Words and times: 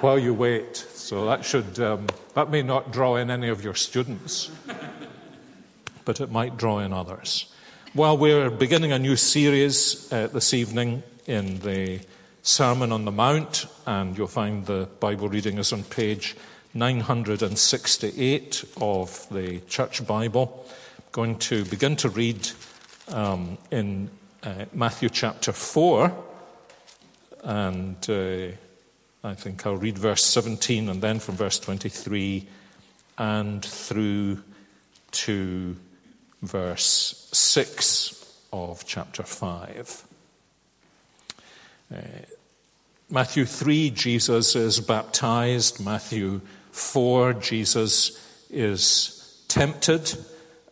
while 0.00 0.18
you 0.18 0.34
wait. 0.34 0.74
So 0.74 1.26
that 1.26 1.44
should, 1.44 1.78
um, 1.78 2.08
that 2.34 2.50
may 2.50 2.62
not 2.62 2.92
draw 2.92 3.14
in 3.14 3.30
any 3.30 3.48
of 3.48 3.62
your 3.62 3.74
students 3.76 4.50
but 6.06 6.20
it 6.20 6.30
might 6.30 6.56
draw 6.56 6.78
in 6.78 6.94
others. 6.94 7.52
Well, 7.94 8.16
we're 8.16 8.48
beginning 8.48 8.92
a 8.92 8.98
new 8.98 9.16
series 9.16 10.10
uh, 10.12 10.28
this 10.28 10.54
evening 10.54 11.02
in 11.26 11.58
the 11.58 12.00
Sermon 12.42 12.92
on 12.92 13.04
the 13.04 13.10
Mount, 13.10 13.66
and 13.86 14.16
you'll 14.16 14.28
find 14.28 14.64
the 14.64 14.88
Bible 15.00 15.28
reading 15.28 15.58
is 15.58 15.72
on 15.72 15.82
page 15.82 16.36
968 16.72 18.64
of 18.80 19.26
the 19.30 19.58
Church 19.68 20.06
Bible. 20.06 20.64
I'm 20.96 21.04
going 21.10 21.38
to 21.40 21.64
begin 21.64 21.96
to 21.96 22.08
read 22.08 22.48
um, 23.08 23.58
in 23.72 24.08
uh, 24.44 24.66
Matthew 24.72 25.08
chapter 25.08 25.52
4, 25.52 26.24
and 27.42 27.96
uh, 28.08 28.48
I 29.24 29.34
think 29.34 29.66
I'll 29.66 29.76
read 29.76 29.98
verse 29.98 30.24
17 30.24 30.88
and 30.88 31.02
then 31.02 31.18
from 31.18 31.34
verse 31.34 31.58
23 31.58 32.46
and 33.18 33.64
through 33.64 34.44
to 35.10 35.76
verse 36.42 37.28
6 37.32 38.40
of 38.52 38.84
chapter 38.86 39.22
5. 39.22 40.04
Uh, 41.94 41.98
Matthew 43.08 43.44
3, 43.44 43.90
Jesus 43.90 44.56
is 44.56 44.80
baptized. 44.80 45.84
Matthew 45.84 46.40
4, 46.72 47.34
Jesus 47.34 48.20
is 48.50 49.44
tempted. 49.48 50.12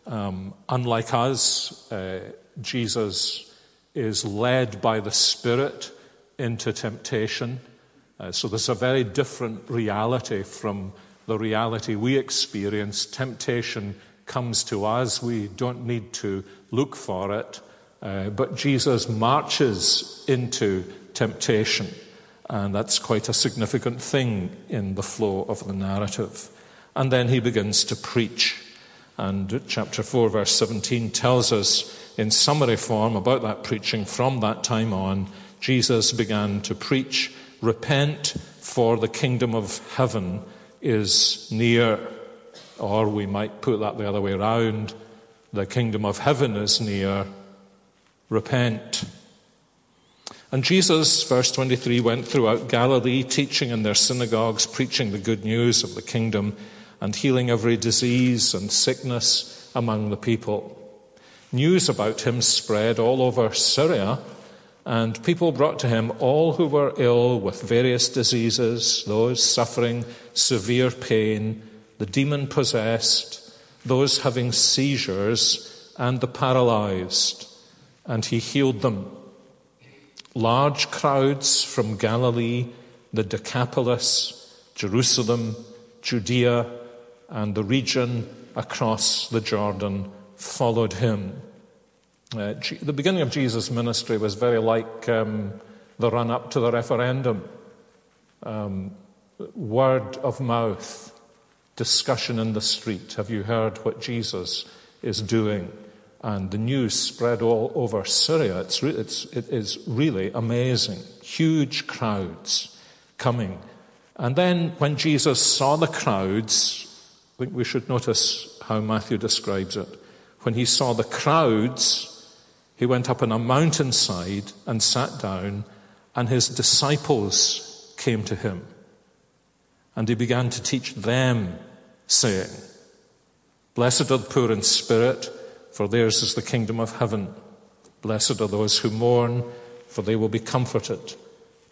Um, 0.05 0.53
unlike 0.67 1.13
us, 1.13 1.91
uh, 1.91 2.19
Jesus 2.61 3.51
is 3.93 4.25
led 4.25 4.81
by 4.81 4.99
the 4.99 5.11
Spirit 5.11 5.91
into 6.37 6.73
temptation. 6.73 7.59
Uh, 8.19 8.31
so 8.31 8.47
there's 8.47 8.69
a 8.69 8.75
very 8.75 9.03
different 9.03 9.69
reality 9.69 10.43
from 10.43 10.93
the 11.27 11.37
reality 11.37 11.95
we 11.95 12.17
experience. 12.17 13.05
Temptation 13.05 13.95
comes 14.25 14.63
to 14.65 14.85
us. 14.85 15.21
We 15.21 15.47
don't 15.47 15.85
need 15.85 16.13
to 16.13 16.43
look 16.71 16.95
for 16.95 17.33
it. 17.37 17.61
Uh, 18.01 18.29
but 18.29 18.55
Jesus 18.55 19.09
marches 19.09 20.23
into 20.27 20.83
temptation, 21.13 21.87
and 22.49 22.75
that's 22.75 22.99
quite 22.99 23.29
a 23.29 23.33
significant 23.33 24.01
thing 24.01 24.55
in 24.69 24.95
the 24.95 25.03
flow 25.03 25.43
of 25.43 25.65
the 25.65 25.73
narrative. 25.73 26.49
And 26.95 27.11
then 27.11 27.29
he 27.29 27.39
begins 27.39 27.83
to 27.85 27.95
preach. 27.95 28.61
And 29.17 29.61
chapter 29.67 30.03
4, 30.03 30.29
verse 30.29 30.51
17 30.55 31.11
tells 31.11 31.51
us 31.51 32.15
in 32.17 32.31
summary 32.31 32.75
form 32.75 33.15
about 33.15 33.41
that 33.43 33.63
preaching. 33.63 34.05
From 34.05 34.41
that 34.41 34.63
time 34.63 34.93
on, 34.93 35.27
Jesus 35.59 36.11
began 36.11 36.61
to 36.61 36.75
preach, 36.75 37.33
Repent, 37.61 38.35
for 38.59 38.97
the 38.97 39.07
kingdom 39.07 39.55
of 39.55 39.79
heaven 39.95 40.41
is 40.81 41.49
near. 41.51 41.99
Or 42.79 43.07
we 43.07 43.25
might 43.25 43.61
put 43.61 43.79
that 43.79 43.97
the 43.97 44.07
other 44.07 44.21
way 44.21 44.33
around 44.33 44.93
the 45.53 45.65
kingdom 45.65 46.05
of 46.05 46.19
heaven 46.19 46.55
is 46.55 46.81
near. 46.81 47.25
Repent. 48.29 49.05
And 50.51 50.63
Jesus, 50.63 51.23
verse 51.23 51.51
23, 51.51 52.01
went 52.01 52.27
throughout 52.27 52.69
Galilee, 52.69 53.23
teaching 53.23 53.69
in 53.69 53.83
their 53.83 53.95
synagogues, 53.95 54.65
preaching 54.65 55.11
the 55.11 55.17
good 55.17 55.43
news 55.43 55.83
of 55.83 55.95
the 55.95 56.01
kingdom, 56.01 56.55
and 57.01 57.15
healing 57.15 57.49
every 57.49 57.77
disease 57.77 58.53
and 58.53 58.71
sickness 58.71 59.71
among 59.75 60.09
the 60.09 60.17
people. 60.17 60.81
News 61.51 61.89
about 61.89 62.21
him 62.21 62.41
spread 62.41 62.99
all 62.99 63.21
over 63.21 63.53
Syria, 63.53 64.19
and 64.85 65.21
people 65.23 65.51
brought 65.51 65.79
to 65.79 65.87
him 65.87 66.11
all 66.19 66.53
who 66.53 66.67
were 66.67 66.93
ill 66.97 67.39
with 67.39 67.61
various 67.61 68.07
diseases, 68.07 69.03
those 69.05 69.43
suffering 69.43 70.05
severe 70.33 70.91
pain 70.91 71.61
the 71.97 72.05
demon 72.05 72.47
possessed, 72.47 73.57
those 73.85 74.21
having 74.21 74.51
seizures, 74.51 75.93
and 75.97 76.19
the 76.19 76.27
paralyzed, 76.27 77.47
and 78.05 78.25
he 78.25 78.39
healed 78.39 78.81
them. 78.81 79.15
Large 80.33 80.91
crowds 80.91 81.63
from 81.63 81.97
Galilee, 81.97 82.67
the 83.13 83.23
Decapolis, 83.23 84.41
Jerusalem, 84.75 85.55
Judea, 86.01 86.69
and 87.29 87.55
the 87.55 87.63
region 87.63 88.27
across 88.55 89.29
the 89.29 89.41
Jordan 89.41 90.11
followed 90.35 90.93
him. 90.93 91.41
Uh, 92.35 92.55
the 92.81 92.93
beginning 92.93 93.21
of 93.21 93.31
Jesus' 93.31 93.71
ministry 93.71 94.17
was 94.17 94.35
very 94.35 94.59
like 94.59 95.07
um, 95.07 95.53
the 95.99 96.11
run 96.11 96.29
up 96.29 96.51
to 96.51 96.59
the 96.59 96.71
referendum. 96.71 97.47
Um, 98.43 98.91
word 99.55 100.17
of 100.17 100.39
mouth, 100.41 101.14
discussion 101.75 102.39
in 102.39 102.53
the 102.53 102.61
street. 102.61 103.13
Have 103.13 103.29
you 103.29 103.43
heard 103.43 103.77
what 103.85 104.01
Jesus 104.01 104.65
is 105.01 105.21
doing? 105.21 105.71
And 106.21 106.49
the 106.49 106.57
news 106.57 106.99
spread 106.99 107.41
all 107.41 107.71
over 107.75 108.03
Syria. 108.05 108.61
It's, 108.61 108.81
re- 108.81 108.91
it's 108.91 109.25
it 109.25 109.49
is 109.49 109.77
really 109.85 110.31
amazing. 110.33 110.99
Huge 111.21 111.85
crowds 111.85 112.79
coming. 113.17 113.59
And 114.15 114.35
then 114.35 114.69
when 114.77 114.95
Jesus 114.95 115.41
saw 115.41 115.75
the 115.75 115.87
crowds, 115.87 116.87
I 117.35 117.43
think 117.43 117.53
we 117.53 117.63
should 117.63 117.89
notice 117.89 118.59
how 118.63 118.79
Matthew 118.79 119.17
describes 119.17 119.77
it. 119.77 119.87
When 120.41 120.53
he 120.53 120.65
saw 120.65 120.93
the 120.93 121.03
crowds, 121.03 122.33
he 122.75 122.85
went 122.85 123.09
up 123.09 123.21
on 123.21 123.31
a 123.31 123.39
mountainside 123.39 124.51
and 124.65 124.81
sat 124.81 125.19
down, 125.19 125.65
and 126.15 126.29
his 126.29 126.47
disciples 126.47 127.93
came 127.97 128.23
to 128.23 128.35
him. 128.35 128.65
And 129.95 130.09
he 130.09 130.15
began 130.15 130.49
to 130.49 130.61
teach 130.61 130.95
them, 130.95 131.57
saying, 132.07 132.49
Blessed 133.75 134.11
are 134.11 134.17
the 134.17 134.29
poor 134.29 134.51
in 134.51 134.61
spirit, 134.61 135.29
for 135.71 135.87
theirs 135.87 136.21
is 136.21 136.35
the 136.35 136.41
kingdom 136.41 136.79
of 136.79 136.97
heaven. 136.97 137.33
Blessed 138.01 138.41
are 138.41 138.47
those 138.47 138.79
who 138.79 138.89
mourn, 138.89 139.43
for 139.87 140.01
they 140.01 140.15
will 140.15 140.29
be 140.29 140.39
comforted. 140.39 141.15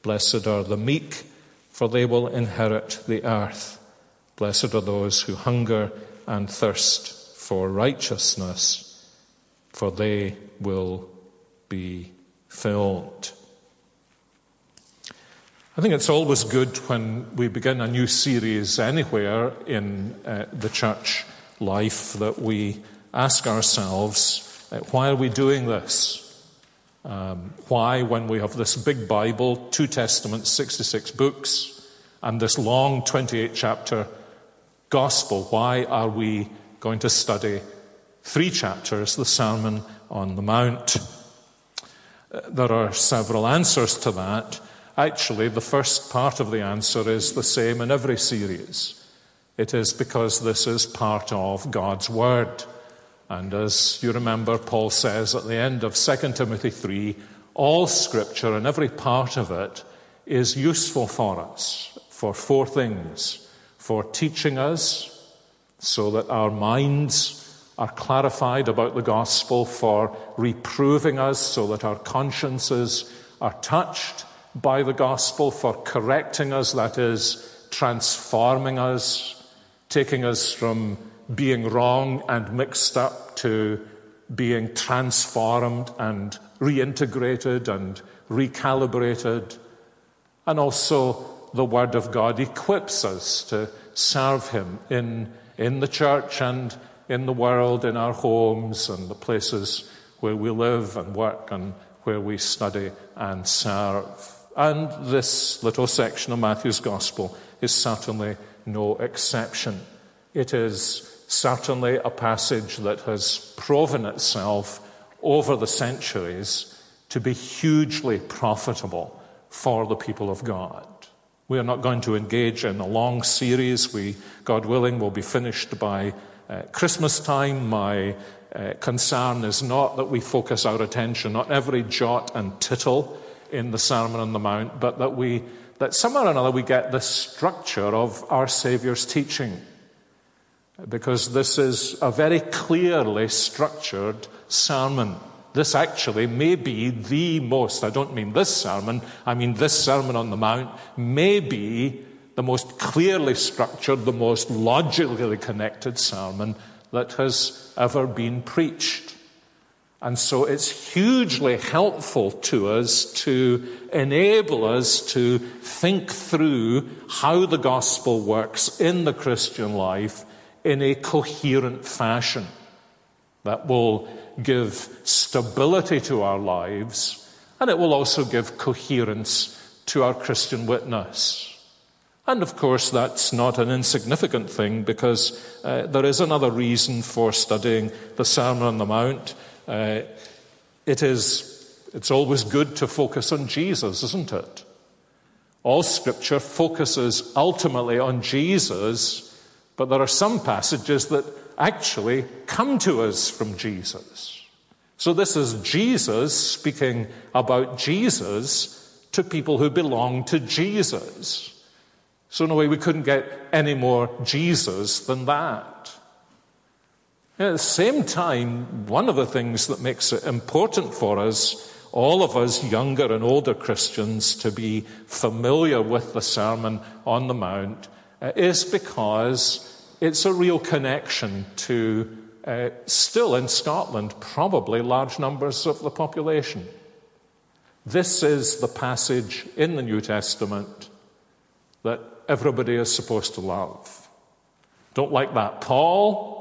Blessed 0.02 0.48
are 0.48 0.64
the 0.64 0.78
meek, 0.78 1.24
for 1.72 1.88
they 1.88 2.06
will 2.06 2.28
inherit 2.28 3.04
the 3.08 3.24
earth. 3.24 3.80
Blessed 4.36 4.74
are 4.74 4.82
those 4.82 5.22
who 5.22 5.36
hunger 5.36 5.92
and 6.28 6.50
thirst 6.50 7.38
for 7.38 7.70
righteousness, 7.70 9.10
for 9.70 9.92
they 9.92 10.36
will 10.60 11.10
be 11.70 12.12
filled. 12.48 13.32
I 15.76 15.82
think 15.82 15.96
it's 15.96 16.10
always 16.10 16.44
good 16.44 16.78
when 16.88 17.36
we 17.36 17.48
begin 17.48 17.82
a 17.82 17.88
new 17.88 18.06
series 18.06 18.78
anywhere 18.78 19.54
in 19.66 20.14
uh, 20.24 20.46
the 20.54 20.70
church 20.70 21.26
life 21.60 22.14
that 22.14 22.38
we 22.38 22.80
ask 23.12 23.48
ourselves, 23.48 24.68
uh, 24.72 24.82
why 24.92 25.10
are 25.10 25.16
we 25.16 25.30
doing 25.30 25.66
this? 25.66 26.48
Um, 27.04 27.56
why, 27.70 28.04
when 28.04 28.28
we 28.28 28.38
have 28.38 28.56
this 28.56 28.76
big 28.76 29.08
Bible, 29.08 29.56
two 29.72 29.88
Testaments, 29.88 30.52
66 30.52 31.10
books, 31.10 31.90
and 32.22 32.40
this 32.40 32.60
long 32.60 33.04
28 33.04 33.56
chapter 33.56 34.06
gospel, 34.92 35.46
why 35.46 35.86
are 35.86 36.08
we 36.08 36.50
going 36.82 37.00
to 37.00 37.10
study 37.10 37.62
three 38.22 38.52
chapters, 38.52 39.16
the 39.16 39.26
Sermon 39.26 39.82
on 40.12 40.36
the 40.36 40.44
Mount? 40.44 40.98
Uh, 42.32 42.42
there 42.48 42.72
are 42.72 42.94
several 42.94 43.48
answers 43.48 43.98
to 43.98 44.12
that. 44.12 44.60
Actually, 44.98 45.48
the 45.48 45.62
first 45.62 46.12
part 46.12 46.40
of 46.40 46.52
the 46.52 46.62
answer 46.62 47.10
is 47.10 47.34
the 47.34 47.44
same 47.44 47.82
in 47.82 47.90
every 47.90 48.18
series. 48.18 49.04
It 49.58 49.74
is 49.74 49.92
because 49.92 50.42
this 50.42 50.68
is 50.68 50.86
part 50.86 51.32
of 51.32 51.72
God's 51.72 52.10
Word. 52.10 52.64
And 53.28 53.54
as 53.54 54.00
you 54.04 54.12
remember, 54.12 54.58
Paul 54.58 54.92
says 54.92 55.34
at 55.34 55.46
the 55.48 55.56
end 55.56 55.84
of 55.84 55.96
2 55.96 56.34
Timothy 56.34 56.70
3 56.70 57.16
all 57.56 57.88
scripture 57.88 58.56
and 58.56 58.66
every 58.68 58.90
part 58.90 59.38
of 59.38 59.52
it 59.52 59.84
is 60.26 60.58
useful 60.58 61.08
for 61.08 61.40
us 61.40 61.98
for 62.10 62.34
four 62.34 62.66
things 62.66 63.48
for 63.78 64.04
teaching 64.04 64.58
us 64.58 65.36
so 65.80 66.12
that 66.12 66.30
our 66.30 66.50
minds 66.50 67.40
are 67.78 67.92
clarified 67.92 68.70
about 68.70 68.96
the 68.96 69.02
gospel, 69.02 69.66
for 69.66 70.16
reproving 70.38 71.20
us 71.20 71.40
so 71.40 71.68
that 71.68 71.84
our 71.84 71.98
consciences 71.98 73.12
are 73.42 73.54
touched 73.62 74.26
by 74.56 74.84
the 74.84 74.94
gospel, 74.94 75.52
for 75.52 75.74
correcting 75.84 76.54
us, 76.54 76.74
that 76.74 76.98
is, 76.98 77.68
transforming 77.72 78.78
us, 78.78 79.44
taking 79.90 80.24
us 80.24 80.52
from 80.54 80.98
being 81.34 81.68
wrong 81.70 82.24
and 82.30 82.54
mixed 82.54 82.98
up 82.98 83.36
to 83.38 83.80
being 84.34 84.74
transformed 84.76 85.92
and 85.98 86.38
reintegrated 86.60 87.68
and 87.68 88.02
recalibrated. 88.30 89.58
And 90.46 90.60
also, 90.60 91.26
the 91.54 91.66
Word 91.66 91.96
of 91.96 92.12
God 92.12 92.40
equips 92.40 93.06
us 93.06 93.44
to 93.46 93.70
serve 93.94 94.50
Him 94.50 94.80
in, 94.90 95.32
in 95.58 95.80
the 95.80 95.88
church 95.88 96.42
and 96.42 96.76
in 97.10 97.26
the 97.26 97.34
world, 97.34 97.86
in 97.86 97.98
our 97.98 98.14
homes 98.14 98.90
and 98.90 99.10
the 99.10 99.16
places 99.16 99.90
where 100.20 100.36
we 100.36 100.50
live 100.50 100.96
and 100.98 101.16
work 101.16 101.52
and 101.52 101.74
where 102.04 102.20
we 102.20 102.38
study 102.38 102.92
and 103.16 103.48
serve. 103.48 104.43
And 104.56 104.90
this 105.08 105.64
little 105.64 105.88
section 105.88 106.34
of 106.34 106.40
Matthew's 106.40 106.80
Gospel 106.80 107.36
is 107.62 107.72
certainly 107.72 108.38
no 108.66 108.96
exception. 108.98 109.82
It 110.34 110.54
is 110.54 111.10
certainly 111.28 111.96
a 111.98 112.10
passage 112.10 112.78
that 112.78 113.02
has 113.02 113.54
proven 113.58 114.06
itself 114.06 114.80
over 115.22 115.56
the 115.56 115.68
centuries 115.68 116.82
to 117.10 117.20
be 117.20 117.34
hugely 117.34 118.20
profitable 118.20 119.20
for 119.50 119.86
the 119.86 119.96
people 119.96 120.30
of 120.30 120.44
God. 120.44 120.88
We 121.48 121.60
are 121.60 121.64
not 121.64 121.82
going 121.82 122.02
to 122.02 122.16
engage 122.16 122.66
in 122.66 122.80
a 122.80 122.88
long 122.88 123.24
series. 123.24 123.94
We, 123.94 124.16
God 124.44 124.66
willing, 124.66 125.00
will 125.00 125.12
be 125.12 125.22
finished 125.22 125.78
by 125.78 126.14
uh, 126.50 126.64
Christmas 126.72 127.20
time. 127.20 127.70
My 127.70 128.16
uh, 128.56 128.74
concern 128.80 129.44
is 129.44 129.62
not 129.62 129.98
that 129.98 130.06
we 130.06 130.20
focus 130.20 130.66
our 130.66 130.82
attention 130.82 131.36
on 131.36 131.52
every 131.52 131.84
jot 131.84 132.32
and 132.36 132.60
tittle 132.62 133.20
in 133.54 133.72
the 133.72 133.78
Sermon 133.78 134.20
on 134.20 134.34
the 134.34 134.40
Mount, 134.40 134.80
but 134.80 135.00
that 135.00 135.16
we 135.16 135.44
that 135.80 135.94
somehow 135.94 136.26
or 136.26 136.32
another 136.32 136.52
we 136.52 136.64
get 136.64 136.92
the 136.92 137.00
structure 137.00 137.96
of 137.96 138.24
our 138.32 138.48
Saviour's 138.48 139.06
teaching 139.06 139.60
because 140.90 141.34
this 141.34 141.58
is 141.58 142.02
a 142.02 142.12
very 142.12 142.40
clearly 142.40 143.28
structured 143.28 144.28
sermon. 144.48 145.16
This 145.54 145.76
actually 145.76 146.26
may 146.26 146.56
be 146.56 146.90
the 146.90 147.40
most, 147.40 147.84
I 147.84 147.92
don't 147.92 148.14
mean 148.14 148.34
this 148.34 148.56
sermon, 148.56 149.02
I 149.26 149.36
mean 149.36 149.54
this 149.54 149.78
Sermon 149.78 150.16
on 150.16 150.32
the 150.32 150.38
Mount, 150.38 150.72
may 150.98 151.40
be 151.40 152.04
the 152.36 152.44
most 152.44 152.80
clearly 152.80 153.36
structured, 153.36 154.06
the 154.06 154.12
most 154.12 154.50
logically 154.50 155.38
connected 155.38 156.00
sermon 156.00 156.56
that 156.92 157.14
has 157.14 157.72
ever 157.78 158.08
been 158.08 158.42
preached. 158.42 159.16
And 160.04 160.20
so 160.20 160.44
it's 160.44 160.92
hugely 160.94 161.56
helpful 161.56 162.32
to 162.32 162.68
us 162.68 163.06
to 163.24 163.66
enable 163.94 164.66
us 164.66 165.00
to 165.14 165.40
think 165.40 166.12
through 166.12 166.90
how 167.10 167.46
the 167.46 167.58
gospel 167.58 168.20
works 168.20 168.82
in 168.82 169.06
the 169.06 169.14
Christian 169.14 169.76
life 169.76 170.26
in 170.66 170.82
a 170.82 170.94
coherent 170.94 171.86
fashion 171.86 172.46
that 173.46 173.66
will 173.68 174.10
give 174.42 174.90
stability 175.04 176.02
to 176.02 176.22
our 176.22 176.38
lives 176.40 177.26
and 177.62 177.70
it 177.70 177.78
will 177.78 177.94
also 177.94 178.26
give 178.26 178.58
coherence 178.58 179.58
to 179.86 180.04
our 180.04 180.14
Christian 180.14 180.66
witness. 180.66 181.50
And 182.28 182.42
of 182.42 182.58
course, 182.58 182.90
that's 182.90 183.32
not 183.32 183.58
an 183.58 183.70
insignificant 183.70 184.50
thing 184.50 184.84
because 184.84 185.42
uh, 185.64 185.88
there 185.88 186.04
is 186.04 186.20
another 186.20 186.52
reason 186.52 187.02
for 187.02 187.32
studying 187.32 187.92
the 188.18 188.26
Sermon 188.26 188.64
on 188.64 188.78
the 188.80 188.86
Mount. 188.86 189.34
Uh, 189.68 190.02
it 190.86 191.04
is, 191.04 191.80
it's 191.94 192.12
always 192.12 192.44
good 192.44 192.76
to 192.78 192.88
focus 192.88 193.32
on 193.32 193.48
Jesus, 193.48 194.04
isn't 194.04 194.34
it? 194.34 194.64
All 195.64 195.84
scripture 195.84 196.40
focuses 196.40 197.32
ultimately 197.36 198.00
on 198.00 198.22
Jesus 198.22 199.34
but 199.76 199.90
there 199.90 200.02
are 200.02 200.08
some 200.08 200.40
passages 200.40 201.08
that 201.08 201.26
actually 201.58 202.26
come 202.46 202.78
to 202.80 203.02
us 203.02 203.30
from 203.30 203.58
Jesus. 203.58 204.42
So 204.98 205.14
this 205.14 205.36
is 205.36 205.62
Jesus 205.62 206.38
speaking 206.38 207.08
about 207.34 207.78
Jesus 207.78 208.80
to 209.12 209.24
people 209.24 209.58
who 209.58 209.70
belong 209.70 210.24
to 210.26 210.40
Jesus. 210.40 211.50
So, 212.30 212.46
in 212.46 212.52
a 212.52 212.56
way, 212.56 212.68
we 212.68 212.78
couldn't 212.78 213.04
get 213.04 213.26
any 213.52 213.76
more 213.76 214.10
Jesus 214.24 215.06
than 215.06 215.26
that. 215.26 215.68
At 217.44 217.52
the 217.52 217.58
same 217.58 218.06
time, 218.06 218.88
one 218.88 219.10
of 219.10 219.18
the 219.18 219.26
things 219.26 219.68
that 219.68 219.82
makes 219.82 220.14
it 220.14 220.24
important 220.24 220.94
for 220.94 221.20
us, 221.20 221.70
all 221.92 222.24
of 222.24 222.38
us 222.38 222.64
younger 222.64 223.14
and 223.14 223.22
older 223.22 223.54
Christians, 223.54 224.34
to 224.38 224.50
be 224.50 224.86
familiar 225.08 225.82
with 225.82 226.14
the 226.14 226.22
Sermon 226.22 226.80
on 227.06 227.28
the 227.28 227.34
Mount 227.34 227.90
uh, 228.22 228.32
is 228.38 228.64
because 228.64 229.86
it's 230.00 230.24
a 230.24 230.32
real 230.32 230.58
connection 230.58 231.46
to, 231.58 232.18
uh, 232.46 232.70
still 232.86 233.36
in 233.36 233.50
Scotland, 233.50 234.14
probably 234.22 234.82
large 234.82 235.20
numbers 235.20 235.66
of 235.66 235.82
the 235.82 235.92
population. 235.92 236.66
This 237.86 238.24
is 238.24 238.62
the 238.62 238.70
passage 238.70 239.46
in 239.58 239.76
the 239.76 239.84
New 239.84 240.00
Testament 240.00 240.90
that 241.84 242.00
everybody 242.30 242.76
is 242.76 242.96
supposed 242.96 243.34
to 243.34 243.42
love. 243.42 244.08
Don't 244.94 245.12
like 245.12 245.34
that, 245.34 245.60
Paul? 245.60 246.33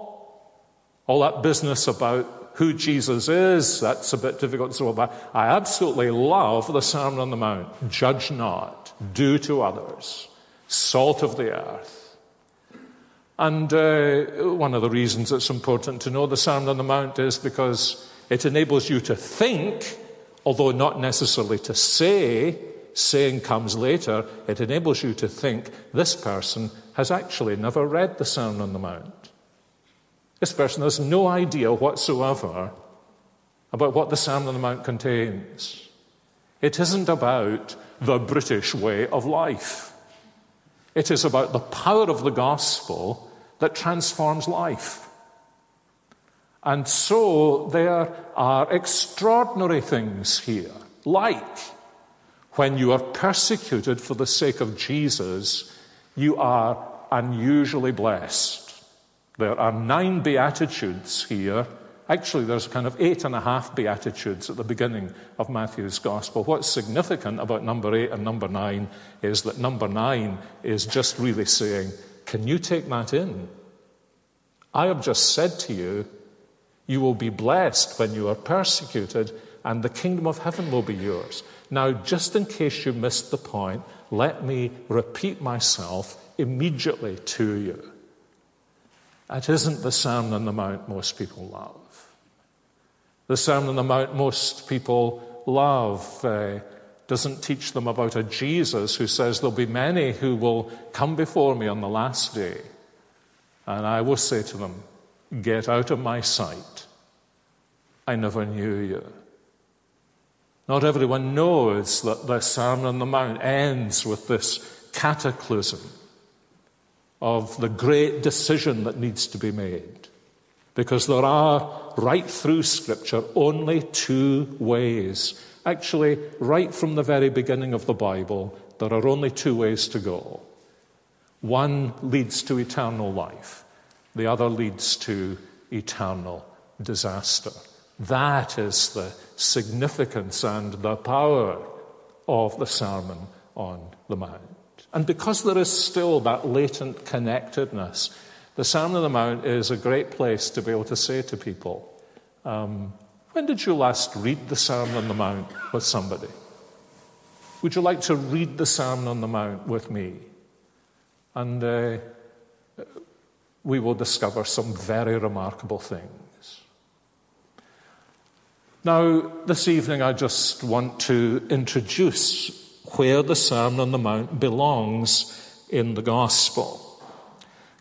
All 1.06 1.20
that 1.20 1.42
business 1.42 1.88
about 1.88 2.50
who 2.54 2.74
Jesus 2.74 3.28
is, 3.28 3.80
that's 3.80 4.12
a 4.12 4.18
bit 4.18 4.38
difficult 4.38 4.72
to 4.72 4.78
talk 4.78 4.92
about. 4.92 5.12
I 5.34 5.48
absolutely 5.48 6.10
love 6.10 6.72
the 6.72 6.82
Sermon 6.82 7.18
on 7.18 7.30
the 7.30 7.36
Mount. 7.36 7.90
Judge 7.90 8.30
not, 8.30 8.92
do 9.14 9.38
to 9.38 9.62
others 9.62 10.28
salt 10.72 11.22
of 11.22 11.36
the 11.36 11.52
earth. 11.52 12.16
And 13.38 13.72
uh, 13.72 14.24
one 14.54 14.74
of 14.74 14.82
the 14.82 14.90
reasons 14.90 15.32
it's 15.32 15.50
important 15.50 16.02
to 16.02 16.10
know 16.10 16.26
the 16.26 16.36
Sermon 16.36 16.68
on 16.68 16.76
the 16.76 16.82
Mount 16.82 17.18
is 17.18 17.38
because 17.38 18.10
it 18.30 18.46
enables 18.46 18.88
you 18.88 19.00
to 19.00 19.16
think, 19.16 19.98
although 20.44 20.70
not 20.70 21.00
necessarily 21.00 21.58
to 21.60 21.74
say, 21.74 22.58
saying 22.94 23.40
comes 23.40 23.76
later, 23.76 24.24
it 24.46 24.60
enables 24.60 25.02
you 25.02 25.14
to 25.14 25.28
think 25.28 25.70
this 25.92 26.14
person 26.14 26.70
has 26.94 27.10
actually 27.10 27.56
never 27.56 27.86
read 27.86 28.18
the 28.18 28.24
Sermon 28.24 28.60
on 28.60 28.72
the 28.72 28.78
Mount. 28.78 29.21
This 30.42 30.52
person 30.52 30.82
has 30.82 30.98
no 30.98 31.28
idea 31.28 31.72
whatsoever 31.72 32.72
about 33.72 33.94
what 33.94 34.10
the 34.10 34.16
Sermon 34.16 34.48
on 34.48 34.54
the 34.54 34.60
Mount 34.60 34.82
contains. 34.82 35.88
It 36.60 36.80
isn't 36.80 37.08
about 37.08 37.76
the 38.00 38.18
British 38.18 38.74
way 38.74 39.06
of 39.06 39.24
life. 39.24 39.92
It 40.96 41.12
is 41.12 41.24
about 41.24 41.52
the 41.52 41.60
power 41.60 42.10
of 42.10 42.24
the 42.24 42.30
gospel 42.30 43.30
that 43.60 43.76
transforms 43.76 44.48
life. 44.48 45.08
And 46.64 46.88
so 46.88 47.68
there 47.68 48.12
are 48.34 48.74
extraordinary 48.74 49.80
things 49.80 50.40
here, 50.40 50.74
like 51.04 51.58
when 52.54 52.78
you 52.78 52.90
are 52.90 52.98
persecuted 52.98 54.00
for 54.00 54.14
the 54.14 54.26
sake 54.26 54.60
of 54.60 54.76
Jesus, 54.76 55.72
you 56.16 56.36
are 56.38 56.84
unusually 57.12 57.92
blessed. 57.92 58.61
There 59.38 59.58
are 59.58 59.72
nine 59.72 60.22
Beatitudes 60.22 61.24
here 61.24 61.66
Actually, 62.08 62.44
there's 62.44 62.66
kind 62.66 62.86
of 62.86 63.00
eight 63.00 63.24
and 63.24 63.34
a 63.34 63.40
half 63.40 63.74
Beatitudes 63.74 64.50
at 64.50 64.56
the 64.56 64.64
beginning 64.64 65.14
of 65.38 65.48
Matthew's 65.48 65.98
Gospel. 65.98 66.42
What's 66.44 66.68
significant 66.68 67.40
about 67.40 67.62
number 67.62 67.94
eight 67.94 68.10
and 68.10 68.24
number 68.24 68.48
nine 68.48 68.88
is 69.22 69.42
that 69.42 69.58
number 69.58 69.86
nine 69.86 70.38
is 70.62 70.84
just 70.84 71.18
really 71.18 71.44
saying, 71.44 71.92
Can 72.26 72.46
you 72.46 72.58
take 72.58 72.88
that 72.88 73.14
in? 73.14 73.48
I 74.74 74.86
have 74.86 75.02
just 75.02 75.32
said 75.34 75.58
to 75.60 75.72
you, 75.72 76.08
You 76.86 77.00
will 77.00 77.14
be 77.14 77.28
blessed 77.28 77.98
when 77.98 78.14
you 78.14 78.28
are 78.28 78.34
persecuted, 78.34 79.32
and 79.64 79.82
the 79.82 79.88
kingdom 79.88 80.26
of 80.26 80.38
heaven 80.38 80.72
will 80.72 80.82
be 80.82 80.94
yours. 80.94 81.44
Now, 81.70 81.92
just 81.92 82.34
in 82.34 82.46
case 82.46 82.84
you 82.84 82.92
missed 82.92 83.30
the 83.30 83.38
point, 83.38 83.82
let 84.10 84.44
me 84.44 84.72
repeat 84.88 85.40
myself 85.40 86.18
immediately 86.36 87.16
to 87.16 87.54
you. 87.54 87.91
It 89.32 89.48
isn't 89.48 89.82
the 89.82 89.92
Sermon 89.92 90.34
on 90.34 90.44
the 90.44 90.52
Mount 90.52 90.88
most 90.88 91.18
people 91.18 91.46
love. 91.46 92.08
The 93.28 93.36
Sermon 93.36 93.70
on 93.70 93.76
the 93.76 93.82
Mount, 93.82 94.14
most 94.14 94.68
people 94.68 95.42
love, 95.46 96.22
uh, 96.22 96.60
doesn't 97.06 97.42
teach 97.42 97.72
them 97.72 97.86
about 97.86 98.14
a 98.14 98.22
Jesus 98.22 98.96
who 98.96 99.06
says 99.06 99.40
there'll 99.40 99.56
be 99.56 99.64
many 99.64 100.12
who 100.12 100.36
will 100.36 100.70
come 100.92 101.16
before 101.16 101.54
me 101.54 101.66
on 101.66 101.80
the 101.80 101.88
last 101.88 102.34
day. 102.34 102.60
And 103.66 103.86
I 103.86 104.02
will 104.02 104.18
say 104.18 104.42
to 104.42 104.56
them, 104.56 104.82
Get 105.40 105.66
out 105.66 105.90
of 105.90 105.98
my 105.98 106.20
sight. 106.20 106.86
I 108.06 108.16
never 108.16 108.44
knew 108.44 108.74
you. 108.76 109.12
Not 110.68 110.84
everyone 110.84 111.34
knows 111.34 112.02
that 112.02 112.26
the 112.26 112.40
Sermon 112.40 112.84
on 112.84 112.98
the 112.98 113.06
Mount 113.06 113.42
ends 113.42 114.04
with 114.04 114.28
this 114.28 114.88
cataclysm 114.92 115.80
of 117.22 117.56
the 117.58 117.68
great 117.68 118.20
decision 118.20 118.82
that 118.82 118.98
needs 118.98 119.28
to 119.28 119.38
be 119.38 119.52
made. 119.52 120.08
Because 120.74 121.06
there 121.06 121.24
are, 121.24 121.94
right 121.96 122.28
through 122.28 122.64
Scripture, 122.64 123.22
only 123.36 123.82
two 123.82 124.56
ways. 124.58 125.40
Actually, 125.64 126.18
right 126.40 126.74
from 126.74 126.96
the 126.96 127.04
very 127.04 127.28
beginning 127.28 127.74
of 127.74 127.86
the 127.86 127.94
Bible, 127.94 128.58
there 128.80 128.92
are 128.92 129.06
only 129.06 129.30
two 129.30 129.54
ways 129.54 129.86
to 129.88 130.00
go. 130.00 130.42
One 131.42 131.94
leads 132.02 132.42
to 132.44 132.58
eternal 132.58 133.12
life, 133.12 133.64
the 134.16 134.26
other 134.26 134.48
leads 134.48 134.96
to 134.98 135.38
eternal 135.70 136.44
disaster. 136.82 137.52
That 138.00 138.58
is 138.58 138.94
the 138.94 139.12
significance 139.36 140.42
and 140.42 140.72
the 140.74 140.96
power 140.96 141.64
of 142.26 142.58
the 142.58 142.66
Sermon 142.66 143.18
on 143.54 143.94
the 144.08 144.16
Mount. 144.16 144.51
And 144.92 145.06
because 145.06 145.42
there 145.42 145.58
is 145.58 145.70
still 145.70 146.20
that 146.20 146.46
latent 146.46 147.06
connectedness, 147.06 148.10
the 148.56 148.64
Sermon 148.64 148.96
on 148.96 149.02
the 149.02 149.08
Mount 149.08 149.46
is 149.46 149.70
a 149.70 149.76
great 149.76 150.10
place 150.10 150.50
to 150.50 150.62
be 150.62 150.70
able 150.70 150.84
to 150.84 150.96
say 150.96 151.22
to 151.22 151.36
people, 151.36 151.88
um, 152.44 152.92
when 153.32 153.46
did 153.46 153.64
you 153.64 153.74
last 153.74 154.14
read 154.16 154.48
the 154.48 154.56
Sermon 154.56 154.96
on 154.96 155.08
the 155.08 155.14
Mount 155.14 155.48
with 155.72 155.82
somebody? 155.82 156.28
Would 157.62 157.74
you 157.74 157.80
like 157.80 158.02
to 158.02 158.16
read 158.16 158.58
the 158.58 158.66
Sermon 158.66 159.08
on 159.08 159.20
the 159.22 159.28
Mount 159.28 159.66
with 159.66 159.90
me? 159.90 160.16
And 161.34 161.64
uh, 161.64 161.98
we 163.64 163.78
will 163.78 163.94
discover 163.94 164.44
some 164.44 164.74
very 164.74 165.16
remarkable 165.16 165.78
things. 165.78 166.60
Now, 168.84 169.20
this 169.46 169.68
evening, 169.68 170.02
I 170.02 170.12
just 170.12 170.62
want 170.62 171.00
to 171.02 171.46
introduce 171.48 172.61
where 172.96 173.22
the 173.22 173.36
Sermon 173.36 173.80
on 173.80 173.90
the 173.90 173.98
Mount 173.98 174.38
belongs 174.40 175.64
in 175.68 175.94
the 175.94 176.02
Gospel. 176.02 177.00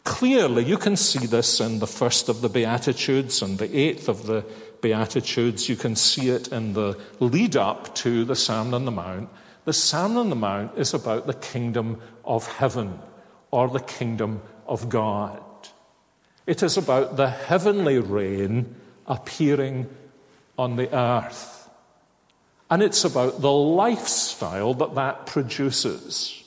Clearly, 0.04 0.64
you 0.64 0.78
can 0.78 0.96
see 0.96 1.28
this 1.28 1.60
in 1.60 1.80
the 1.80 1.88
first 1.88 2.28
of 2.28 2.42
the 2.42 2.50
Beatitudes 2.50 3.42
and 3.42 3.58
the 3.58 3.78
eighth 3.78 4.10
of 4.10 4.26
the 4.26 4.44
Beatitudes. 4.82 5.70
You 5.70 5.76
can 5.76 5.96
see 5.96 6.30
it 6.30 6.48
in 6.48 6.74
the 6.74 6.98
lead 7.20 7.56
up 7.56 7.94
to 7.96 8.26
the 8.26 8.36
Sermon 8.36 8.74
on 8.74 8.86
the 8.86 8.92
Mount. 8.92 9.30
The 9.66 9.74
Sermon 9.74 10.18
on 10.18 10.30
the 10.30 10.36
Mount 10.36 10.78
is 10.78 10.94
about 10.94 11.28
the 11.28 11.36
kingdom 11.36 12.02
of 12.26 12.48
heaven 12.48 13.00
or 13.52 13.68
the 13.68 13.80
kingdom 13.80 14.42
of 14.66 14.90
God. 14.90 15.44
It 16.48 16.64
is 16.64 16.78
about 16.78 17.16
the 17.18 17.30
heavenly 17.30 18.00
reign 18.00 18.76
appearing 19.06 19.88
on 20.58 20.78
the 20.78 20.94
earth. 20.96 21.61
And 22.72 22.82
it's 22.82 23.04
about 23.04 23.42
the 23.42 23.52
lifestyle 23.52 24.74
that 24.76 24.96
that 24.96 25.26
produces. 25.26 26.42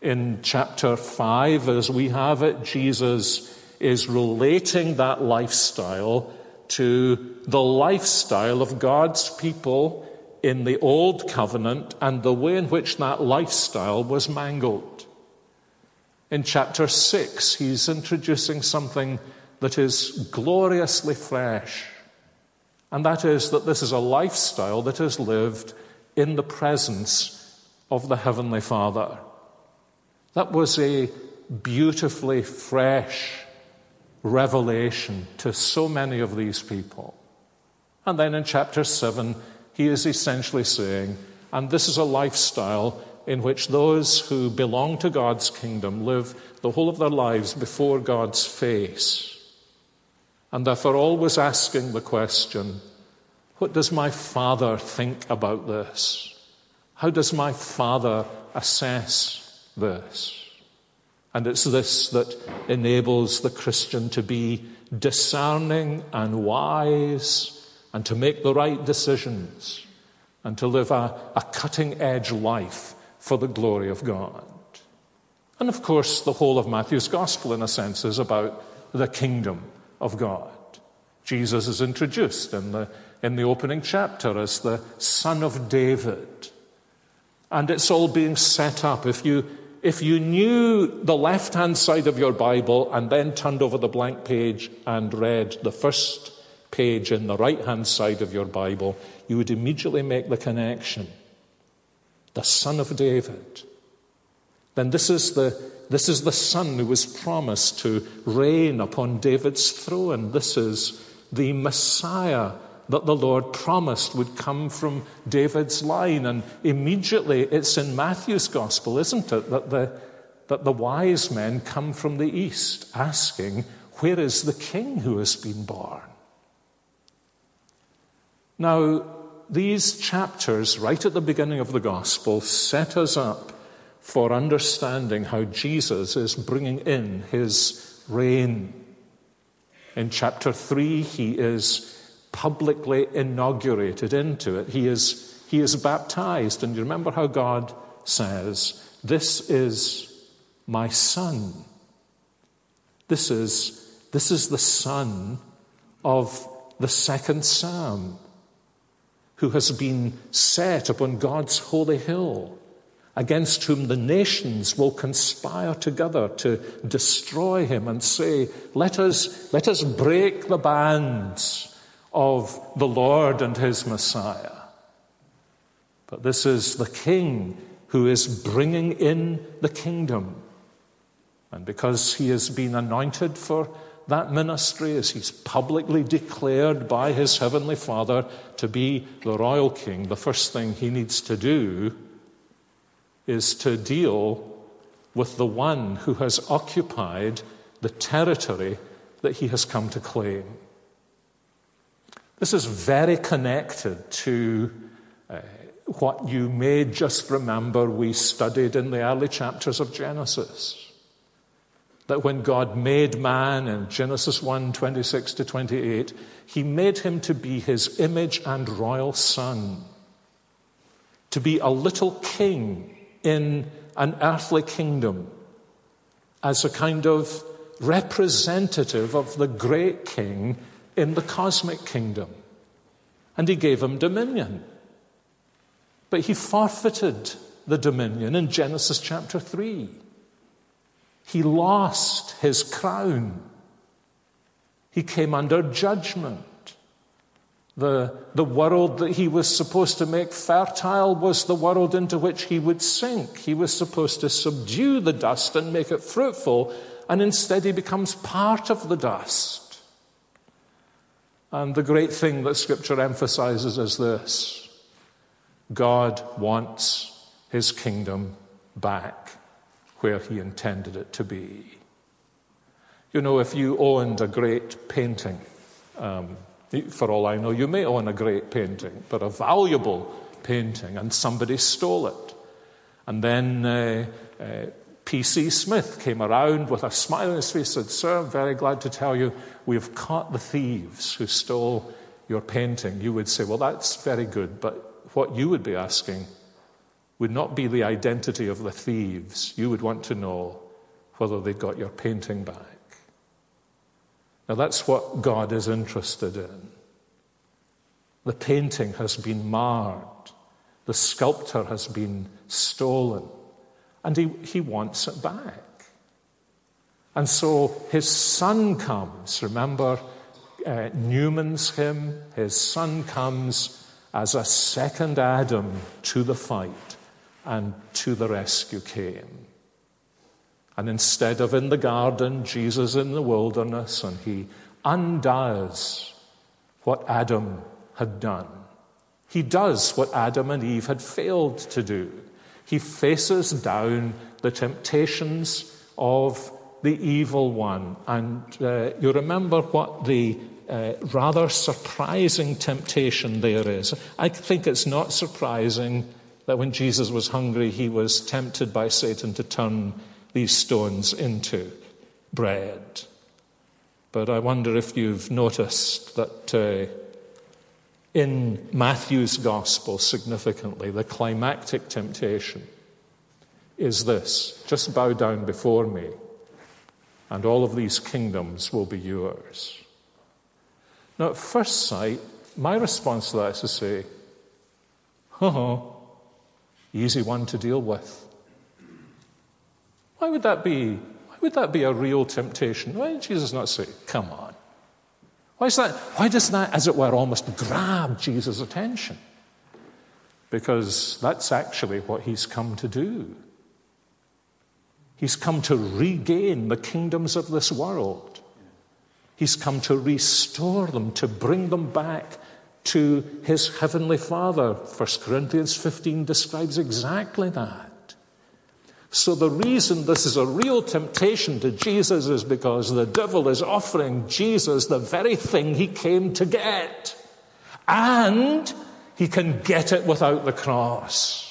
In 0.00 0.38
chapter 0.42 0.96
5, 0.96 1.68
as 1.68 1.90
we 1.90 2.08
have 2.10 2.44
it, 2.44 2.62
Jesus 2.62 3.52
is 3.80 4.08
relating 4.08 4.94
that 4.96 5.20
lifestyle 5.20 6.32
to 6.68 7.34
the 7.46 7.60
lifestyle 7.60 8.62
of 8.62 8.78
God's 8.78 9.28
people 9.30 10.08
in 10.44 10.62
the 10.62 10.78
Old 10.78 11.28
Covenant 11.28 11.96
and 12.00 12.22
the 12.22 12.32
way 12.32 12.56
in 12.56 12.68
which 12.70 12.98
that 12.98 13.20
lifestyle 13.20 14.04
was 14.04 14.28
mangled. 14.28 15.04
In 16.30 16.44
chapter 16.44 16.86
6, 16.86 17.56
he's 17.56 17.88
introducing 17.88 18.62
something 18.62 19.18
that 19.58 19.78
is 19.78 20.28
gloriously 20.30 21.16
fresh. 21.16 21.86
And 22.90 23.04
that 23.04 23.24
is 23.24 23.50
that 23.50 23.66
this 23.66 23.82
is 23.82 23.92
a 23.92 23.98
lifestyle 23.98 24.82
that 24.82 25.00
is 25.00 25.20
lived 25.20 25.74
in 26.16 26.36
the 26.36 26.42
presence 26.42 27.68
of 27.90 28.08
the 28.08 28.16
Heavenly 28.16 28.60
Father. 28.60 29.18
That 30.34 30.52
was 30.52 30.78
a 30.78 31.10
beautifully 31.62 32.42
fresh 32.42 33.32
revelation 34.22 35.26
to 35.38 35.52
so 35.52 35.88
many 35.88 36.20
of 36.20 36.36
these 36.36 36.62
people. 36.62 37.14
And 38.04 38.18
then 38.18 38.34
in 38.34 38.44
chapter 38.44 38.84
7, 38.84 39.34
he 39.74 39.86
is 39.86 40.06
essentially 40.06 40.64
saying, 40.64 41.16
and 41.52 41.70
this 41.70 41.88
is 41.88 41.98
a 41.98 42.04
lifestyle 42.04 43.02
in 43.26 43.42
which 43.42 43.68
those 43.68 44.20
who 44.20 44.50
belong 44.50 44.98
to 44.98 45.10
God's 45.10 45.50
kingdom 45.50 46.04
live 46.04 46.34
the 46.62 46.70
whole 46.70 46.88
of 46.88 46.98
their 46.98 47.10
lives 47.10 47.54
before 47.54 48.00
God's 48.00 48.46
face. 48.46 49.37
And 50.52 50.66
therefore, 50.66 50.96
always 50.96 51.36
asking 51.38 51.92
the 51.92 52.00
question 52.00 52.80
what 53.58 53.72
does 53.72 53.90
my 53.90 54.10
Father 54.10 54.78
think 54.78 55.28
about 55.28 55.66
this? 55.66 56.34
How 56.94 57.10
does 57.10 57.32
my 57.32 57.52
Father 57.52 58.24
assess 58.54 59.68
this? 59.76 60.34
And 61.34 61.46
it's 61.46 61.64
this 61.64 62.08
that 62.10 62.36
enables 62.68 63.40
the 63.40 63.50
Christian 63.50 64.08
to 64.10 64.22
be 64.22 64.64
discerning 64.96 66.04
and 66.12 66.44
wise 66.44 67.54
and 67.92 68.06
to 68.06 68.14
make 68.14 68.42
the 68.42 68.54
right 68.54 68.82
decisions 68.84 69.84
and 70.44 70.56
to 70.58 70.66
live 70.66 70.90
a, 70.90 71.20
a 71.36 71.42
cutting 71.52 72.00
edge 72.00 72.32
life 72.32 72.94
for 73.18 73.38
the 73.38 73.48
glory 73.48 73.90
of 73.90 74.04
God. 74.04 74.44
And 75.60 75.68
of 75.68 75.82
course, 75.82 76.22
the 76.22 76.32
whole 76.32 76.58
of 76.58 76.68
Matthew's 76.68 77.08
gospel, 77.08 77.52
in 77.52 77.62
a 77.62 77.68
sense, 77.68 78.04
is 78.04 78.20
about 78.20 78.64
the 78.92 79.08
kingdom 79.08 79.62
of 80.00 80.16
God. 80.16 80.50
Jesus 81.24 81.68
is 81.68 81.80
introduced 81.80 82.54
in 82.54 82.72
the, 82.72 82.88
in 83.22 83.36
the 83.36 83.42
opening 83.42 83.82
chapter 83.82 84.38
as 84.38 84.60
the 84.60 84.80
son 84.98 85.42
of 85.42 85.68
David. 85.68 86.48
And 87.50 87.70
it's 87.70 87.90
all 87.90 88.08
being 88.08 88.36
set 88.36 88.84
up. 88.84 89.06
If 89.06 89.24
you, 89.24 89.44
if 89.82 90.02
you 90.02 90.20
knew 90.20 91.02
the 91.04 91.16
left 91.16 91.54
hand 91.54 91.76
side 91.76 92.06
of 92.06 92.18
your 92.18 92.32
Bible 92.32 92.92
and 92.92 93.10
then 93.10 93.32
turned 93.32 93.62
over 93.62 93.78
the 93.78 93.88
blank 93.88 94.24
page 94.24 94.70
and 94.86 95.12
read 95.12 95.56
the 95.62 95.72
first 95.72 96.32
page 96.70 97.12
in 97.12 97.26
the 97.26 97.36
right 97.36 97.64
hand 97.64 97.86
side 97.86 98.22
of 98.22 98.32
your 98.32 98.44
Bible, 98.44 98.96
you 99.26 99.36
would 99.36 99.50
immediately 99.50 100.02
make 100.02 100.28
the 100.28 100.36
connection 100.36 101.08
the 102.38 102.44
son 102.44 102.78
of 102.78 102.94
David, 102.94 103.62
then 104.76 104.90
this 104.90 105.10
is 105.10 105.34
the, 105.34 105.60
this 105.90 106.08
is 106.08 106.22
the 106.22 106.32
son 106.32 106.78
who 106.78 106.86
was 106.86 107.06
promised 107.06 107.80
to 107.80 108.06
reign 108.24 108.80
upon 108.80 109.18
David's 109.18 109.70
throne. 109.72 110.32
This 110.32 110.56
is 110.56 111.02
the 111.32 111.52
Messiah 111.52 112.52
that 112.90 113.06
the 113.06 113.16
Lord 113.16 113.52
promised 113.52 114.14
would 114.14 114.36
come 114.36 114.68
from 114.68 115.04
David's 115.28 115.82
line. 115.82 116.26
And 116.26 116.42
immediately 116.62 117.42
it's 117.42 117.78
in 117.78 117.96
Matthew's 117.96 118.48
gospel, 118.48 118.98
isn't 118.98 119.32
it, 119.32 119.50
that 119.50 119.70
the, 119.70 120.00
that 120.48 120.64
the 120.64 120.72
wise 120.72 121.30
men 121.30 121.60
come 121.60 121.92
from 121.92 122.18
the 122.18 122.30
east 122.30 122.90
asking, 122.94 123.64
Where 124.00 124.18
is 124.18 124.42
the 124.42 124.54
king 124.54 124.98
who 124.98 125.18
has 125.18 125.36
been 125.36 125.64
born? 125.64 126.02
Now, 128.58 129.04
these 129.48 129.98
chapters, 129.98 130.78
right 130.78 131.04
at 131.04 131.14
the 131.14 131.20
beginning 131.20 131.60
of 131.60 131.72
the 131.72 131.80
gospel, 131.80 132.40
set 132.40 132.96
us 132.96 133.16
up 133.16 133.52
for 134.08 134.32
understanding 134.32 135.22
how 135.24 135.44
Jesus 135.44 136.16
is 136.16 136.34
bringing 136.34 136.78
in 136.78 137.22
his 137.30 138.02
reign. 138.08 138.72
In 139.96 140.08
chapter 140.08 140.50
3, 140.50 141.02
he 141.02 141.32
is 141.32 141.94
publicly 142.32 143.06
inaugurated 143.12 144.14
into 144.14 144.60
it. 144.60 144.70
He 144.70 144.88
is, 144.88 145.44
he 145.50 145.60
is 145.60 145.76
baptized. 145.76 146.64
And 146.64 146.74
you 146.74 146.80
remember 146.80 147.10
how 147.10 147.26
God 147.26 147.74
says, 148.04 148.82
This 149.04 149.50
is 149.50 150.10
my 150.66 150.88
son. 150.88 151.52
This 153.08 153.30
is, 153.30 153.94
this 154.12 154.30
is 154.30 154.48
the 154.48 154.56
son 154.56 155.36
of 156.02 156.48
the 156.80 156.88
second 156.88 157.44
psalm 157.44 158.18
who 159.36 159.50
has 159.50 159.70
been 159.70 160.14
set 160.30 160.88
upon 160.88 161.18
God's 161.18 161.58
holy 161.58 161.98
hill, 161.98 162.57
against 163.18 163.64
whom 163.64 163.88
the 163.88 163.96
nations 163.96 164.78
will 164.78 164.92
conspire 164.92 165.74
together 165.74 166.28
to 166.28 166.56
destroy 166.86 167.66
him 167.66 167.88
and 167.88 168.00
say, 168.00 168.48
Let 168.74 169.00
us, 169.00 169.52
let 169.52 169.66
us 169.66 169.82
break 169.82 170.46
the 170.46 170.56
bands 170.56 171.76
of 172.12 172.56
the 172.76 172.86
Lord 172.86 173.42
and 173.42 173.56
his 173.56 173.84
Messiah. 173.84 174.52
But 176.06 176.22
this 176.22 176.46
is 176.46 176.76
the 176.76 176.88
King 176.88 177.58
who 177.88 178.06
is 178.06 178.28
bringing 178.28 178.92
in 178.92 179.44
the 179.62 179.68
kingdom. 179.68 180.40
And 181.50 181.64
because 181.64 182.14
he 182.14 182.28
has 182.28 182.48
been 182.48 182.76
anointed 182.76 183.36
for 183.36 183.68
that 184.06 184.30
ministry 184.30 184.96
as 184.96 185.10
he's 185.10 185.32
publicly 185.32 186.04
declared 186.04 186.86
by 186.86 187.10
his 187.10 187.38
heavenly 187.38 187.74
Father 187.74 188.26
to 188.58 188.68
be 188.68 189.08
the 189.24 189.36
royal 189.36 189.70
king, 189.70 190.04
the 190.04 190.16
first 190.16 190.52
thing 190.52 190.74
he 190.74 190.88
needs 190.88 191.20
to 191.22 191.36
do 191.36 191.96
is 193.28 193.54
to 193.54 193.76
deal 193.76 194.42
with 195.14 195.36
the 195.36 195.46
one 195.46 195.96
who 195.96 196.14
has 196.14 196.40
occupied 196.50 197.42
the 197.82 197.90
territory 197.90 198.78
that 199.20 199.36
he 199.36 199.48
has 199.48 199.64
come 199.64 199.88
to 199.90 200.00
claim. 200.00 200.44
This 202.38 202.54
is 202.54 202.64
very 202.64 203.16
connected 203.16 204.10
to 204.10 204.72
uh, 205.28 205.40
what 205.86 206.28
you 206.28 206.48
may 206.48 206.84
just 206.84 207.30
remember 207.30 207.88
we 207.90 208.12
studied 208.12 208.76
in 208.76 208.90
the 208.90 209.02
early 209.02 209.28
chapters 209.28 209.80
of 209.80 209.92
Genesis. 209.92 210.90
That 212.06 212.24
when 212.24 212.42
God 212.42 212.76
made 212.76 213.18
man 213.18 213.68
in 213.68 213.90
Genesis 213.90 214.42
1 214.42 214.72
26 214.72 215.34
to 215.34 215.44
28, 215.44 216.14
he 216.46 216.62
made 216.62 216.98
him 216.98 217.20
to 217.20 217.34
be 217.34 217.60
his 217.60 218.00
image 218.00 218.40
and 218.46 218.68
royal 218.68 219.12
son, 219.12 219.84
to 221.30 221.40
be 221.40 221.58
a 221.58 221.68
little 221.68 222.12
king 222.22 222.97
in 223.28 223.70
an 223.96 224.16
earthly 224.20 224.62
kingdom 224.62 225.30
as 226.42 226.64
a 226.64 226.70
kind 226.70 227.06
of 227.06 227.42
representative 227.80 229.14
of 229.14 229.36
the 229.36 229.46
great 229.46 230.04
king 230.04 230.56
in 230.96 231.14
the 231.14 231.22
cosmic 231.22 231.84
kingdom. 231.84 232.28
And 233.36 233.48
he 233.48 233.56
gave 233.56 233.82
him 233.82 233.98
dominion. 233.98 234.64
But 236.10 236.20
he 236.20 236.34
forfeited 236.34 237.34
the 237.66 237.78
dominion 237.78 238.34
in 238.34 238.50
Genesis 238.50 238.98
chapter 238.98 239.38
3. 239.38 239.88
He 241.26 241.42
lost 241.42 242.40
his 242.40 242.62
crown. 242.62 243.42
He 244.90 245.02
came 245.02 245.34
under 245.34 245.62
judgment. 245.62 246.44
The, 247.78 248.12
the 248.34 248.44
world 248.44 248.98
that 248.98 249.12
he 249.12 249.28
was 249.28 249.56
supposed 249.56 249.98
to 249.98 250.06
make 250.06 250.32
fertile 250.32 251.14
was 251.14 251.44
the 251.44 251.54
world 251.54 251.94
into 251.94 252.18
which 252.18 252.42
he 252.42 252.58
would 252.58 252.82
sink. 252.82 253.38
He 253.38 253.54
was 253.54 253.72
supposed 253.72 254.20
to 254.20 254.28
subdue 254.28 254.98
the 254.98 255.12
dust 255.12 255.54
and 255.54 255.72
make 255.72 255.92
it 255.92 256.02
fruitful, 256.02 256.74
and 257.08 257.22
instead 257.22 257.64
he 257.64 257.70
becomes 257.70 258.16
part 258.16 258.68
of 258.68 258.88
the 258.88 258.96
dust. 258.96 259.80
And 261.52 261.76
the 261.76 261.84
great 261.84 262.12
thing 262.12 262.42
that 262.42 262.56
Scripture 262.56 263.00
emphasizes 263.00 263.78
is 263.78 263.96
this 263.96 264.68
God 265.72 266.20
wants 266.36 267.28
his 267.50 267.70
kingdom 267.70 268.34
back 268.74 269.36
where 270.00 270.18
he 270.18 270.40
intended 270.40 270.96
it 270.96 271.12
to 271.12 271.22
be. 271.22 271.78
You 273.12 273.22
know, 273.22 273.38
if 273.38 273.54
you 273.54 273.78
owned 273.78 274.20
a 274.20 274.26
great 274.26 274.88
painting, 274.88 275.40
um, 275.96 276.36
for 276.90 277.10
all 277.10 277.26
I 277.26 277.36
know, 277.36 277.50
you 277.50 277.66
may 277.66 277.84
own 277.84 278.08
a 278.08 278.12
great 278.12 278.50
painting, 278.50 279.04
but 279.08 279.22
a 279.22 279.30
valuable 279.30 280.14
painting, 280.42 280.96
and 280.96 281.12
somebody 281.12 281.56
stole 281.56 282.06
it. 282.06 282.34
And 283.06 283.24
then 283.24 283.64
uh, 283.64 284.06
uh, 284.38 284.66
P.C. 285.04 285.48
Smith 285.48 286.00
came 286.02 286.20
around 286.20 286.68
with 286.68 286.84
a 286.84 286.90
smile 286.90 287.30
on 287.30 287.36
his 287.36 287.50
face 287.50 287.74
and 287.76 287.86
said, 287.86 287.90
Sir, 287.90 288.18
I'm 288.18 288.30
very 288.30 288.54
glad 288.54 288.82
to 288.82 288.90
tell 288.90 289.16
you 289.16 289.32
we've 289.64 289.94
caught 289.94 290.32
the 290.32 290.38
thieves 290.38 291.14
who 291.14 291.26
stole 291.26 291.92
your 292.28 292.42
painting. 292.42 293.00
You 293.00 293.14
would 293.14 293.28
say, 293.28 293.44
Well, 293.44 293.58
that's 293.58 294.04
very 294.04 294.26
good, 294.26 294.60
but 294.60 294.84
what 295.14 295.34
you 295.34 295.48
would 295.48 295.62
be 295.62 295.74
asking 295.74 296.26
would 297.18 297.30
not 297.30 297.56
be 297.56 297.66
the 297.66 297.82
identity 297.82 298.48
of 298.48 298.62
the 298.62 298.70
thieves. 298.70 299.54
You 299.56 299.70
would 299.70 299.80
want 299.80 300.04
to 300.04 300.14
know 300.14 300.60
whether 301.14 301.40
they 301.40 301.54
got 301.54 301.78
your 301.78 301.88
painting 301.88 302.44
back. 302.44 302.77
Now, 304.48 304.54
that's 304.54 304.88
what 304.88 305.20
God 305.20 305.52
is 305.52 305.68
interested 305.68 306.36
in. 306.36 306.68
The 308.24 308.32
painting 308.32 308.94
has 308.94 309.16
been 309.16 309.50
marred, 309.50 310.04
the 310.86 310.94
sculptor 310.94 311.64
has 311.64 311.86
been 311.86 312.26
stolen, 312.46 313.28
and 314.02 314.16
he, 314.16 314.28
he 314.44 314.60
wants 314.60 315.06
it 315.06 315.22
back. 315.22 315.84
And 317.14 317.28
so 317.28 317.74
his 317.90 318.08
son 318.08 318.76
comes. 318.76 319.42
Remember 319.42 319.98
uh, 320.64 320.90
Newman's 320.94 321.70
hymn? 321.70 322.22
His 322.36 322.56
son 322.58 323.04
comes 323.04 323.86
as 324.14 324.34
a 324.34 324.44
second 324.44 325.18
Adam 325.18 325.80
to 326.02 326.22
the 326.22 326.34
fight, 326.34 326.96
and 327.44 327.74
to 327.94 328.14
the 328.14 328.28
rescue 328.28 328.80
came. 328.80 329.37
And 330.78 330.88
instead 330.88 331.40
of 331.40 331.54
in 331.54 331.70
the 331.70 331.76
garden, 331.76 332.44
Jesus 332.44 332.94
in 332.94 333.10
the 333.10 333.20
wilderness, 333.20 334.04
and 334.04 334.16
he 334.20 334.46
undoes 334.84 336.14
what 336.84 337.02
Adam 337.10 337.62
had 337.96 338.20
done. 338.20 338.46
He 339.28 339.42
does 339.42 339.96
what 339.96 340.14
Adam 340.14 340.52
and 340.52 340.62
Eve 340.62 340.86
had 340.86 341.02
failed 341.02 341.58
to 341.70 341.82
do. 341.82 342.12
He 342.64 342.78
faces 342.78 343.50
down 343.50 344.14
the 344.42 344.52
temptations 344.52 345.64
of 345.98 346.48
the 346.82 346.96
evil 347.04 347.50
one. 347.50 347.96
And 348.06 348.44
uh, 348.62 348.92
you 349.00 349.10
remember 349.10 349.62
what 349.62 350.04
the 350.04 350.38
uh, 350.68 350.92
rather 351.12 351.48
surprising 351.48 352.54
temptation 352.54 353.40
there 353.40 353.66
is. 353.68 353.94
I 354.16 354.28
think 354.28 354.68
it's 354.68 354.86
not 354.86 355.12
surprising 355.12 356.08
that 356.46 356.56
when 356.56 356.70
Jesus 356.70 357.10
was 357.10 357.26
hungry, 357.26 357.70
he 357.70 357.88
was 357.88 358.20
tempted 358.20 358.72
by 358.72 358.86
Satan 358.86 359.34
to 359.34 359.42
turn 359.42 359.92
these 360.32 360.52
stones 360.52 361.12
into 361.12 361.72
bread. 362.32 363.02
But 364.12 364.28
I 364.28 364.38
wonder 364.38 364.76
if 364.76 364.96
you've 364.96 365.30
noticed 365.30 366.16
that 366.16 366.54
uh, 366.54 366.92
in 368.14 368.68
Matthew's 368.72 369.36
gospel, 369.36 369.98
significantly, 369.98 370.90
the 370.90 371.04
climactic 371.04 371.88
temptation 371.88 372.66
is 373.76 374.04
this 374.06 374.62
just 374.66 374.94
bow 374.94 375.12
down 375.12 375.44
before 375.44 375.86
me, 375.86 376.08
and 377.30 377.44
all 377.44 377.64
of 377.64 377.76
these 377.76 377.98
kingdoms 377.98 378.72
will 378.72 378.86
be 378.86 378.98
yours. 378.98 379.78
Now, 381.18 381.30
at 381.30 381.36
first 381.36 381.86
sight, 381.86 382.20
my 382.56 382.76
response 382.76 383.30
to 383.30 383.36
that 383.38 383.50
is 383.52 383.60
to 383.60 383.68
say, 383.68 384.06
oh, 385.40 385.96
easy 386.92 387.22
one 387.22 387.46
to 387.46 387.58
deal 387.58 387.82
with. 387.82 388.24
Why 390.18 390.30
would 390.30 390.42
that 390.42 390.64
be? 390.64 390.94
Why 390.94 391.36
would 391.40 391.54
that 391.54 391.72
be 391.72 391.84
a 391.84 391.92
real 391.92 392.24
temptation? 392.24 392.94
Why 392.94 393.12
did 393.12 393.22
Jesus 393.22 393.52
not 393.52 393.68
say, 393.68 393.86
come 394.06 394.30
on? 394.30 394.54
Why 395.58 395.68
is 395.68 395.76
that? 395.76 395.94
Why 396.16 396.28
does 396.28 396.50
that, 396.50 396.72
as 396.72 396.86
it 396.86 396.94
were, 396.94 397.12
almost 397.12 397.56
grab 397.56 398.18
Jesus' 398.18 398.60
attention? 398.60 399.18
Because 400.50 401.18
that's 401.20 401.52
actually 401.52 402.00
what 402.00 402.22
he's 402.22 402.46
come 402.46 402.76
to 402.76 402.88
do. 402.88 403.34
He's 405.16 405.36
come 405.36 405.62
to 405.62 405.76
regain 405.76 406.68
the 406.68 406.76
kingdoms 406.76 407.34
of 407.34 407.50
this 407.50 407.72
world. 407.72 408.40
He's 409.34 409.56
come 409.56 409.80
to 409.82 409.96
restore 409.96 410.86
them, 410.86 411.12
to 411.12 411.28
bring 411.28 411.70
them 411.70 411.90
back 411.90 412.38
to 412.84 413.24
his 413.42 413.78
heavenly 413.78 414.16
Father. 414.16 414.74
1 414.74 415.08
Corinthians 415.22 415.76
15 415.76 416.24
describes 416.24 416.78
exactly 416.78 417.50
that. 417.50 417.87
So, 419.10 419.34
the 419.34 419.50
reason 419.50 420.04
this 420.04 420.26
is 420.26 420.36
a 420.36 420.44
real 420.46 420.82
temptation 420.82 421.60
to 421.60 421.70
Jesus 421.70 422.26
is 422.26 422.44
because 422.44 422.92
the 422.92 423.06
devil 423.06 423.48
is 423.48 423.62
offering 423.62 424.28
Jesus 424.28 424.86
the 424.86 424.98
very 424.98 425.34
thing 425.34 425.74
he 425.74 425.86
came 425.86 426.34
to 426.34 426.44
get. 426.44 427.16
And 427.86 428.70
he 429.16 429.26
can 429.26 429.60
get 429.62 429.92
it 429.92 430.04
without 430.04 430.44
the 430.44 430.52
cross. 430.52 431.48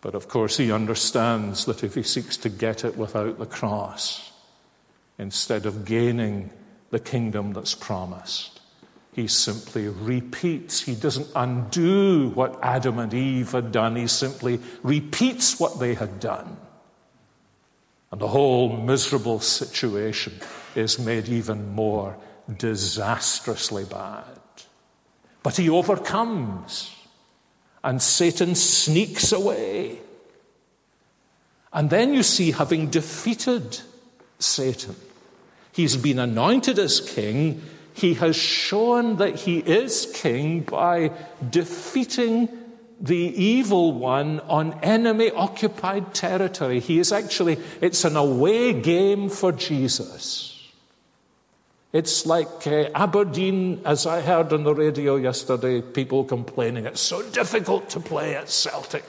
But 0.00 0.14
of 0.14 0.28
course, 0.28 0.56
he 0.56 0.70
understands 0.70 1.64
that 1.64 1.82
if 1.82 1.94
he 1.94 2.02
seeks 2.02 2.36
to 2.38 2.48
get 2.48 2.84
it 2.84 2.96
without 2.96 3.38
the 3.38 3.46
cross, 3.46 4.32
instead 5.18 5.66
of 5.66 5.84
gaining 5.84 6.50
the 6.90 7.00
kingdom 7.00 7.52
that's 7.52 7.74
promised, 7.74 8.55
he 9.16 9.26
simply 9.28 9.88
repeats. 9.88 10.82
He 10.82 10.94
doesn't 10.94 11.28
undo 11.34 12.28
what 12.34 12.62
Adam 12.62 12.98
and 12.98 13.14
Eve 13.14 13.52
had 13.52 13.72
done. 13.72 13.96
He 13.96 14.08
simply 14.08 14.60
repeats 14.82 15.58
what 15.58 15.80
they 15.80 15.94
had 15.94 16.20
done. 16.20 16.58
And 18.12 18.20
the 18.20 18.28
whole 18.28 18.76
miserable 18.76 19.40
situation 19.40 20.34
is 20.74 20.98
made 20.98 21.30
even 21.30 21.74
more 21.74 22.18
disastrously 22.58 23.86
bad. 23.86 24.38
But 25.42 25.56
he 25.56 25.70
overcomes, 25.70 26.94
and 27.82 28.02
Satan 28.02 28.54
sneaks 28.54 29.32
away. 29.32 29.98
And 31.72 31.88
then 31.88 32.12
you 32.12 32.22
see, 32.22 32.50
having 32.50 32.90
defeated 32.90 33.80
Satan, 34.38 34.94
he's 35.72 35.96
been 35.96 36.18
anointed 36.18 36.78
as 36.78 37.00
king 37.00 37.62
he 37.96 38.12
has 38.12 38.36
shown 38.36 39.16
that 39.16 39.36
he 39.36 39.58
is 39.58 40.12
king 40.12 40.60
by 40.60 41.10
defeating 41.48 42.46
the 43.00 43.16
evil 43.16 43.94
one 43.94 44.40
on 44.40 44.78
enemy 44.82 45.30
occupied 45.30 46.12
territory. 46.12 46.80
He 46.80 46.98
is 46.98 47.10
actually, 47.10 47.58
it's 47.80 48.04
an 48.04 48.16
away 48.16 48.74
game 48.74 49.30
for 49.30 49.50
Jesus. 49.50 50.52
It's 51.94 52.26
like 52.26 52.66
uh, 52.66 52.90
Aberdeen, 52.94 53.80
as 53.86 54.04
I 54.04 54.20
heard 54.20 54.52
on 54.52 54.64
the 54.64 54.74
radio 54.74 55.16
yesterday, 55.16 55.80
people 55.80 56.22
complaining, 56.24 56.84
it's 56.84 57.00
so 57.00 57.22
difficult 57.30 57.88
to 57.90 58.00
play 58.00 58.36
at 58.36 58.50
Celtic. 58.50 59.04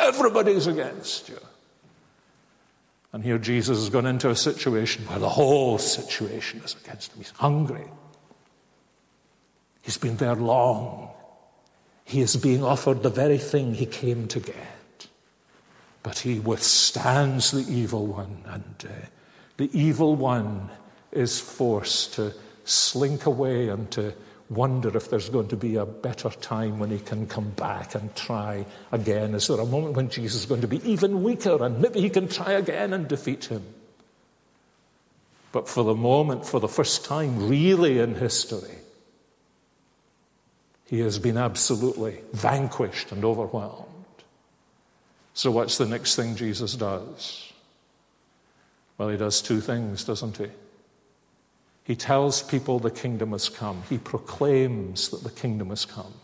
Everybody's 0.00 0.66
against 0.66 1.28
you. 1.28 1.38
And 3.14 3.22
here 3.22 3.38
Jesus 3.38 3.78
has 3.78 3.90
gone 3.90 4.06
into 4.06 4.28
a 4.28 4.34
situation 4.34 5.06
where 5.06 5.20
the 5.20 5.28
whole 5.28 5.78
situation 5.78 6.60
is 6.64 6.74
against 6.84 7.12
him. 7.12 7.18
He's 7.18 7.30
hungry. 7.30 7.86
He's 9.82 9.98
been 9.98 10.16
there 10.16 10.34
long. 10.34 11.10
He 12.02 12.22
is 12.22 12.34
being 12.34 12.64
offered 12.64 13.04
the 13.04 13.10
very 13.10 13.38
thing 13.38 13.72
he 13.72 13.86
came 13.86 14.26
to 14.26 14.40
get. 14.40 15.06
But 16.02 16.18
he 16.18 16.40
withstands 16.40 17.52
the 17.52 17.64
evil 17.72 18.04
one, 18.04 18.42
and 18.46 18.84
uh, 18.84 19.06
the 19.58 19.70
evil 19.72 20.16
one 20.16 20.68
is 21.12 21.38
forced 21.38 22.14
to 22.14 22.34
slink 22.64 23.26
away 23.26 23.68
and 23.68 23.88
to 23.92 24.12
wonder 24.50 24.94
if 24.96 25.10
there's 25.10 25.28
going 25.28 25.48
to 25.48 25.56
be 25.56 25.76
a 25.76 25.86
better 25.86 26.30
time 26.30 26.78
when 26.78 26.90
he 26.90 26.98
can 26.98 27.26
come 27.26 27.50
back 27.50 27.94
and 27.94 28.14
try 28.14 28.66
again. 28.92 29.34
Is 29.34 29.48
there 29.48 29.60
a 29.60 29.66
moment 29.66 29.96
when 29.96 30.10
Jesus 30.10 30.42
is 30.42 30.46
going 30.46 30.60
to 30.60 30.68
be 30.68 30.86
even 30.88 31.22
weaker 31.22 31.62
and 31.64 31.80
maybe 31.80 32.00
he 32.00 32.10
can 32.10 32.28
try 32.28 32.52
again 32.52 32.92
and 32.92 33.08
defeat 33.08 33.46
him? 33.46 33.62
But 35.52 35.68
for 35.68 35.84
the 35.84 35.94
moment, 35.94 36.44
for 36.44 36.60
the 36.60 36.68
first 36.68 37.04
time 37.04 37.48
really 37.48 38.00
in 38.00 38.16
history, 38.16 38.76
he 40.86 41.00
has 41.00 41.18
been 41.18 41.38
absolutely 41.38 42.20
vanquished 42.32 43.12
and 43.12 43.24
overwhelmed. 43.24 43.88
So, 45.32 45.50
what's 45.50 45.78
the 45.78 45.86
next 45.86 46.16
thing 46.16 46.36
Jesus 46.36 46.74
does? 46.74 47.52
Well, 48.98 49.08
he 49.08 49.16
does 49.16 49.40
two 49.42 49.60
things, 49.60 50.04
doesn't 50.04 50.36
he? 50.36 50.48
He 51.84 51.94
tells 51.94 52.42
people 52.42 52.78
the 52.78 52.90
kingdom 52.90 53.32
has 53.32 53.48
come. 53.48 53.82
He 53.88 53.98
proclaims 53.98 55.10
that 55.10 55.22
the 55.22 55.30
kingdom 55.30 55.68
has 55.68 55.84
come. 55.84 56.14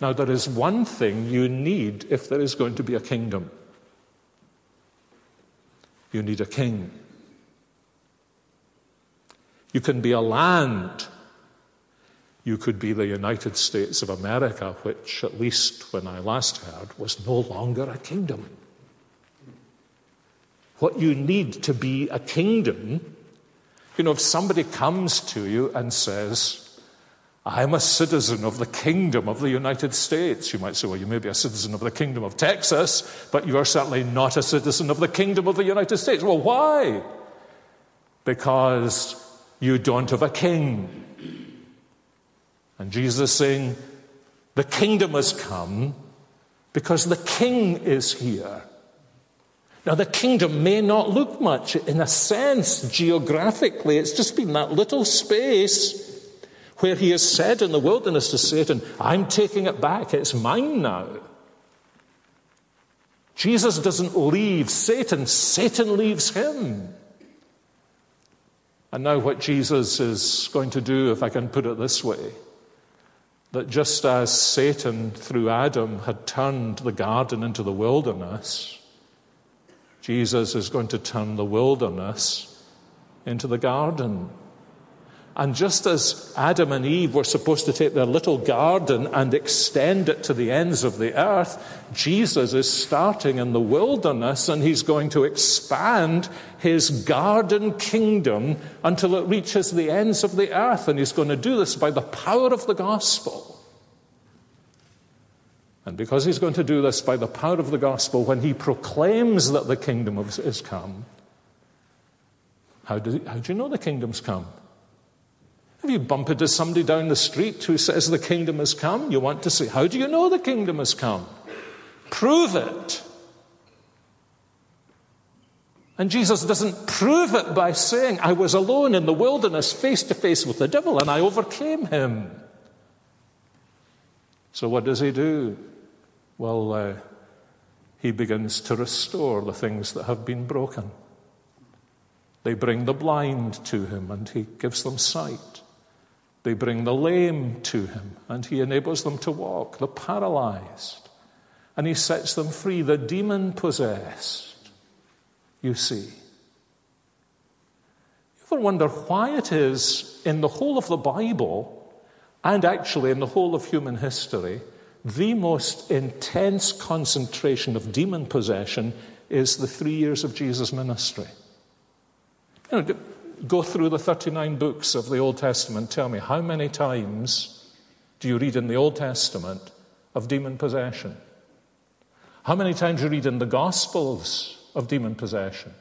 Now, 0.00 0.12
there 0.12 0.30
is 0.30 0.48
one 0.48 0.84
thing 0.84 1.28
you 1.28 1.48
need 1.48 2.06
if 2.10 2.28
there 2.28 2.40
is 2.40 2.54
going 2.54 2.74
to 2.76 2.82
be 2.82 2.94
a 2.94 3.00
kingdom 3.00 3.50
you 6.12 6.22
need 6.22 6.40
a 6.40 6.46
king. 6.46 6.90
You 9.72 9.80
can 9.80 10.00
be 10.00 10.12
a 10.12 10.20
land. 10.20 11.06
You 12.44 12.56
could 12.56 12.78
be 12.78 12.92
the 12.92 13.06
United 13.06 13.56
States 13.56 14.02
of 14.02 14.08
America, 14.08 14.74
which, 14.82 15.22
at 15.22 15.38
least 15.38 15.92
when 15.92 16.06
I 16.06 16.20
last 16.20 16.58
heard, 16.58 16.98
was 16.98 17.26
no 17.26 17.40
longer 17.40 17.88
a 17.90 17.98
kingdom. 17.98 18.48
What 20.78 20.98
you 20.98 21.14
need 21.14 21.62
to 21.64 21.74
be 21.74 22.08
a 22.08 22.18
kingdom 22.18 23.16
you 23.98 24.04
know, 24.04 24.12
if 24.12 24.20
somebody 24.20 24.64
comes 24.64 25.20
to 25.32 25.46
you 25.46 25.72
and 25.74 25.92
says, 25.92 26.80
I'm 27.44 27.74
a 27.74 27.80
citizen 27.80 28.44
of 28.44 28.58
the 28.58 28.66
kingdom 28.66 29.28
of 29.28 29.40
the 29.40 29.48
United 29.48 29.94
States. 29.94 30.52
You 30.52 30.58
might 30.58 30.76
say, 30.76 30.86
well, 30.86 30.98
you 30.98 31.06
may 31.06 31.18
be 31.18 31.28
a 31.28 31.34
citizen 31.34 31.74
of 31.74 31.80
the 31.80 31.90
kingdom 31.90 32.22
of 32.22 32.36
Texas, 32.36 33.28
but 33.32 33.46
you 33.46 33.56
are 33.56 33.64
certainly 33.64 34.04
not 34.04 34.36
a 34.36 34.42
citizen 34.42 34.90
of 34.90 35.00
the 35.00 35.08
kingdom 35.08 35.48
of 35.48 35.56
the 35.56 35.64
United 35.64 35.96
States. 35.96 36.22
Well, 36.22 36.38
why? 36.38 37.02
Because 38.24 39.16
you 39.60 39.78
don't 39.78 40.10
have 40.10 40.22
a 40.22 40.30
king. 40.30 41.04
And 42.78 42.92
Jesus 42.92 43.32
saying, 43.32 43.76
the 44.54 44.64
kingdom 44.64 45.12
has 45.12 45.32
come 45.32 45.94
because 46.72 47.06
the 47.06 47.16
king 47.16 47.78
is 47.78 48.12
here. 48.12 48.62
Now, 49.86 49.94
the 49.94 50.06
kingdom 50.06 50.62
may 50.62 50.80
not 50.80 51.10
look 51.10 51.40
much 51.40 51.76
in 51.76 52.00
a 52.00 52.06
sense 52.06 52.88
geographically, 52.90 53.98
it's 53.98 54.12
just 54.12 54.36
been 54.36 54.52
that 54.52 54.72
little 54.72 55.04
space 55.04 56.04
where 56.78 56.94
he 56.94 57.10
has 57.10 57.28
said 57.28 57.62
in 57.62 57.72
the 57.72 57.78
wilderness 57.78 58.30
to 58.30 58.38
Satan, 58.38 58.82
I'm 59.00 59.26
taking 59.26 59.66
it 59.66 59.80
back, 59.80 60.14
it's 60.14 60.34
mine 60.34 60.82
now. 60.82 61.08
Jesus 63.34 63.78
doesn't 63.78 64.16
leave 64.16 64.68
Satan, 64.68 65.26
Satan 65.26 65.96
leaves 65.96 66.30
him. 66.30 66.94
And 68.90 69.04
now, 69.04 69.18
what 69.18 69.38
Jesus 69.38 70.00
is 70.00 70.48
going 70.52 70.70
to 70.70 70.80
do, 70.80 71.12
if 71.12 71.22
I 71.22 71.28
can 71.28 71.48
put 71.48 71.66
it 71.66 71.78
this 71.78 72.02
way, 72.02 72.32
that 73.52 73.68
just 73.68 74.04
as 74.04 74.32
Satan 74.32 75.10
through 75.10 75.50
Adam 75.50 76.00
had 76.00 76.26
turned 76.26 76.78
the 76.78 76.92
garden 76.92 77.42
into 77.42 77.62
the 77.62 77.72
wilderness, 77.72 78.77
Jesus 80.00 80.54
is 80.54 80.68
going 80.68 80.88
to 80.88 80.98
turn 80.98 81.36
the 81.36 81.44
wilderness 81.44 82.64
into 83.26 83.46
the 83.46 83.58
garden. 83.58 84.30
And 85.38 85.54
just 85.54 85.86
as 85.86 86.34
Adam 86.36 86.72
and 86.72 86.84
Eve 86.84 87.14
were 87.14 87.22
supposed 87.22 87.66
to 87.66 87.72
take 87.72 87.94
their 87.94 88.04
little 88.04 88.38
garden 88.38 89.06
and 89.06 89.32
extend 89.32 90.08
it 90.08 90.24
to 90.24 90.34
the 90.34 90.50
ends 90.50 90.82
of 90.82 90.98
the 90.98 91.14
earth, 91.14 91.86
Jesus 91.92 92.54
is 92.54 92.70
starting 92.70 93.38
in 93.38 93.52
the 93.52 93.60
wilderness 93.60 94.48
and 94.48 94.64
he's 94.64 94.82
going 94.82 95.10
to 95.10 95.22
expand 95.22 96.28
his 96.58 96.90
garden 96.90 97.72
kingdom 97.74 98.56
until 98.82 99.14
it 99.14 99.28
reaches 99.28 99.70
the 99.70 99.90
ends 99.90 100.24
of 100.24 100.34
the 100.34 100.52
earth. 100.52 100.88
And 100.88 100.98
he's 100.98 101.12
going 101.12 101.28
to 101.28 101.36
do 101.36 101.56
this 101.56 101.76
by 101.76 101.92
the 101.92 102.02
power 102.02 102.52
of 102.52 102.66
the 102.66 102.74
gospel. 102.74 103.57
And 105.88 105.96
because 105.96 106.26
he's 106.26 106.38
going 106.38 106.52
to 106.52 106.62
do 106.62 106.82
this 106.82 107.00
by 107.00 107.16
the 107.16 107.26
power 107.26 107.58
of 107.58 107.70
the 107.70 107.78
gospel, 107.78 108.22
when 108.22 108.42
he 108.42 108.52
proclaims 108.52 109.52
that 109.52 109.68
the 109.68 109.76
kingdom 109.76 110.18
is 110.18 110.60
come, 110.60 111.06
how 112.84 112.98
do, 112.98 113.18
how 113.26 113.38
do 113.38 113.50
you 113.50 113.58
know 113.58 113.68
the 113.68 113.78
kingdom's 113.78 114.20
come? 114.20 114.46
Have 115.80 115.90
you 115.90 115.98
bumped 115.98 116.28
into 116.28 116.46
somebody 116.46 116.82
down 116.82 117.08
the 117.08 117.16
street 117.16 117.64
who 117.64 117.78
says 117.78 118.10
the 118.10 118.18
kingdom 118.18 118.58
has 118.58 118.74
come? 118.74 119.10
You 119.10 119.18
want 119.18 119.42
to 119.44 119.50
say, 119.50 119.66
How 119.66 119.86
do 119.86 119.98
you 119.98 120.06
know 120.08 120.28
the 120.28 120.38
kingdom 120.38 120.76
has 120.76 120.92
come? 120.92 121.26
Prove 122.10 122.54
it. 122.54 123.02
And 125.96 126.10
Jesus 126.10 126.44
doesn't 126.44 126.86
prove 126.86 127.34
it 127.34 127.54
by 127.54 127.72
saying, 127.72 128.20
I 128.20 128.34
was 128.34 128.52
alone 128.52 128.94
in 128.94 129.06
the 129.06 129.14
wilderness 129.14 129.72
face 129.72 130.02
to 130.02 130.14
face 130.14 130.44
with 130.44 130.58
the 130.58 130.68
devil 130.68 130.98
and 130.98 131.10
I 131.10 131.20
overcame 131.20 131.86
him. 131.86 132.30
So 134.52 134.68
what 134.68 134.84
does 134.84 135.00
he 135.00 135.12
do? 135.12 135.56
Well, 136.38 136.72
uh, 136.72 136.94
he 137.98 138.12
begins 138.12 138.60
to 138.62 138.76
restore 138.76 139.42
the 139.42 139.52
things 139.52 139.92
that 139.92 140.04
have 140.04 140.24
been 140.24 140.46
broken. 140.46 140.90
They 142.44 142.54
bring 142.54 142.84
the 142.84 142.94
blind 142.94 143.64
to 143.66 143.84
him 143.86 144.10
and 144.10 144.28
he 144.28 144.46
gives 144.58 144.84
them 144.84 144.98
sight. 144.98 145.62
They 146.44 146.54
bring 146.54 146.84
the 146.84 146.94
lame 146.94 147.60
to 147.62 147.86
him 147.86 148.16
and 148.28 148.46
he 148.46 148.60
enables 148.60 149.02
them 149.02 149.18
to 149.18 149.32
walk, 149.32 149.78
the 149.78 149.88
paralyzed, 149.88 151.08
and 151.76 151.86
he 151.86 151.94
sets 151.94 152.34
them 152.34 152.48
free, 152.48 152.82
the 152.82 152.96
demon 152.96 153.52
possessed. 153.52 154.70
You 155.60 155.74
see. 155.74 156.06
You 158.36 158.44
ever 158.52 158.60
wonder 158.60 158.88
why 158.88 159.36
it 159.36 159.50
is 159.50 160.22
in 160.24 160.40
the 160.40 160.48
whole 160.48 160.78
of 160.78 160.86
the 160.86 160.96
Bible, 160.96 161.92
and 162.44 162.64
actually 162.64 163.10
in 163.10 163.18
the 163.18 163.26
whole 163.26 163.56
of 163.56 163.64
human 163.64 163.96
history, 163.96 164.60
the 165.04 165.34
most 165.34 165.90
intense 165.90 166.72
concentration 166.72 167.76
of 167.76 167.92
demon 167.92 168.26
possession 168.26 168.92
is 169.30 169.56
the 169.56 169.66
three 169.66 169.94
years 169.94 170.24
of 170.24 170.34
Jesus' 170.34 170.72
ministry. 170.72 171.26
You 172.72 172.82
know, 172.82 172.96
go 173.46 173.62
through 173.62 173.90
the 173.90 173.98
39 173.98 174.56
books 174.56 174.94
of 174.94 175.08
the 175.08 175.18
Old 175.18 175.38
Testament. 175.38 175.90
Tell 175.90 176.08
me, 176.08 176.18
how 176.18 176.40
many 176.40 176.68
times 176.68 177.72
do 178.20 178.28
you 178.28 178.38
read 178.38 178.56
in 178.56 178.66
the 178.66 178.74
Old 178.74 178.96
Testament 178.96 179.70
of 180.14 180.28
demon 180.28 180.58
possession? 180.58 181.16
How 182.42 182.54
many 182.54 182.74
times 182.74 183.00
do 183.00 183.06
you 183.06 183.10
read 183.10 183.26
in 183.26 183.38
the 183.38 183.46
Gospels 183.46 184.70
of 184.74 184.88
demon 184.88 185.14
possession? 185.14 185.72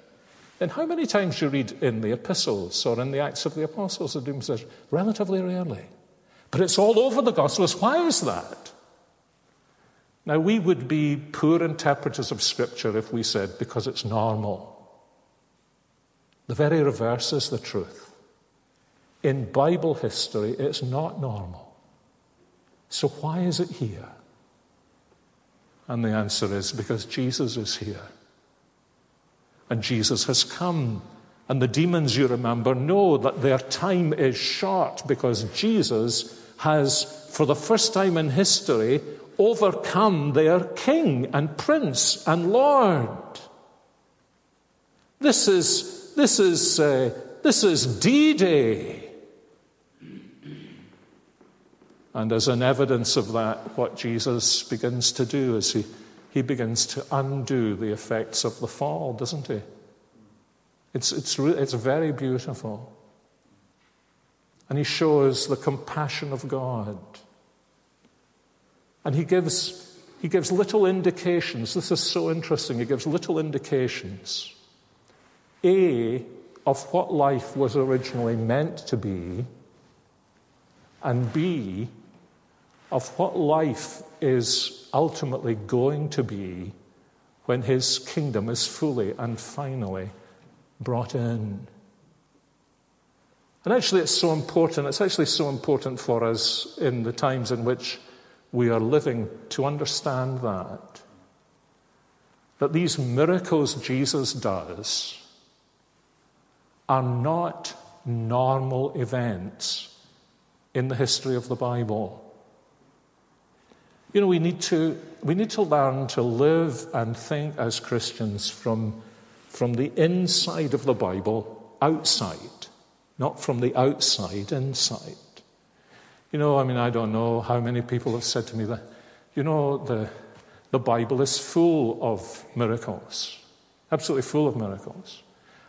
And 0.59 0.71
how 0.71 0.85
many 0.85 1.05
times 1.05 1.39
do 1.39 1.45
you 1.45 1.51
read 1.51 1.71
in 1.81 2.01
the 2.01 2.11
epistles 2.11 2.85
or 2.85 2.99
in 2.99 3.11
the 3.11 3.19
Acts 3.19 3.45
of 3.45 3.55
the 3.55 3.63
Apostles 3.63 4.15
of 4.15 4.25
demon 4.25 4.39
possession? 4.39 4.67
Relatively 4.91 5.41
rarely. 5.41 5.85
But 6.51 6.61
it's 6.61 6.77
all 6.77 6.99
over 6.99 7.21
the 7.21 7.31
Gospels. 7.31 7.75
Why 7.75 8.05
is 8.05 8.21
that? 8.21 8.71
Now, 10.27 10.39
we 10.39 10.59
would 10.59 10.89
be 10.89 11.15
poor 11.31 11.63
interpreters 11.63 12.33
of 12.33 12.43
Scripture 12.43 12.97
if 12.97 13.13
we 13.13 13.23
said 13.23 13.57
because 13.57 13.87
it's 13.87 14.03
normal. 14.03 14.73
The 16.47 16.53
very 16.53 16.83
reverse 16.83 17.31
is 17.31 17.49
the 17.49 17.57
truth. 17.57 18.13
In 19.23 19.49
Bible 19.53 19.93
history, 19.93 20.51
it's 20.51 20.83
not 20.83 21.21
normal. 21.21 21.73
So, 22.89 23.07
why 23.07 23.39
is 23.39 23.61
it 23.61 23.69
here? 23.69 24.09
And 25.87 26.03
the 26.03 26.11
answer 26.11 26.53
is 26.53 26.73
because 26.73 27.05
Jesus 27.05 27.55
is 27.55 27.77
here. 27.77 28.09
And 29.69 29.81
Jesus 29.81 30.25
has 30.25 30.43
come. 30.43 31.03
And 31.47 31.61
the 31.61 31.69
demons, 31.69 32.17
you 32.17 32.27
remember, 32.27 32.75
know 32.75 33.15
that 33.15 33.41
their 33.41 33.59
time 33.59 34.11
is 34.11 34.35
short 34.35 35.03
because 35.07 35.45
Jesus 35.57 36.37
has, 36.57 37.29
for 37.31 37.45
the 37.45 37.55
first 37.55 37.93
time 37.93 38.17
in 38.17 38.29
history, 38.29 38.99
overcome 39.39 40.33
their 40.33 40.61
king 40.61 41.27
and 41.33 41.57
prince 41.57 42.27
and 42.27 42.51
lord. 42.51 43.39
This 45.19 45.47
is, 45.47 46.13
this 46.15 46.39
is, 46.39 46.79
uh, 46.79 47.13
this 47.43 47.63
is 47.63 47.99
D 47.99 48.33
Day. 48.33 49.03
And 52.13 52.31
as 52.31 52.47
an 52.47 52.63
evidence 52.63 53.15
of 53.15 53.33
that, 53.33 53.77
what 53.77 53.95
Jesus 53.95 54.63
begins 54.63 55.11
to 55.13 55.25
do 55.25 55.55
is 55.55 55.73
he, 55.73 55.85
he 56.31 56.41
begins 56.41 56.87
to 56.87 57.05
undo 57.11 57.75
the 57.75 57.91
effects 57.91 58.43
of 58.43 58.59
the 58.59 58.67
fall, 58.67 59.13
doesn't 59.13 59.47
he? 59.47 59.61
It's, 60.95 61.11
it's, 61.11 61.37
it's 61.37 61.73
very 61.73 62.11
beautiful. 62.11 62.91
And 64.67 64.79
he 64.79 64.83
shows 64.83 65.47
the 65.47 65.55
compassion 65.55 66.33
of 66.33 66.47
God. 66.47 66.97
And 69.07 69.15
he 69.15 69.23
gives, 69.23 69.97
he 70.21 70.27
gives 70.27 70.51
little 70.51 70.85
indications. 70.85 71.73
This 71.73 71.91
is 71.91 72.01
so 72.01 72.29
interesting. 72.29 72.77
He 72.77 72.83
gives 72.83 73.07
little 73.07 73.39
indications. 73.39 74.53
A, 75.63 76.25
of 76.65 76.83
what 76.91 77.13
life 77.13 77.55
was 77.55 77.77
originally 77.77 78.35
meant 78.35 78.79
to 78.79 78.97
be, 78.97 79.45
and 81.01 81.31
B, 81.31 81.87
of 82.91 83.07
what 83.17 83.37
life 83.37 84.03
is 84.19 84.89
ultimately 84.93 85.55
going 85.55 86.09
to 86.09 86.21
be 86.21 86.73
when 87.45 87.61
his 87.61 87.99
kingdom 87.99 88.49
is 88.49 88.67
fully 88.67 89.13
and 89.17 89.39
finally 89.39 90.09
brought 90.81 91.15
in. 91.15 91.65
And 93.63 93.73
actually, 93.73 94.01
it's 94.01 94.11
so 94.11 94.33
important. 94.33 94.85
It's 94.85 94.99
actually 94.99 95.27
so 95.27 95.47
important 95.47 95.97
for 95.97 96.25
us 96.25 96.77
in 96.77 97.03
the 97.03 97.13
times 97.13 97.53
in 97.53 97.63
which 97.63 97.99
we 98.51 98.69
are 98.69 98.79
living 98.79 99.29
to 99.49 99.65
understand 99.65 100.41
that. 100.41 101.01
That 102.59 102.73
these 102.73 102.97
miracles 102.97 103.75
Jesus 103.75 104.33
does 104.33 105.23
are 106.89 107.03
not 107.03 107.75
normal 108.05 108.99
events 108.99 109.95
in 110.73 110.87
the 110.87 110.95
history 110.95 111.35
of 111.35 111.49
the 111.49 111.55
Bible. 111.55 112.23
You 114.13 114.21
know, 114.21 114.27
we 114.27 114.39
need 114.39 114.61
to, 114.61 114.99
we 115.21 115.35
need 115.35 115.49
to 115.51 115.61
learn 115.61 116.07
to 116.07 116.21
live 116.21 116.87
and 116.93 117.15
think 117.15 117.57
as 117.57 117.79
Christians 117.79 118.49
from, 118.49 119.01
from 119.49 119.73
the 119.73 119.91
inside 120.01 120.73
of 120.73 120.85
the 120.85 120.93
Bible 120.93 121.75
outside, 121.81 122.67
not 123.19 123.39
from 123.39 123.59
the 123.59 123.75
outside 123.75 124.51
inside. 124.51 125.17
You 126.31 126.39
know, 126.39 126.57
I 126.57 126.63
mean, 126.63 126.77
I 126.77 126.89
don't 126.89 127.11
know 127.11 127.41
how 127.41 127.59
many 127.59 127.81
people 127.81 128.13
have 128.13 128.23
said 128.23 128.47
to 128.47 128.57
me 128.57 128.65
that, 128.65 128.81
you 129.35 129.43
know, 129.43 129.77
the, 129.77 130.09
the 130.71 130.79
Bible 130.79 131.21
is 131.21 131.39
full 131.39 131.99
of 132.01 132.45
miracles, 132.55 133.37
absolutely 133.91 134.23
full 134.23 134.47
of 134.47 134.55
miracles. 134.55 135.23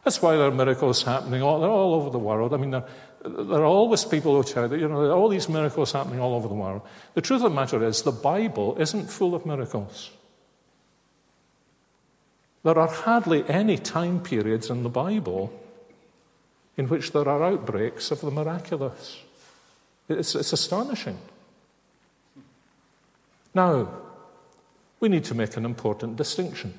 That's 0.05 0.21
why 0.21 0.37
there 0.37 0.47
are 0.47 0.51
miracles 0.51 1.03
happening 1.03 1.42
all, 1.42 1.61
they're 1.61 1.71
all 1.71 1.94
over 1.94 2.11
the 2.11 2.18
world. 2.18 2.55
I 2.55 2.57
mean, 2.57 2.71
there, 2.71 2.85
there 3.25 3.61
are 3.61 3.64
always 3.64 4.05
people 4.05 4.35
who 4.35 4.42
tell 4.42 4.73
you, 4.73 4.81
you 4.81 4.88
know, 4.88 5.03
there 5.03 5.12
are 5.12 5.16
all 5.16 5.29
these 5.29 5.49
miracles 5.49 5.92
happening 5.92 6.21
all 6.21 6.35
over 6.35 6.49
the 6.49 6.55
world. 6.55 6.83
The 7.14 7.21
truth 7.21 7.42
of 7.42 7.51
the 7.51 7.57
matter 7.57 7.85
is, 7.85 8.03
the 8.03 8.12
Bible 8.12 8.77
isn't 8.81 9.11
full 9.11 9.35
of 9.35 9.47
miracles. 9.47 10.11
There 12.64 12.79
are 12.79 12.88
hardly 12.88 13.49
any 13.49 13.79
time 13.79 14.21
periods 14.21 14.71
in 14.71 14.83
the 14.83 14.88
Bible 14.88 15.53
in 16.77 16.88
which 16.88 17.12
there 17.12 17.29
are 17.29 17.42
outbreaks 17.42 18.11
of 18.11 18.21
the 18.21 18.31
miraculous. 18.31 19.18
It's, 20.09 20.35
it's 20.35 20.53
astonishing. 20.53 21.18
Now, 23.55 23.88
we 25.01 25.09
need 25.09 25.25
to 25.25 25.35
make 25.35 25.57
an 25.57 25.64
important 25.64 26.16
distinction. 26.16 26.75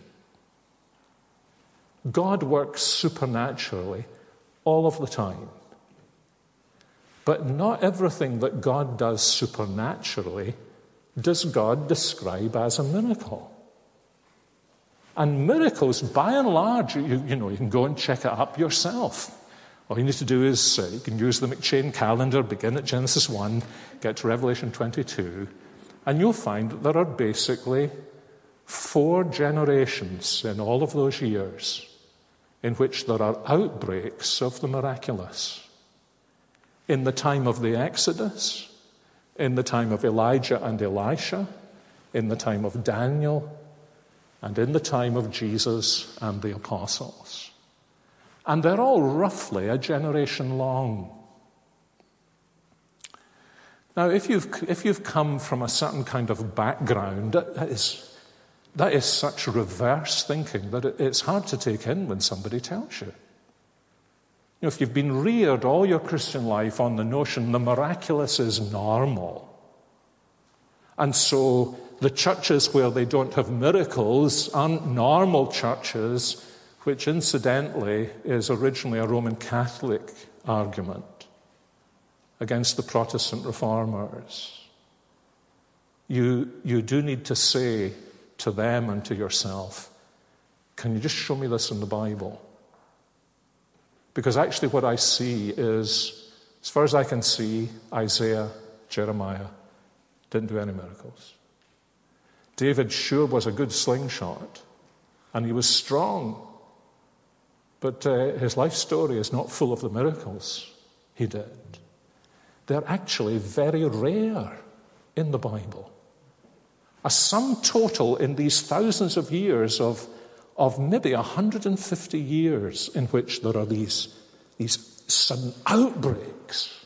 God 2.09 2.43
works 2.43 2.81
supernaturally 2.81 4.05
all 4.63 4.87
of 4.87 4.97
the 4.99 5.07
time. 5.07 5.49
But 7.25 7.45
not 7.45 7.83
everything 7.83 8.39
that 8.39 8.61
God 8.61 8.97
does 8.97 9.21
supernaturally 9.21 10.55
does 11.19 11.45
God 11.45 11.87
describe 11.87 12.55
as 12.55 12.79
a 12.79 12.83
miracle. 12.83 13.53
And 15.15 15.45
miracles, 15.45 16.01
by 16.01 16.33
and 16.33 16.47
large, 16.47 16.95
you, 16.95 17.23
you 17.27 17.35
know, 17.35 17.49
you 17.49 17.57
can 17.57 17.69
go 17.69 17.85
and 17.85 17.97
check 17.97 18.19
it 18.19 18.31
up 18.31 18.57
yourself. 18.57 19.35
All 19.89 19.97
you 19.97 20.03
need 20.03 20.13
to 20.13 20.25
do 20.25 20.43
is 20.43 20.77
uh, 20.77 20.87
you 20.93 20.99
can 20.99 21.17
use 21.17 21.39
the 21.39 21.47
M'Cheyne 21.47 21.91
calendar, 21.91 22.43
begin 22.43 22.77
at 22.77 22.85
Genesis 22.85 23.27
1, 23.27 23.63
get 24.01 24.17
to 24.17 24.27
Revelation 24.27 24.71
22, 24.71 25.47
and 26.05 26.19
you'll 26.19 26.31
find 26.31 26.69
that 26.69 26.83
there 26.83 26.97
are 26.97 27.05
basically 27.05 27.89
four 28.65 29.23
generations 29.23 30.45
in 30.45 30.59
all 30.59 30.83
of 30.83 30.93
those 30.93 31.21
years 31.21 31.87
in 32.61 32.75
which 32.75 33.07
there 33.07 33.21
are 33.21 33.39
outbreaks 33.47 34.41
of 34.43 34.61
the 34.61 34.67
miraculous. 34.67 35.67
In 36.87 37.03
the 37.03 37.11
time 37.11 37.47
of 37.47 37.61
the 37.61 37.75
Exodus, 37.75 38.69
in 39.37 39.55
the 39.55 39.63
time 39.63 39.91
of 39.91 40.05
Elijah 40.05 40.63
and 40.63 40.79
Elisha, 40.81 41.47
in 42.13 42.27
the 42.27 42.35
time 42.35 42.65
of 42.65 42.83
Daniel, 42.83 43.57
and 44.41 44.57
in 44.59 44.71
the 44.71 44.79
time 44.79 45.15
of 45.15 45.31
Jesus 45.31 46.17
and 46.21 46.41
the 46.41 46.55
apostles. 46.55 47.51
And 48.49 48.63
they're 48.63 48.81
all 48.81 49.03
roughly 49.03 49.69
a 49.69 49.77
generation 49.77 50.57
long. 50.57 51.11
Now, 53.95 54.09
if 54.09 54.27
you've, 54.27 54.47
if 54.67 54.83
you've 54.83 55.03
come 55.03 55.37
from 55.37 55.61
a 55.61 55.69
certain 55.69 56.03
kind 56.03 56.31
of 56.31 56.55
background, 56.55 57.33
that 57.33 57.69
is 57.69 58.17
that 58.75 58.93
is 58.93 59.05
such 59.05 59.45
reverse 59.45 60.23
thinking 60.23 60.71
that 60.71 60.85
it's 60.99 61.21
hard 61.21 61.45
to 61.47 61.57
take 61.57 61.85
in 61.85 62.07
when 62.07 62.21
somebody 62.21 62.59
tells 62.59 63.01
you. 63.01 63.07
You 63.07 63.13
know, 64.63 64.67
if 64.67 64.81
you've 64.81 64.95
been 64.95 65.21
reared 65.21 65.63
all 65.63 65.85
your 65.85 65.99
Christian 65.99 66.45
life 66.45 66.79
on 66.79 66.95
the 66.95 67.03
notion 67.03 67.51
the 67.51 67.59
miraculous 67.59 68.39
is 68.39 68.71
normal, 68.71 69.47
and 70.97 71.15
so 71.15 71.77
the 71.99 72.09
churches 72.09 72.73
where 72.73 72.89
they 72.89 73.05
don't 73.05 73.33
have 73.35 73.51
miracles 73.51 74.49
aren't 74.49 74.87
normal 74.87 75.51
churches, 75.51 76.43
which 76.83 77.07
incidentally 77.07 78.09
is 78.23 78.49
originally 78.49 78.99
a 78.99 79.05
Roman 79.05 79.35
Catholic 79.35 80.13
argument 80.45 81.27
against 82.39 82.77
the 82.77 82.83
Protestant 82.83 83.45
reformers. 83.45 84.67
You, 86.07 86.51
you 86.63 86.81
do 86.81 87.01
need 87.01 87.25
to 87.25 87.35
say 87.35 87.93
to 88.39 88.51
them 88.51 88.89
and 88.89 89.03
to 89.05 89.15
yourself, 89.15 89.89
Can 90.75 90.93
you 90.93 90.99
just 90.99 91.15
show 91.15 91.35
me 91.35 91.47
this 91.47 91.71
in 91.71 91.79
the 91.79 91.85
Bible? 91.85 92.41
Because 94.13 94.37
actually, 94.37 94.69
what 94.69 94.83
I 94.83 94.95
see 94.95 95.49
is, 95.49 96.31
as 96.61 96.69
far 96.69 96.83
as 96.83 96.95
I 96.95 97.03
can 97.03 97.21
see, 97.21 97.69
Isaiah, 97.93 98.49
Jeremiah 98.89 99.47
didn't 100.29 100.49
do 100.49 100.57
any 100.59 100.73
miracles. 100.73 101.35
David 102.55 102.91
sure 102.91 103.25
was 103.25 103.45
a 103.45 103.51
good 103.51 103.71
slingshot, 103.71 104.61
and 105.33 105.45
he 105.45 105.51
was 105.51 105.67
strong. 105.67 106.45
But 107.79 108.05
uh, 108.05 108.33
his 108.37 108.57
life 108.57 108.73
story 108.73 109.17
is 109.17 109.31
not 109.31 109.51
full 109.51 109.71
of 109.71 109.81
the 109.81 109.89
miracles 109.89 110.69
he 111.13 111.27
did. 111.27 111.79
They're 112.67 112.87
actually 112.87 113.37
very 113.37 113.85
rare 113.85 114.59
in 115.15 115.31
the 115.31 115.39
Bible 115.39 115.91
a 117.03 117.09
sum 117.09 117.57
total 117.61 118.17
in 118.17 118.35
these 118.35 118.61
thousands 118.61 119.17
of 119.17 119.31
years 119.31 119.79
of, 119.79 120.05
of 120.57 120.79
maybe 120.79 121.13
150 121.13 122.19
years 122.19 122.89
in 122.93 123.05
which 123.07 123.41
there 123.41 123.57
are 123.57 123.65
these, 123.65 124.09
these 124.57 125.03
sudden 125.07 125.53
outbreaks. 125.65 126.85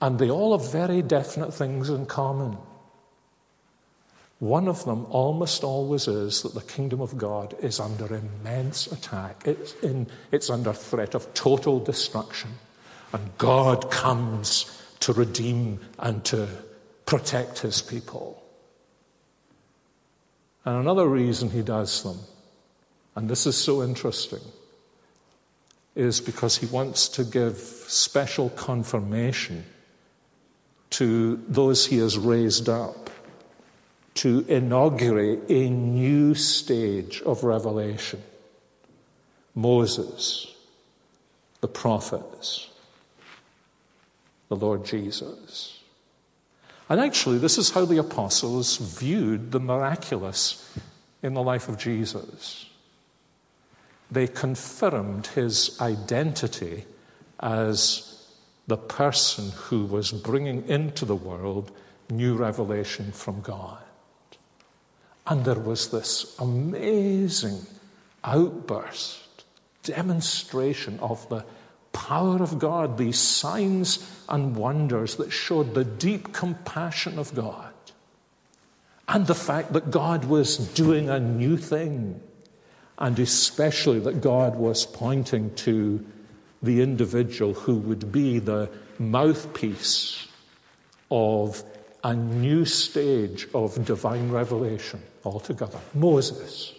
And 0.00 0.18
they 0.18 0.30
all 0.30 0.56
have 0.56 0.72
very 0.72 1.02
definite 1.02 1.52
things 1.52 1.88
in 1.90 2.06
common. 2.06 2.56
One 4.44 4.68
of 4.68 4.84
them 4.84 5.06
almost 5.08 5.64
always 5.64 6.06
is 6.06 6.42
that 6.42 6.52
the 6.52 6.60
kingdom 6.60 7.00
of 7.00 7.16
God 7.16 7.56
is 7.60 7.80
under 7.80 8.14
immense 8.14 8.86
attack. 8.86 9.44
It's, 9.46 9.72
in, 9.76 10.06
it's 10.32 10.50
under 10.50 10.74
threat 10.74 11.14
of 11.14 11.32
total 11.32 11.80
destruction. 11.80 12.50
And 13.14 13.30
God 13.38 13.90
comes 13.90 14.66
to 15.00 15.14
redeem 15.14 15.80
and 15.98 16.22
to 16.26 16.46
protect 17.06 17.60
his 17.60 17.80
people. 17.80 18.42
And 20.66 20.76
another 20.76 21.08
reason 21.08 21.48
he 21.48 21.62
does 21.62 22.02
them, 22.02 22.18
and 23.16 23.30
this 23.30 23.46
is 23.46 23.56
so 23.56 23.82
interesting, 23.82 24.44
is 25.94 26.20
because 26.20 26.58
he 26.58 26.66
wants 26.66 27.08
to 27.08 27.24
give 27.24 27.56
special 27.56 28.50
confirmation 28.50 29.64
to 30.90 31.42
those 31.48 31.86
he 31.86 31.96
has 31.96 32.18
raised 32.18 32.68
up 32.68 33.03
to 34.14 34.44
inaugurate 34.48 35.50
a 35.50 35.68
new 35.68 36.34
stage 36.34 37.20
of 37.22 37.44
revelation. 37.44 38.22
Moses, 39.54 40.52
the 41.60 41.68
prophets, 41.68 42.68
the 44.48 44.56
Lord 44.56 44.84
Jesus. 44.84 45.80
And 46.88 47.00
actually, 47.00 47.38
this 47.38 47.58
is 47.58 47.70
how 47.70 47.84
the 47.84 47.98
apostles 47.98 48.76
viewed 48.76 49.52
the 49.52 49.60
miraculous 49.60 50.76
in 51.22 51.34
the 51.34 51.42
life 51.42 51.68
of 51.68 51.78
Jesus. 51.78 52.66
They 54.10 54.26
confirmed 54.26 55.28
his 55.28 55.80
identity 55.80 56.84
as 57.40 58.26
the 58.66 58.76
person 58.76 59.50
who 59.56 59.86
was 59.86 60.12
bringing 60.12 60.68
into 60.68 61.04
the 61.04 61.16
world 61.16 61.70
new 62.10 62.34
revelation 62.34 63.12
from 63.12 63.40
God. 63.40 63.83
And 65.26 65.44
there 65.44 65.58
was 65.58 65.90
this 65.90 66.36
amazing 66.38 67.66
outburst 68.22 69.44
demonstration 69.82 70.98
of 71.00 71.28
the 71.28 71.44
power 71.92 72.42
of 72.42 72.58
God, 72.58 72.98
these 72.98 73.18
signs 73.18 74.04
and 74.28 74.56
wonders 74.56 75.16
that 75.16 75.30
showed 75.30 75.74
the 75.74 75.84
deep 75.84 76.32
compassion 76.32 77.18
of 77.18 77.34
God. 77.34 77.72
And 79.08 79.26
the 79.26 79.34
fact 79.34 79.72
that 79.74 79.90
God 79.90 80.24
was 80.24 80.56
doing 80.56 81.08
a 81.08 81.20
new 81.20 81.56
thing, 81.56 82.20
and 82.98 83.18
especially 83.18 84.00
that 84.00 84.20
God 84.20 84.56
was 84.56 84.86
pointing 84.86 85.54
to 85.56 86.04
the 86.62 86.80
individual 86.80 87.52
who 87.52 87.76
would 87.76 88.10
be 88.10 88.38
the 88.38 88.70
mouthpiece 88.98 90.26
of 91.10 91.62
a 92.04 92.14
new 92.14 92.66
stage 92.66 93.48
of 93.54 93.82
divine 93.84 94.30
revelation 94.30 95.02
altogether. 95.24 95.80
Moses 95.94 96.74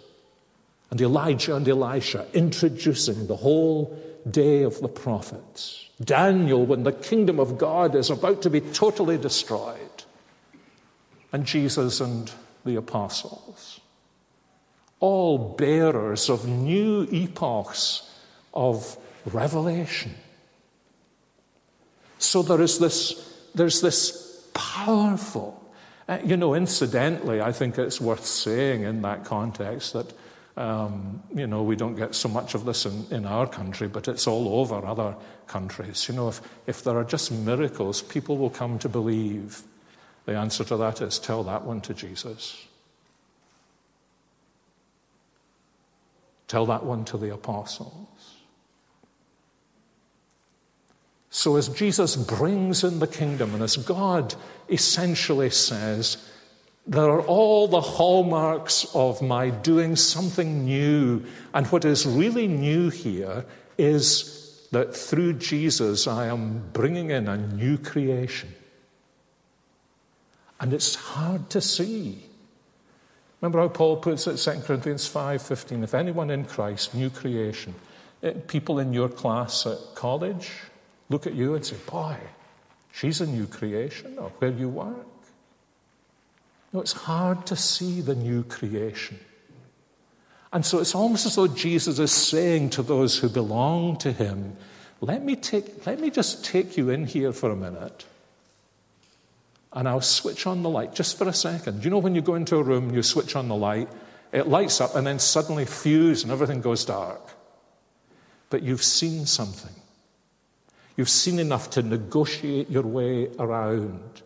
and 0.90 1.00
Elijah 1.00 1.56
and 1.56 1.68
Elisha 1.68 2.26
introducing 2.32 3.26
the 3.26 3.36
whole 3.36 4.00
day 4.30 4.62
of 4.62 4.80
the 4.80 4.88
prophets. 4.88 5.88
Daniel, 6.02 6.64
when 6.64 6.84
the 6.84 6.92
kingdom 6.92 7.40
of 7.40 7.58
God 7.58 7.96
is 7.96 8.08
about 8.08 8.42
to 8.42 8.50
be 8.50 8.60
totally 8.60 9.18
destroyed. 9.18 9.76
And 11.32 11.44
Jesus 11.44 12.00
and 12.00 12.30
the 12.64 12.76
apostles. 12.76 13.80
All 15.00 15.38
bearers 15.56 16.30
of 16.30 16.46
new 16.46 17.06
epochs 17.10 18.08
of 18.54 18.96
revelation. 19.26 20.14
So 22.18 22.42
there 22.42 22.60
is 22.60 22.78
this, 22.78 23.50
there's 23.54 23.80
this 23.80 24.25
powerful, 24.56 25.62
uh, 26.08 26.18
you 26.24 26.36
know, 26.36 26.54
incidentally, 26.54 27.40
I 27.40 27.52
think 27.52 27.78
it's 27.78 28.00
worth 28.00 28.24
saying 28.24 28.82
in 28.82 29.02
that 29.02 29.24
context 29.24 29.92
that, 29.92 30.12
um, 30.56 31.22
you 31.34 31.46
know, 31.46 31.62
we 31.62 31.76
don't 31.76 31.96
get 31.96 32.14
so 32.14 32.28
much 32.28 32.54
of 32.54 32.64
this 32.64 32.86
in, 32.86 33.06
in 33.10 33.26
our 33.26 33.46
country, 33.46 33.88
but 33.88 34.08
it's 34.08 34.26
all 34.26 34.60
over 34.60 34.84
other 34.86 35.14
countries. 35.46 36.08
You 36.08 36.14
know, 36.14 36.28
if, 36.28 36.40
if 36.66 36.82
there 36.82 36.96
are 36.96 37.04
just 37.04 37.30
miracles, 37.30 38.02
people 38.02 38.38
will 38.38 38.50
come 38.50 38.78
to 38.80 38.88
believe. 38.88 39.62
The 40.24 40.36
answer 40.36 40.64
to 40.64 40.76
that 40.78 41.02
is 41.02 41.18
tell 41.18 41.44
that 41.44 41.64
one 41.64 41.80
to 41.82 41.94
Jesus. 41.94 42.66
Tell 46.48 46.66
that 46.66 46.84
one 46.84 47.04
to 47.06 47.18
the 47.18 47.34
apostles. 47.34 48.06
So, 51.36 51.56
as 51.56 51.68
Jesus 51.68 52.16
brings 52.16 52.82
in 52.82 52.98
the 52.98 53.06
kingdom, 53.06 53.52
and 53.52 53.62
as 53.62 53.76
God 53.76 54.34
essentially 54.70 55.50
says, 55.50 56.16
there 56.86 57.10
are 57.10 57.20
all 57.20 57.68
the 57.68 57.82
hallmarks 57.82 58.86
of 58.94 59.20
my 59.20 59.50
doing 59.50 59.96
something 59.96 60.64
new. 60.64 61.26
And 61.52 61.66
what 61.66 61.84
is 61.84 62.06
really 62.06 62.48
new 62.48 62.88
here 62.88 63.44
is 63.76 64.66
that 64.72 64.96
through 64.96 65.34
Jesus, 65.34 66.06
I 66.06 66.28
am 66.28 66.70
bringing 66.72 67.10
in 67.10 67.28
a 67.28 67.36
new 67.36 67.76
creation. 67.76 68.54
And 70.58 70.72
it's 70.72 70.94
hard 70.94 71.50
to 71.50 71.60
see. 71.60 72.24
Remember 73.42 73.58
how 73.58 73.68
Paul 73.68 73.98
puts 73.98 74.26
it, 74.26 74.38
2 74.38 74.62
Corinthians 74.62 75.06
5:15, 75.06 75.84
if 75.84 75.92
anyone 75.92 76.30
in 76.30 76.46
Christ, 76.46 76.94
new 76.94 77.10
creation. 77.10 77.74
Eh, 78.22 78.32
people 78.46 78.78
in 78.78 78.94
your 78.94 79.10
class 79.10 79.66
at 79.66 79.76
college, 79.94 80.50
look 81.08 81.26
at 81.26 81.34
you 81.34 81.54
and 81.54 81.64
say, 81.64 81.76
Boy, 81.90 82.16
she's 82.92 83.20
a 83.20 83.26
new 83.26 83.46
creation, 83.46 84.18
or 84.18 84.30
where 84.38 84.50
you 84.50 84.68
work. 84.68 85.06
No, 86.72 86.80
it's 86.80 86.92
hard 86.92 87.46
to 87.46 87.56
see 87.56 88.00
the 88.00 88.14
new 88.14 88.42
creation. 88.42 89.18
And 90.52 90.64
so 90.64 90.78
it's 90.78 90.94
almost 90.94 91.26
as 91.26 91.36
though 91.36 91.48
Jesus 91.48 91.98
is 91.98 92.12
saying 92.12 92.70
to 92.70 92.82
those 92.82 93.18
who 93.18 93.28
belong 93.28 93.96
to 93.98 94.12
him, 94.12 94.56
let 95.00 95.22
me, 95.22 95.36
take, 95.36 95.86
let 95.86 96.00
me 96.00 96.10
just 96.10 96.44
take 96.44 96.76
you 96.76 96.90
in 96.90 97.06
here 97.06 97.32
for 97.32 97.50
a 97.50 97.56
minute. 97.56 98.06
And 99.72 99.86
I'll 99.88 100.00
switch 100.00 100.46
on 100.46 100.62
the 100.62 100.70
light 100.70 100.94
just 100.94 101.18
for 101.18 101.28
a 101.28 101.32
second. 101.32 101.84
You 101.84 101.90
know, 101.90 101.98
when 101.98 102.14
you 102.14 102.22
go 102.22 102.34
into 102.34 102.56
a 102.56 102.62
room, 102.62 102.94
you 102.94 103.02
switch 103.02 103.36
on 103.36 103.48
the 103.48 103.54
light, 103.54 103.88
it 104.32 104.48
lights 104.48 104.80
up, 104.80 104.94
and 104.94 105.06
then 105.06 105.18
suddenly 105.18 105.66
fuse 105.66 106.22
and 106.22 106.32
everything 106.32 106.62
goes 106.62 106.84
dark. 106.84 107.20
But 108.48 108.62
you've 108.62 108.82
seen 108.82 109.26
something. 109.26 109.74
You've 110.96 111.10
seen 111.10 111.38
enough 111.38 111.70
to 111.70 111.82
negotiate 111.82 112.70
your 112.70 112.82
way 112.82 113.28
around. 113.38 114.22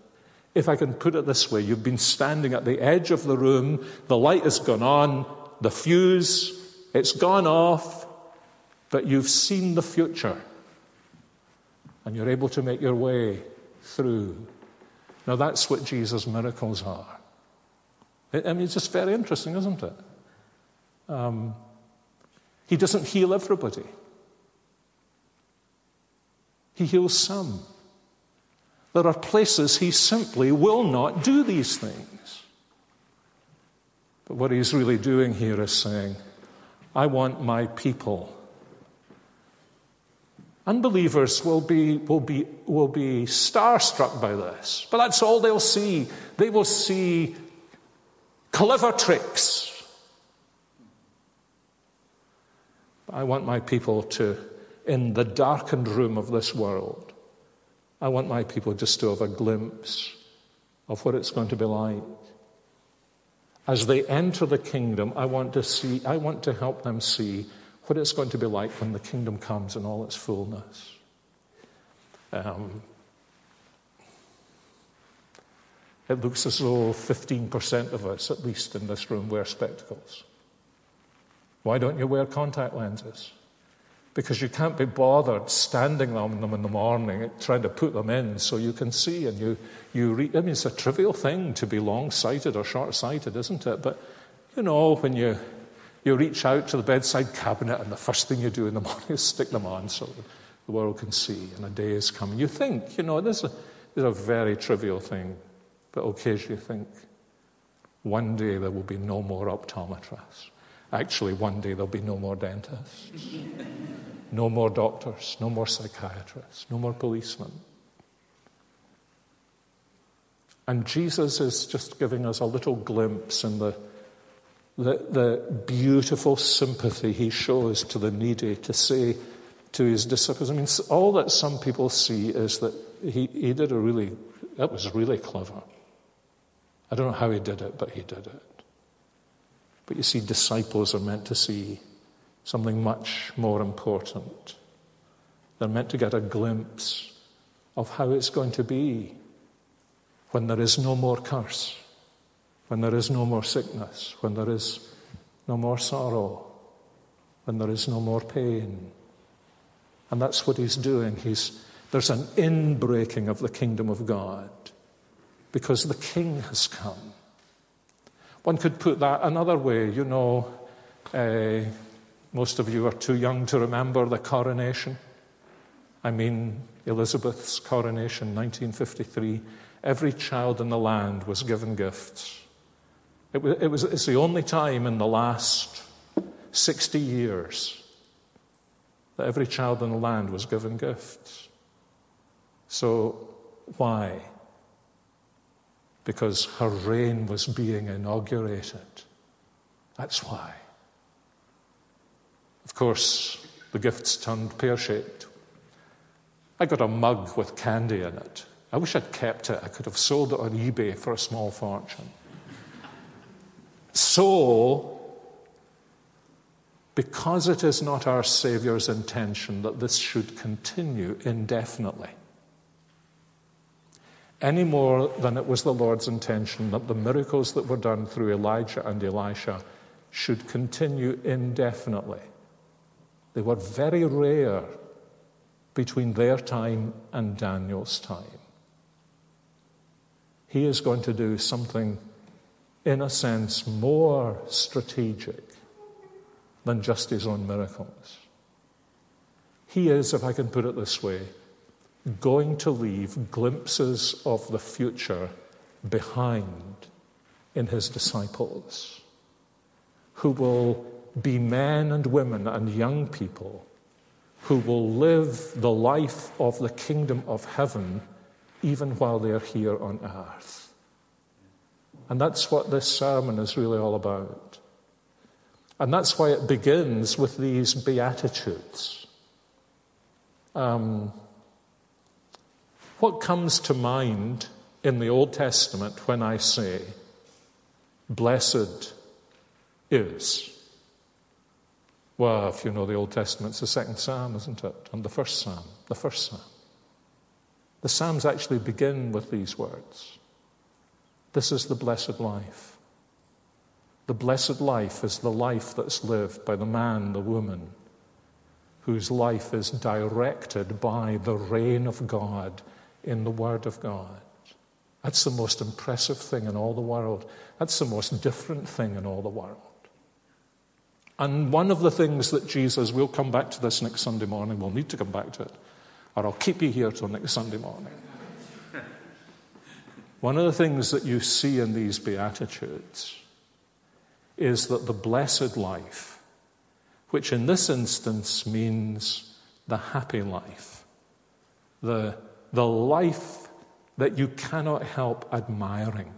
If 0.55 0.69
I 0.69 0.77
can 0.77 0.95
put 0.95 1.15
it 1.15 1.27
this 1.27 1.51
way, 1.51 1.61
you've 1.61 1.83
been 1.83 1.99
standing 1.99 2.55
at 2.55 2.65
the 2.65 2.81
edge 2.81 3.11
of 3.11 3.25
the 3.25 3.37
room, 3.37 3.85
the 4.09 4.17
light 4.17 4.45
has 4.45 4.59
gone 4.59 4.83
on, 4.83 5.27
the 5.61 5.71
fuse, 5.71 6.57
it's 6.93 7.13
gone 7.13 7.47
off, 7.47 8.07
but 8.91 9.07
you've 9.07 9.29
seen 9.29 9.75
the 9.75 9.83
future. 9.83 10.41
And 12.05 12.17
you're 12.17 12.31
able 12.31 12.49
to 12.51 12.63
make 12.63 12.81
your 12.81 12.95
way 12.95 13.43
through. 13.83 14.47
Now, 15.27 15.37
that's 15.37 15.69
what 15.71 15.85
Jesus' 15.85 16.27
miracles 16.27 16.83
are. 16.83 17.19
I 18.33 18.53
mean, 18.53 18.63
it's 18.63 18.75
just 18.75 18.93
very 18.93 19.13
interesting, 19.13 19.57
isn't 19.57 19.83
it? 19.83 19.93
Um, 21.09 21.55
he 22.67 22.77
doesn't 22.77 23.07
heal 23.07 23.35
everybody. 23.35 23.85
He 26.81 26.87
heals 26.87 27.19
some. 27.19 27.61
There 28.95 29.07
are 29.07 29.13
places 29.13 29.77
he 29.77 29.91
simply 29.91 30.51
will 30.51 30.83
not 30.83 31.23
do 31.23 31.45
these 31.45 31.77
things. 31.77 32.43
But 34.25 34.39
what 34.39 34.51
he's 34.51 34.73
really 34.73 34.97
doing 34.97 35.35
here 35.35 35.61
is 35.61 35.73
saying, 35.73 36.17
I 36.97 37.05
want 37.05 37.43
my 37.43 37.67
people. 37.67 38.35
Unbelievers 40.67 41.45
will 41.45 41.61
be, 41.61 41.99
will, 41.99 42.19
be, 42.19 42.47
will 42.65 42.89
be 42.89 43.27
starstruck 43.27 44.19
by 44.19 44.35
this, 44.35 44.87
but 44.91 44.97
that's 44.97 45.23
all 45.23 45.41
they'll 45.41 45.61
see. 45.61 46.09
They 46.39 46.49
will 46.49 46.65
see 46.65 47.37
clever 48.53 48.93
tricks. 48.93 49.87
I 53.13 53.25
want 53.25 53.45
my 53.45 53.61
people 53.61 54.03
to 54.05 54.50
in 54.91 55.15
the 55.15 55.25
darkened 55.25 55.87
room 55.87 56.19
of 56.19 56.33
this 56.33 56.53
world. 56.53 57.13
I 58.01 58.09
want 58.09 58.27
my 58.27 58.43
people 58.43 58.75
just 58.75 58.99
to 58.99 59.11
have 59.11 59.21
a 59.21 59.29
glimpse 59.29 60.13
of 60.89 61.05
what 61.05 61.15
it's 61.15 61.31
going 61.31 61.47
to 61.49 61.57
be 61.57 61.65
like. 61.65 62.03
As 63.69 63.87
they 63.87 64.05
enter 64.07 64.47
the 64.47 64.59
kingdom, 64.59 65.13
I 65.15 65.27
want 65.27 65.53
to 65.53 65.63
see, 65.63 66.03
I 66.05 66.17
want 66.17 66.43
to 66.43 66.53
help 66.53 66.83
them 66.83 67.01
see 67.01 67.47
what 67.87 67.99
it's 67.99 68.11
going 68.11 68.31
to 68.31 68.39
be 68.39 68.47
like 68.47 68.73
when 68.81 68.91
the 68.91 68.99
kingdom 68.99 69.39
comes 69.39 69.77
in 69.77 69.87
all 69.87 70.03
its 70.03 70.17
fullness. 70.17 70.97
Um, 72.33 72.83
it 76.09 76.21
looks 76.21 76.47
as 76.47 76.59
though 76.59 76.93
15% 76.93 77.93
of 77.93 78.07
us, 78.07 78.29
at 78.33 78.45
least 78.45 78.75
in 78.75 78.89
this 78.89 79.09
room, 79.09 79.29
wear 79.29 79.45
spectacles. 79.45 80.25
Why 81.63 81.79
don't 81.79 81.97
you 81.97 82.09
wear 82.09 82.27
contact 82.27 82.75
lenses? 82.75 83.31
Because 84.15 84.43
you 84.43 84.49
can't 84.49 84.77
be 84.77 84.85
bothered 84.85 85.49
standing 85.49 86.17
on 86.17 86.41
them 86.41 86.53
in 86.53 86.63
the 86.63 86.69
morning 86.69 87.31
trying 87.39 87.63
to 87.63 87.69
put 87.69 87.93
them 87.93 88.11
in 88.11 88.39
so 88.39 88.57
you 88.57 88.73
can 88.73 88.91
see 88.91 89.27
and 89.27 89.39
you, 89.39 89.57
you 89.93 90.13
read. 90.13 90.35
I 90.35 90.41
mean, 90.41 90.51
it's 90.51 90.67
a 90.67 90.71
trivial 90.71 91.13
thing 91.13 91.55
to 91.55 91.67
be 91.67 91.79
long 91.79 92.11
sighted 92.11 92.57
or 92.57 92.65
short 92.65 92.95
sighted, 92.95 93.37
isn't 93.37 93.67
it? 93.67 93.83
But 93.83 94.03
you 94.57 94.63
know, 94.63 94.97
when 94.97 95.15
you, 95.15 95.39
you 96.05 96.17
reach 96.17 96.45
out 96.45 96.67
to 96.69 96.77
the 96.77 96.83
bedside 96.83 97.33
cabinet 97.35 97.81
and 97.81 97.93
the 97.93 97.97
first 97.97 98.29
thing 98.29 98.41
you 98.41 98.51
do 98.51 98.67
in 98.67 98.75
the 98.75 98.81
morning 98.81 99.07
is 99.09 99.23
stick 99.23 99.51
them 99.51 99.67
on 99.67 99.89
so 99.89 100.09
the 100.67 100.73
world 100.73 100.99
can 100.99 101.13
see 101.13 101.49
and 101.57 101.65
a 101.65 101.71
day 101.71 101.93
is 101.93 102.11
coming. 102.11 102.39
You 102.39 102.49
think, 102.49 102.99
you 102.99 103.05
know, 103.05 103.21
this 103.21 103.39
is 103.39 103.45
a, 103.45 103.49
this 103.49 103.99
is 103.99 104.05
a 104.05 104.11
very 104.11 104.57
trivial 104.57 104.99
thing, 104.99 105.37
but 105.93 106.03
occasionally 106.03 106.57
you 106.57 106.61
think, 106.61 106.89
one 108.03 108.35
day 108.35 108.57
there 108.57 108.71
will 108.71 108.83
be 108.83 108.97
no 108.97 109.23
more 109.23 109.47
optometrists. 109.47 110.51
Actually, 110.93 111.35
one 111.35 111.61
day 111.61 111.73
there'll 111.73 111.87
be 111.87 112.01
no 112.01 112.17
more 112.17 112.35
dentists, 112.35 113.13
no 114.33 114.51
more 114.51 114.69
doctors, 114.69 115.37
no 115.41 115.49
more 115.49 115.67
psychiatrists, 115.67 116.67
no 116.71 116.79
more 116.79 116.93
policemen. 116.93 117.53
And 120.67 120.85
Jesus 120.87 121.41
is 121.41 121.67
just 121.67 121.99
giving 121.99 122.27
us 122.27 122.41
a 122.41 122.45
little 122.45 122.77
glimpse 122.77 123.45
in 123.45 123.59
the, 123.59 123.75
the, 124.79 125.05
the 125.11 125.63
beautiful 125.67 126.37
sympathy 126.37 127.13
he 127.13 127.31
shows 127.31 127.83
to 127.85 127.99
the 127.99 128.11
needy 128.11 128.57
to 128.57 128.73
say 128.73 129.17
to 129.73 129.85
his 129.85 130.07
disciples. 130.07 130.51
I 130.51 130.55
mean, 130.55 130.67
all 130.89 131.13
that 131.13 131.31
some 131.31 131.59
people 131.59 131.89
see 131.89 132.31
is 132.31 132.59
that 132.59 132.75
he, 133.03 133.27
he 133.33 133.53
did 133.53 133.73
a 133.73 133.79
really, 133.79 134.17
that 134.57 134.73
was 134.73 134.93
really 134.95 135.19
clever. 135.19 135.63
I 136.91 136.97
don't 136.97 137.07
know 137.07 137.19
how 137.19 137.31
he 137.31 137.39
did 137.39 137.63
it, 137.63 137.79
but 137.79 137.91
he 137.91 138.03
did 138.03 138.27
it. 138.27 138.43
But 139.91 139.97
you 139.97 140.05
see, 140.05 140.21
disciples 140.21 140.95
are 140.95 141.01
meant 141.01 141.25
to 141.25 141.35
see 141.35 141.81
something 142.45 142.81
much 142.81 143.33
more 143.37 143.61
important. 143.61 144.55
They're 145.59 145.67
meant 145.67 145.91
to 145.91 145.99
get 145.99 146.15
a 146.15 146.21
glimpse 146.21 147.13
of 147.77 147.91
how 147.91 148.13
it's 148.13 148.31
going 148.31 148.53
to 148.53 148.63
be 148.63 149.17
when 150.31 150.47
there 150.47 150.61
is 150.61 150.79
no 150.79 150.95
more 150.95 151.17
curse, 151.17 151.77
when 152.69 152.83
there 152.83 152.95
is 152.95 153.11
no 153.11 153.27
more 153.27 153.43
sickness, 153.43 154.15
when 154.21 154.35
there 154.35 154.49
is 154.49 154.79
no 155.49 155.57
more 155.57 155.77
sorrow, 155.77 156.47
when 157.45 157.59
there 157.59 157.71
is 157.71 157.89
no 157.89 157.99
more 157.99 158.21
pain. 158.21 158.93
And 160.13 160.23
that's 160.23 160.47
what 160.47 160.57
he's 160.57 160.77
doing. 160.77 161.17
He's, 161.17 161.65
there's 161.91 162.11
an 162.11 162.23
inbreaking 162.37 163.29
of 163.29 163.41
the 163.41 163.49
kingdom 163.49 163.89
of 163.89 164.07
God 164.07 164.51
because 165.51 165.83
the 165.83 165.97
king 165.97 166.43
has 166.43 166.69
come. 166.69 167.10
One 168.43 168.57
could 168.57 168.79
put 168.79 169.01
that 169.01 169.21
another 169.23 169.59
way. 169.59 169.91
You 169.91 170.05
know, 170.05 170.53
uh, 171.13 171.61
most 172.33 172.59
of 172.59 172.73
you 172.73 172.87
are 172.87 172.93
too 172.93 173.17
young 173.17 173.47
to 173.47 173.59
remember 173.59 174.07
the 174.07 174.19
coronation. 174.19 174.97
I 176.03 176.11
mean, 176.11 176.63
Elizabeth's 176.87 177.59
coronation, 177.61 178.35
1953. 178.35 179.41
Every 179.85 180.13
child 180.13 180.61
in 180.61 180.69
the 180.69 180.79
land 180.79 181.25
was 181.25 181.43
given 181.43 181.75
gifts. 181.75 182.41
It 183.33 183.43
was, 183.43 183.57
it 183.61 183.67
was, 183.69 183.85
it's 183.85 184.07
the 184.07 184.17
only 184.17 184.43
time 184.43 184.87
in 184.87 184.99
the 184.99 185.07
last 185.07 185.83
60 186.53 186.99
years 186.99 187.83
that 189.17 189.27
every 189.27 189.47
child 189.47 189.83
in 189.83 189.91
the 189.91 189.97
land 189.97 190.31
was 190.31 190.47
given 190.47 190.77
gifts. 190.77 191.49
So, 192.69 193.29
why? 193.77 194.21
Because 196.05 196.47
her 196.57 196.69
reign 196.69 197.27
was 197.27 197.47
being 197.47 197.89
inaugurated. 197.89 198.81
That's 199.97 200.25
why. 200.25 200.55
Of 202.65 202.75
course, 202.75 203.47
the 203.73 203.79
gifts 203.79 204.17
turned 204.17 204.57
pear 204.59 204.77
shaped. 204.77 205.27
I 206.59 206.67
got 206.67 206.81
a 206.81 206.89
mug 206.89 207.37
with 207.37 207.57
candy 207.57 208.03
in 208.03 208.17
it. 208.17 208.45
I 208.73 208.77
wish 208.77 208.95
I'd 208.95 209.13
kept 209.13 209.51
it. 209.51 209.59
I 209.63 209.69
could 209.69 209.87
have 209.87 209.97
sold 209.97 210.33
it 210.33 210.41
on 210.41 210.51
eBay 210.51 210.97
for 210.97 211.13
a 211.13 211.19
small 211.19 211.51
fortune. 211.51 212.09
So, 213.93 215.01
because 216.95 217.49
it 217.49 217.65
is 217.65 217.83
not 217.83 218.07
our 218.07 218.23
Saviour's 218.23 218.89
intention 218.89 219.63
that 219.63 219.81
this 219.81 219.97
should 219.97 220.37
continue 220.37 221.19
indefinitely, 221.25 222.11
any 224.41 224.65
more 224.65 225.09
than 225.19 225.37
it 225.37 225.47
was 225.47 225.63
the 225.63 225.75
Lord's 225.75 226.09
intention 226.09 226.71
that 226.71 226.89
the 226.89 226.95
miracles 226.95 227.53
that 227.53 227.67
were 227.67 227.77
done 227.77 228.07
through 228.07 228.33
Elijah 228.33 228.87
and 228.87 229.03
Elisha 229.03 229.63
should 230.11 230.49
continue 230.49 231.21
indefinitely. 231.25 232.21
They 233.35 233.43
were 233.43 233.57
very 233.57 234.05
rare 234.05 234.65
between 235.75 236.15
their 236.15 236.39
time 236.39 236.95
and 237.13 237.37
Daniel's 237.37 238.01
time. 238.01 238.25
He 240.49 240.65
is 240.65 240.81
going 240.81 241.03
to 241.03 241.13
do 241.13 241.39
something, 241.39 241.99
in 242.85 243.03
a 243.03 243.11
sense, 243.11 243.67
more 243.67 244.43
strategic 244.49 245.45
than 246.65 246.83
just 246.83 247.11
his 247.11 247.27
own 247.27 247.47
miracles. 247.47 248.19
He 249.69 249.91
is, 249.91 250.13
if 250.13 250.25
I 250.25 250.33
can 250.33 250.49
put 250.49 250.65
it 250.65 250.75
this 250.75 251.03
way, 251.03 251.21
going 252.21 252.57
to 252.59 252.71
leave 252.71 253.31
glimpses 253.31 254.23
of 254.25 254.47
the 254.49 254.59
future 254.59 255.31
behind 255.89 256.87
in 257.55 257.67
his 257.67 257.89
disciples, 257.89 259.01
who 260.15 260.31
will 260.31 260.87
be 261.21 261.39
men 261.39 261.93
and 261.93 262.07
women 262.07 262.47
and 262.47 262.69
young 262.71 263.07
people 263.07 263.67
who 264.43 264.57
will 264.57 264.91
live 264.91 265.53
the 265.61 265.71
life 265.71 266.31
of 266.41 266.59
the 266.59 266.71
kingdom 266.71 267.23
of 267.27 267.45
heaven 267.45 268.01
even 268.63 268.91
while 268.97 269.19
they're 269.19 269.39
here 269.39 269.81
on 269.83 270.01
earth. 270.03 270.73
And 272.09 272.21
that's 272.21 272.51
what 272.51 272.71
this 272.71 272.87
sermon 272.87 273.39
is 273.39 273.57
really 273.57 273.79
all 273.79 273.95
about. 273.95 274.59
And 275.79 275.93
that's 275.95 276.19
why 276.19 276.31
it 276.31 276.47
begins 276.47 277.17
with 277.17 277.39
these 277.39 277.75
Beatitudes. 277.75 279.07
Um, 280.55 281.13
what 283.01 283.21
comes 283.21 283.59
to 283.61 283.75
mind 283.75 284.47
in 284.83 284.99
the 284.99 285.09
Old 285.09 285.33
Testament 285.33 286.07
when 286.07 286.23
I 286.23 286.37
say, 286.37 286.83
blessed 288.09 288.93
is? 289.91 290.51
Well, 292.19 292.49
if 292.49 292.65
you 292.65 292.71
know 292.71 292.85
the 292.85 292.95
Old 292.95 293.13
Testament, 293.13 293.53
it's 293.53 293.61
the 293.61 293.67
second 293.67 293.99
psalm, 293.99 294.37
isn't 294.37 294.63
it? 294.63 294.91
And 294.93 295.03
the 295.03 295.09
first 295.09 295.41
psalm, 295.41 295.65
the 295.89 295.95
first 295.95 296.27
psalm. 296.27 296.43
The 297.81 297.89
psalms 297.89 298.27
actually 298.27 298.59
begin 298.59 299.11
with 299.13 299.31
these 299.31 299.57
words 299.57 300.19
This 301.33 301.51
is 301.51 301.67
the 301.67 301.75
blessed 301.75 302.21
life. 302.21 302.77
The 304.07 304.15
blessed 304.15 304.61
life 304.61 305.05
is 305.05 305.21
the 305.21 305.31
life 305.31 305.75
that's 305.75 306.05
lived 306.05 306.45
by 306.45 306.57
the 306.57 306.67
man, 306.67 307.13
the 307.13 307.21
woman, 307.21 307.71
whose 308.83 309.11
life 309.11 309.55
is 309.55 309.71
directed 309.71 310.81
by 310.81 311.19
the 311.23 311.37
reign 311.37 311.87
of 311.87 312.07
God 312.07 312.61
in 313.05 313.25
the 313.25 313.31
Word 313.31 313.67
of 313.67 313.81
God. 313.81 314.21
That's 315.03 315.25
the 315.25 315.31
most 315.31 315.61
impressive 315.61 316.19
thing 316.19 316.45
in 316.45 316.57
all 316.57 316.75
the 316.75 316.81
world. 316.81 317.29
That's 317.59 317.79
the 317.79 317.87
most 317.87 318.23
different 318.23 318.69
thing 318.69 318.97
in 318.97 319.07
all 319.07 319.23
the 319.23 319.29
world. 319.29 319.57
And 321.19 321.53
one 321.53 321.71
of 321.71 321.81
the 321.81 321.91
things 321.91 322.31
that 322.31 322.49
Jesus, 322.49 322.93
we'll 322.93 323.09
come 323.09 323.31
back 323.31 323.51
to 323.53 323.61
this 323.61 323.83
next 323.83 324.01
Sunday 324.01 324.27
morning, 324.27 324.59
we'll 324.59 324.71
need 324.71 324.89
to 324.89 324.97
come 324.97 325.11
back 325.11 325.33
to 325.33 325.43
it, 325.43 325.53
or 326.17 326.25
I'll 326.25 326.33
keep 326.33 326.63
you 326.63 326.71
here 326.71 326.91
till 326.91 327.09
next 327.09 327.33
Sunday 327.33 327.59
morning. 327.59 327.93
One 330.21 330.39
of 330.39 330.47
the 330.47 330.53
things 330.53 330.91
that 330.93 331.05
you 331.05 331.21
see 331.21 331.61
in 331.61 331.75
these 331.75 331.99
Beatitudes 331.99 333.17
is 334.39 334.69
that 334.69 334.87
the 334.87 334.95
blessed 334.95 335.59
life, 335.59 336.21
which 337.11 337.35
in 337.35 337.45
this 337.45 337.69
instance 337.69 338.47
means 338.47 339.35
the 339.69 339.77
happy 339.77 340.23
life, 340.23 340.85
the, 341.83 342.17
the 342.53 342.67
life 342.67 343.49
that 343.99 344.19
you 344.19 344.29
cannot 344.29 344.83
help 344.83 345.29
admiring, 345.33 346.13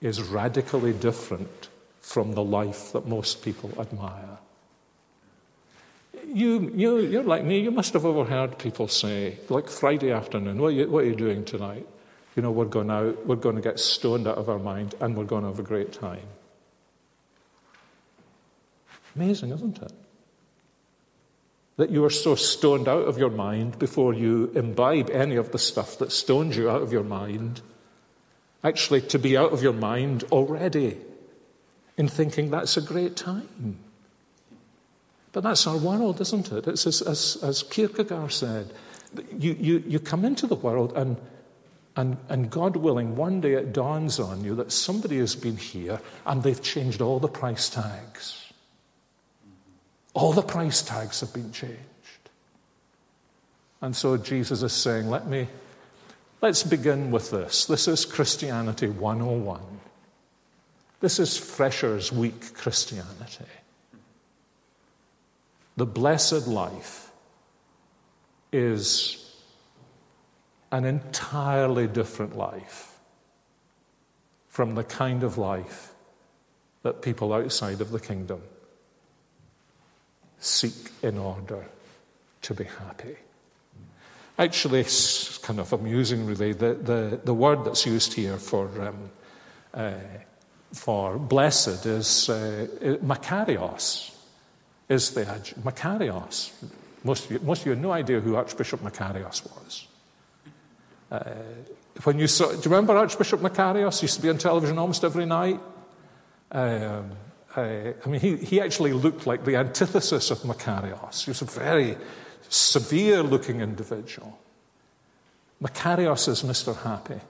is 0.00 0.22
radically 0.22 0.92
different 0.92 1.68
from 2.00 2.32
the 2.32 2.42
life 2.42 2.92
that 2.92 3.06
most 3.06 3.42
people 3.42 3.70
admire. 3.78 4.38
You, 6.26 6.72
you, 6.74 6.98
you're 6.98 7.22
like 7.22 7.44
me, 7.44 7.60
you 7.60 7.70
must 7.70 7.92
have 7.92 8.04
overheard 8.04 8.58
people 8.58 8.88
say, 8.88 9.38
like 9.48 9.68
Friday 9.68 10.12
afternoon, 10.12 10.60
what 10.60 10.68
are, 10.68 10.72
you, 10.72 10.88
what 10.88 11.04
are 11.04 11.06
you 11.06 11.16
doing 11.16 11.44
tonight? 11.44 11.86
You 12.36 12.42
know, 12.42 12.50
we're 12.50 12.66
going 12.66 12.90
out, 12.90 13.26
we're 13.26 13.36
going 13.36 13.56
to 13.56 13.62
get 13.62 13.78
stoned 13.78 14.26
out 14.28 14.38
of 14.38 14.48
our 14.48 14.58
mind, 14.58 14.94
and 15.00 15.16
we're 15.16 15.24
going 15.24 15.42
to 15.42 15.48
have 15.48 15.58
a 15.58 15.64
great 15.64 15.92
time. 15.92 16.26
Amazing, 19.16 19.50
isn't 19.50 19.82
it? 19.82 19.92
That 21.78 21.90
you 21.90 22.04
are 22.04 22.10
so 22.10 22.34
stoned 22.34 22.88
out 22.88 23.08
of 23.08 23.16
your 23.16 23.30
mind 23.30 23.78
before 23.78 24.12
you 24.12 24.52
imbibe 24.54 25.08
any 25.10 25.36
of 25.36 25.52
the 25.52 25.58
stuff 25.58 25.98
that 25.98 26.12
stones 26.12 26.56
you 26.56 26.68
out 26.68 26.82
of 26.82 26.92
your 26.92 27.04
mind. 27.04 27.62
Actually, 28.62 29.00
to 29.02 29.18
be 29.18 29.36
out 29.36 29.52
of 29.52 29.62
your 29.62 29.72
mind 29.72 30.24
already 30.30 30.98
in 31.96 32.08
thinking 32.08 32.50
that's 32.50 32.76
a 32.76 32.82
great 32.82 33.16
time. 33.16 33.78
But 35.32 35.42
that's 35.42 35.66
our 35.66 35.78
world, 35.78 36.20
isn't 36.20 36.52
it? 36.52 36.66
It's 36.66 36.86
as, 36.86 37.00
as, 37.00 37.38
as 37.42 37.62
Kierkegaard 37.62 38.32
said 38.32 38.72
you, 39.36 39.56
you, 39.58 39.84
you 39.86 39.98
come 39.98 40.24
into 40.24 40.46
the 40.46 40.54
world, 40.54 40.92
and, 40.96 41.16
and, 41.96 42.16
and 42.28 42.50
God 42.50 42.76
willing, 42.76 43.16
one 43.16 43.40
day 43.40 43.54
it 43.54 43.72
dawns 43.72 44.20
on 44.20 44.44
you 44.44 44.54
that 44.56 44.72
somebody 44.72 45.18
has 45.18 45.34
been 45.34 45.56
here 45.56 46.00
and 46.26 46.42
they've 46.42 46.60
changed 46.60 47.00
all 47.00 47.18
the 47.18 47.28
price 47.28 47.68
tags. 47.68 48.47
All 50.14 50.32
the 50.32 50.42
price 50.42 50.82
tags 50.82 51.20
have 51.20 51.32
been 51.32 51.52
changed. 51.52 51.78
And 53.80 53.94
so 53.94 54.16
Jesus 54.16 54.62
is 54.62 54.72
saying, 54.72 55.08
let 55.08 55.26
me, 55.26 55.46
let's 56.40 56.62
begin 56.62 57.10
with 57.10 57.30
this. 57.30 57.66
This 57.66 57.86
is 57.86 58.04
Christianity 58.04 58.88
101. 58.88 59.60
This 61.00 61.20
is 61.20 61.36
Freshers 61.36 62.10
Week 62.10 62.54
Christianity. 62.54 63.44
The 65.76 65.86
blessed 65.86 66.48
life 66.48 67.12
is 68.52 69.24
an 70.72 70.84
entirely 70.84 71.86
different 71.86 72.36
life 72.36 72.98
from 74.48 74.74
the 74.74 74.82
kind 74.82 75.22
of 75.22 75.38
life 75.38 75.92
that 76.82 77.00
people 77.00 77.32
outside 77.32 77.80
of 77.80 77.92
the 77.92 78.00
kingdom 78.00 78.42
seek 80.40 80.92
in 81.02 81.18
order 81.18 81.64
to 82.42 82.54
be 82.54 82.64
happy. 82.64 83.16
Actually, 84.38 84.80
it's 84.80 85.38
kind 85.38 85.58
of 85.58 85.72
amusing, 85.72 86.26
really. 86.26 86.52
The, 86.52 86.74
the, 86.74 87.20
the 87.24 87.34
word 87.34 87.64
that's 87.64 87.84
used 87.86 88.14
here 88.14 88.36
for 88.36 88.68
um, 88.80 89.10
uh, 89.74 89.92
for 90.72 91.18
blessed 91.18 91.86
is 91.86 92.28
uh, 92.28 92.66
Makarios, 93.02 94.14
is 94.88 95.10
the 95.10 95.24
Makarios. 95.62 96.52
Most 97.04 97.26
of, 97.26 97.32
you, 97.32 97.38
most 97.40 97.60
of 97.60 97.66
you 97.66 97.72
have 97.72 97.80
no 97.80 97.92
idea 97.92 98.20
who 98.20 98.36
Archbishop 98.36 98.80
Makarios 98.80 99.42
was. 99.44 99.86
Uh, 101.10 101.20
when 102.04 102.18
you 102.18 102.26
saw, 102.26 102.50
do 102.50 102.56
you 102.56 102.62
remember 102.64 102.96
Archbishop 102.96 103.40
Makarios? 103.40 104.02
Used 104.02 104.16
to 104.16 104.22
be 104.22 104.28
on 104.28 104.38
television 104.38 104.78
almost 104.78 105.04
every 105.04 105.26
night. 105.26 105.60
Um, 106.52 107.12
uh, 107.58 107.92
I 108.04 108.08
mean, 108.08 108.20
he, 108.20 108.36
he 108.36 108.60
actually 108.60 108.92
looked 108.92 109.26
like 109.26 109.44
the 109.44 109.56
antithesis 109.56 110.30
of 110.30 110.38
Makarios. 110.40 111.24
He 111.24 111.30
was 111.30 111.42
a 111.42 111.44
very 111.44 111.96
severe 112.48 113.22
looking 113.22 113.60
individual. 113.60 114.38
Makarios 115.62 116.28
is 116.28 116.42
Mr. 116.42 116.76
Happy. 116.82 117.20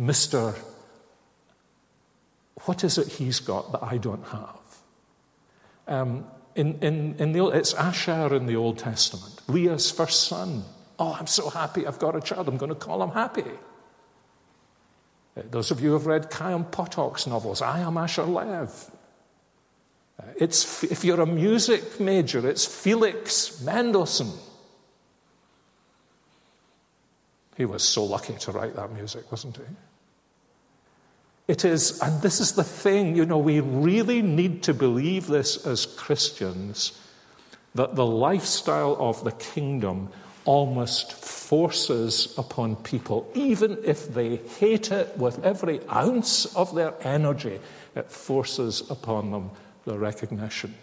Mr. 0.00 0.58
What 2.64 2.84
is 2.84 2.98
it 2.98 3.08
he's 3.08 3.40
got 3.40 3.72
that 3.72 3.82
I 3.82 3.98
don't 3.98 4.24
have? 4.26 4.60
Um, 5.88 6.26
in, 6.54 6.78
in, 6.80 7.14
in 7.18 7.32
the, 7.32 7.46
it's 7.48 7.74
Asher 7.74 8.34
in 8.34 8.46
the 8.46 8.56
Old 8.56 8.78
Testament, 8.78 9.40
Leah's 9.46 9.90
first 9.90 10.24
son. 10.26 10.64
Oh, 10.98 11.14
I'm 11.18 11.26
so 11.26 11.50
happy 11.50 11.86
I've 11.86 11.98
got 11.98 12.16
a 12.16 12.20
child. 12.20 12.48
I'm 12.48 12.56
going 12.56 12.70
to 12.70 12.74
call 12.74 13.02
him 13.02 13.10
Happy. 13.10 13.44
Those 15.36 15.70
of 15.70 15.82
you 15.82 15.88
who 15.88 15.94
have 15.94 16.06
read 16.06 16.32
Chaim 16.32 16.64
Potok's 16.64 17.26
novels, 17.26 17.60
I 17.60 17.80
am 17.80 17.98
Asher 17.98 18.24
Lev. 18.24 18.90
Uh, 20.18 20.24
it's, 20.38 20.82
if 20.84 21.04
you're 21.04 21.20
a 21.20 21.26
music 21.26 22.00
major, 22.00 22.48
it's 22.48 22.64
Felix 22.64 23.60
Mendelssohn. 23.60 24.32
He 27.56 27.66
was 27.66 27.82
so 27.82 28.04
lucky 28.04 28.34
to 28.34 28.52
write 28.52 28.76
that 28.76 28.92
music, 28.92 29.30
wasn't 29.30 29.58
he? 29.58 29.62
It 31.48 31.64
is, 31.64 32.00
and 32.00 32.22
this 32.22 32.40
is 32.40 32.52
the 32.52 32.64
thing, 32.64 33.14
you 33.14 33.24
know, 33.24 33.38
we 33.38 33.60
really 33.60 34.22
need 34.22 34.62
to 34.64 34.74
believe 34.74 35.26
this 35.26 35.66
as 35.66 35.86
Christians 35.86 36.98
that 37.74 37.94
the 37.94 38.06
lifestyle 38.06 38.96
of 38.98 39.22
the 39.22 39.32
kingdom 39.32 40.08
almost 40.46 41.12
forces 41.12 42.34
upon 42.38 42.76
people, 42.76 43.30
even 43.34 43.78
if 43.84 44.14
they 44.14 44.36
hate 44.36 44.90
it 44.90 45.16
with 45.18 45.44
every 45.44 45.80
ounce 45.88 46.46
of 46.56 46.74
their 46.74 46.94
energy, 47.02 47.60
it 47.94 48.10
forces 48.10 48.88
upon 48.90 49.30
them 49.30 49.50
the 49.84 49.98
recognition. 49.98 50.74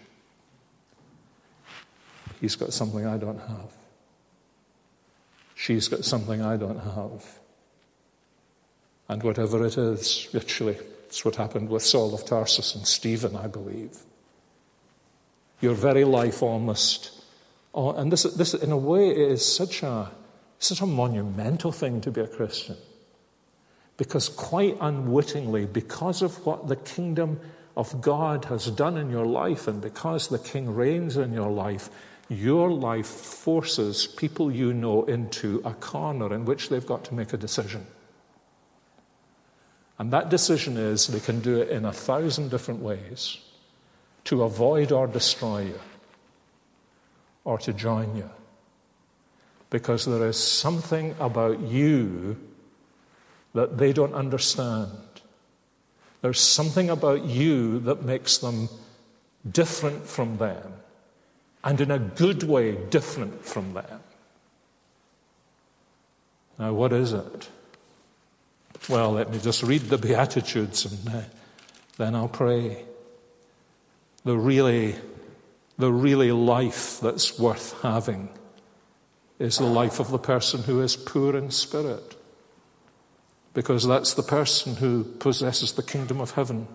He's 2.40 2.56
got 2.56 2.72
something 2.72 3.06
I 3.06 3.16
don't 3.16 3.38
have. 3.38 3.72
She's 5.54 5.88
got 5.88 6.04
something 6.04 6.42
I 6.42 6.56
don't 6.56 6.78
have. 6.78 7.40
And 9.08 9.22
whatever 9.22 9.64
it 9.64 9.78
is, 9.78 10.28
literally, 10.32 10.78
it's 11.06 11.24
what 11.24 11.36
happened 11.36 11.68
with 11.68 11.82
Saul 11.82 12.14
of 12.14 12.24
Tarsus 12.24 12.74
and 12.74 12.86
Stephen, 12.86 13.36
I 13.36 13.46
believe. 13.46 13.98
Your 15.60 15.74
very 15.74 16.04
life 16.04 16.42
almost. 16.42 17.13
Oh, 17.74 17.90
and 17.90 18.12
this, 18.12 18.22
this, 18.22 18.54
in 18.54 18.70
a 18.70 18.76
way, 18.76 19.10
it 19.10 19.18
is 19.18 19.44
such 19.44 19.82
a, 19.82 20.10
such 20.60 20.80
a 20.80 20.86
monumental 20.86 21.72
thing 21.72 22.00
to 22.02 22.12
be 22.12 22.20
a 22.20 22.28
Christian. 22.28 22.76
Because 23.96 24.28
quite 24.28 24.76
unwittingly, 24.80 25.66
because 25.66 26.22
of 26.22 26.46
what 26.46 26.68
the 26.68 26.76
kingdom 26.76 27.40
of 27.76 28.00
God 28.00 28.44
has 28.44 28.66
done 28.66 28.96
in 28.96 29.10
your 29.10 29.26
life, 29.26 29.66
and 29.66 29.80
because 29.80 30.28
the 30.28 30.38
king 30.38 30.72
reigns 30.72 31.16
in 31.16 31.32
your 31.32 31.50
life, 31.50 31.90
your 32.28 32.70
life 32.70 33.06
forces 33.06 34.06
people 34.06 34.52
you 34.52 34.72
know 34.72 35.04
into 35.04 35.60
a 35.64 35.74
corner 35.74 36.32
in 36.32 36.44
which 36.44 36.68
they've 36.68 36.86
got 36.86 37.04
to 37.06 37.14
make 37.14 37.32
a 37.32 37.36
decision. 37.36 37.84
And 39.98 40.12
that 40.12 40.28
decision 40.28 40.76
is 40.76 41.08
they 41.08 41.20
can 41.20 41.40
do 41.40 41.60
it 41.60 41.70
in 41.70 41.84
a 41.84 41.92
thousand 41.92 42.50
different 42.50 42.80
ways 42.80 43.38
to 44.24 44.44
avoid 44.44 44.90
or 44.90 45.06
destroy 45.06 45.62
you 45.62 45.80
or 47.44 47.58
to 47.58 47.72
join 47.72 48.16
you. 48.16 48.30
Because 49.70 50.04
there 50.04 50.26
is 50.26 50.36
something 50.36 51.14
about 51.20 51.60
you 51.60 52.36
that 53.54 53.78
they 53.78 53.92
don't 53.92 54.14
understand. 54.14 54.90
There's 56.22 56.40
something 56.40 56.90
about 56.90 57.24
you 57.24 57.80
that 57.80 58.02
makes 58.02 58.38
them 58.38 58.68
different 59.50 60.06
from 60.06 60.38
them, 60.38 60.72
and 61.62 61.80
in 61.80 61.90
a 61.90 61.98
good 61.98 62.42
way, 62.42 62.76
different 62.90 63.44
from 63.44 63.74
them. 63.74 64.00
Now, 66.58 66.72
what 66.72 66.92
is 66.92 67.12
it? 67.12 67.48
Well, 68.88 69.12
let 69.12 69.30
me 69.30 69.38
just 69.38 69.62
read 69.62 69.82
the 69.82 69.98
Beatitudes 69.98 70.84
and 70.84 71.08
uh, 71.08 71.22
then 71.96 72.14
I'll 72.14 72.28
pray. 72.28 72.84
The 74.24 74.36
really, 74.36 74.94
the 75.78 75.92
really 75.92 76.32
life 76.32 77.00
that's 77.00 77.38
worth 77.38 77.80
having 77.82 78.28
is 79.38 79.58
the 79.58 79.64
life 79.64 79.98
of 79.98 80.10
the 80.10 80.18
person 80.18 80.62
who 80.62 80.80
is 80.80 80.96
poor 80.96 81.36
in 81.36 81.50
spirit, 81.50 82.16
because 83.52 83.86
that's 83.86 84.14
the 84.14 84.22
person 84.22 84.76
who 84.76 85.04
possesses 85.04 85.72
the 85.72 85.82
kingdom 85.82 86.20
of 86.20 86.32
heaven. 86.32 86.68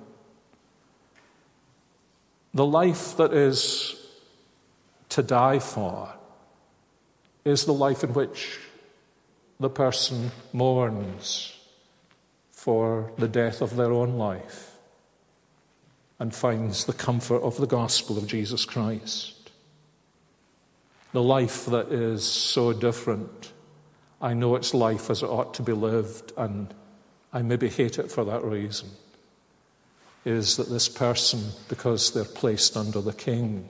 The 2.54 2.66
life 2.66 3.16
that 3.18 3.34
is 3.34 3.96
to 5.10 5.24
die 5.24 5.60
for 5.60 6.14
is 7.46 7.66
the 7.66 7.74
life 7.74 8.04
in 8.04 8.14
which 8.14 8.60
the 9.60 9.70
person 9.70 10.32
mourns 10.52 11.56
for 12.52 13.12
the 13.18 13.28
death 13.28 13.62
of 13.62 13.76
their 13.76 13.92
own 13.92 14.18
life 14.18 14.69
and 16.20 16.36
finds 16.36 16.86
the 16.86 16.94
comfort 16.94 17.42
of 17.42 17.58
the 17.58 17.68
gospel 17.68 18.18
of 18.18 18.28
Jesus 18.28 18.66
Christ. 18.66 19.52
The 21.14 21.24
life 21.24 21.66
that 21.68 21.92
is 21.92 22.24
so 22.24 22.74
different. 22.74 23.54
I 24.22 24.34
know 24.34 24.56
it's 24.56 24.74
life 24.74 25.10
as 25.10 25.24
it 25.24 25.30
ought 25.30 25.54
to 25.56 25.64
be 25.64 25.72
lived, 25.72 26.34
and 26.38 26.74
I 27.32 27.42
maybe 27.42 27.70
hate 27.70 27.98
it 27.98 28.12
for 28.12 28.26
that 28.26 28.44
reason. 28.44 28.90
Is 30.26 30.58
that 30.58 30.70
this 30.70 30.90
person, 30.90 31.42
because 31.70 32.12
they're 32.12 32.26
placed 32.26 32.76
under 32.76 33.00
the 33.00 33.14
king, 33.14 33.70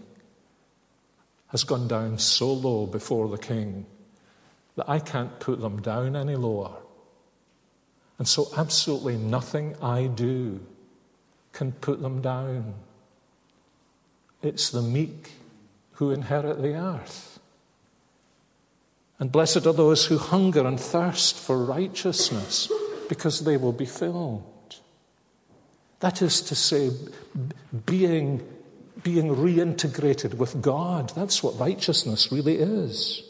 has 1.49 1.63
gone 1.63 1.87
down 1.87 2.17
so 2.17 2.51
low 2.51 2.87
before 2.87 3.29
the 3.29 3.37
king 3.37 3.85
that 4.75 4.89
I 4.89 4.99
can't 4.99 5.39
put 5.39 5.61
them 5.61 5.81
down 5.81 6.15
any 6.15 6.35
lower. 6.35 6.77
And 8.17 8.27
so, 8.27 8.49
absolutely 8.57 9.17
nothing 9.17 9.75
I 9.81 10.07
do 10.07 10.59
can 11.59 11.73
put 11.73 12.01
them 12.01 12.21
down. 12.21 12.73
It's 14.41 14.69
the 14.69 14.81
meek 14.81 15.33
who 15.95 16.11
inherit 16.11 16.61
the 16.61 16.75
earth. 16.75 17.37
And 19.19 19.29
blessed 19.29 19.67
are 19.67 19.73
those 19.73 20.05
who 20.05 20.17
hunger 20.17 20.65
and 20.65 20.79
thirst 20.79 21.35
for 21.35 21.57
righteousness, 21.65 22.71
because 23.09 23.41
they 23.41 23.57
will 23.57 23.73
be 23.73 23.85
filled. 23.85 24.45
That 25.99 26.21
is 26.21 26.39
to 26.43 26.55
say, 26.55 26.91
being, 27.85 28.41
being 29.03 29.35
reintegrated 29.35 30.35
with 30.35 30.61
God. 30.61 31.11
That's 31.13 31.43
what 31.43 31.59
righteousness 31.59 32.31
really 32.31 32.55
is. 32.55 33.21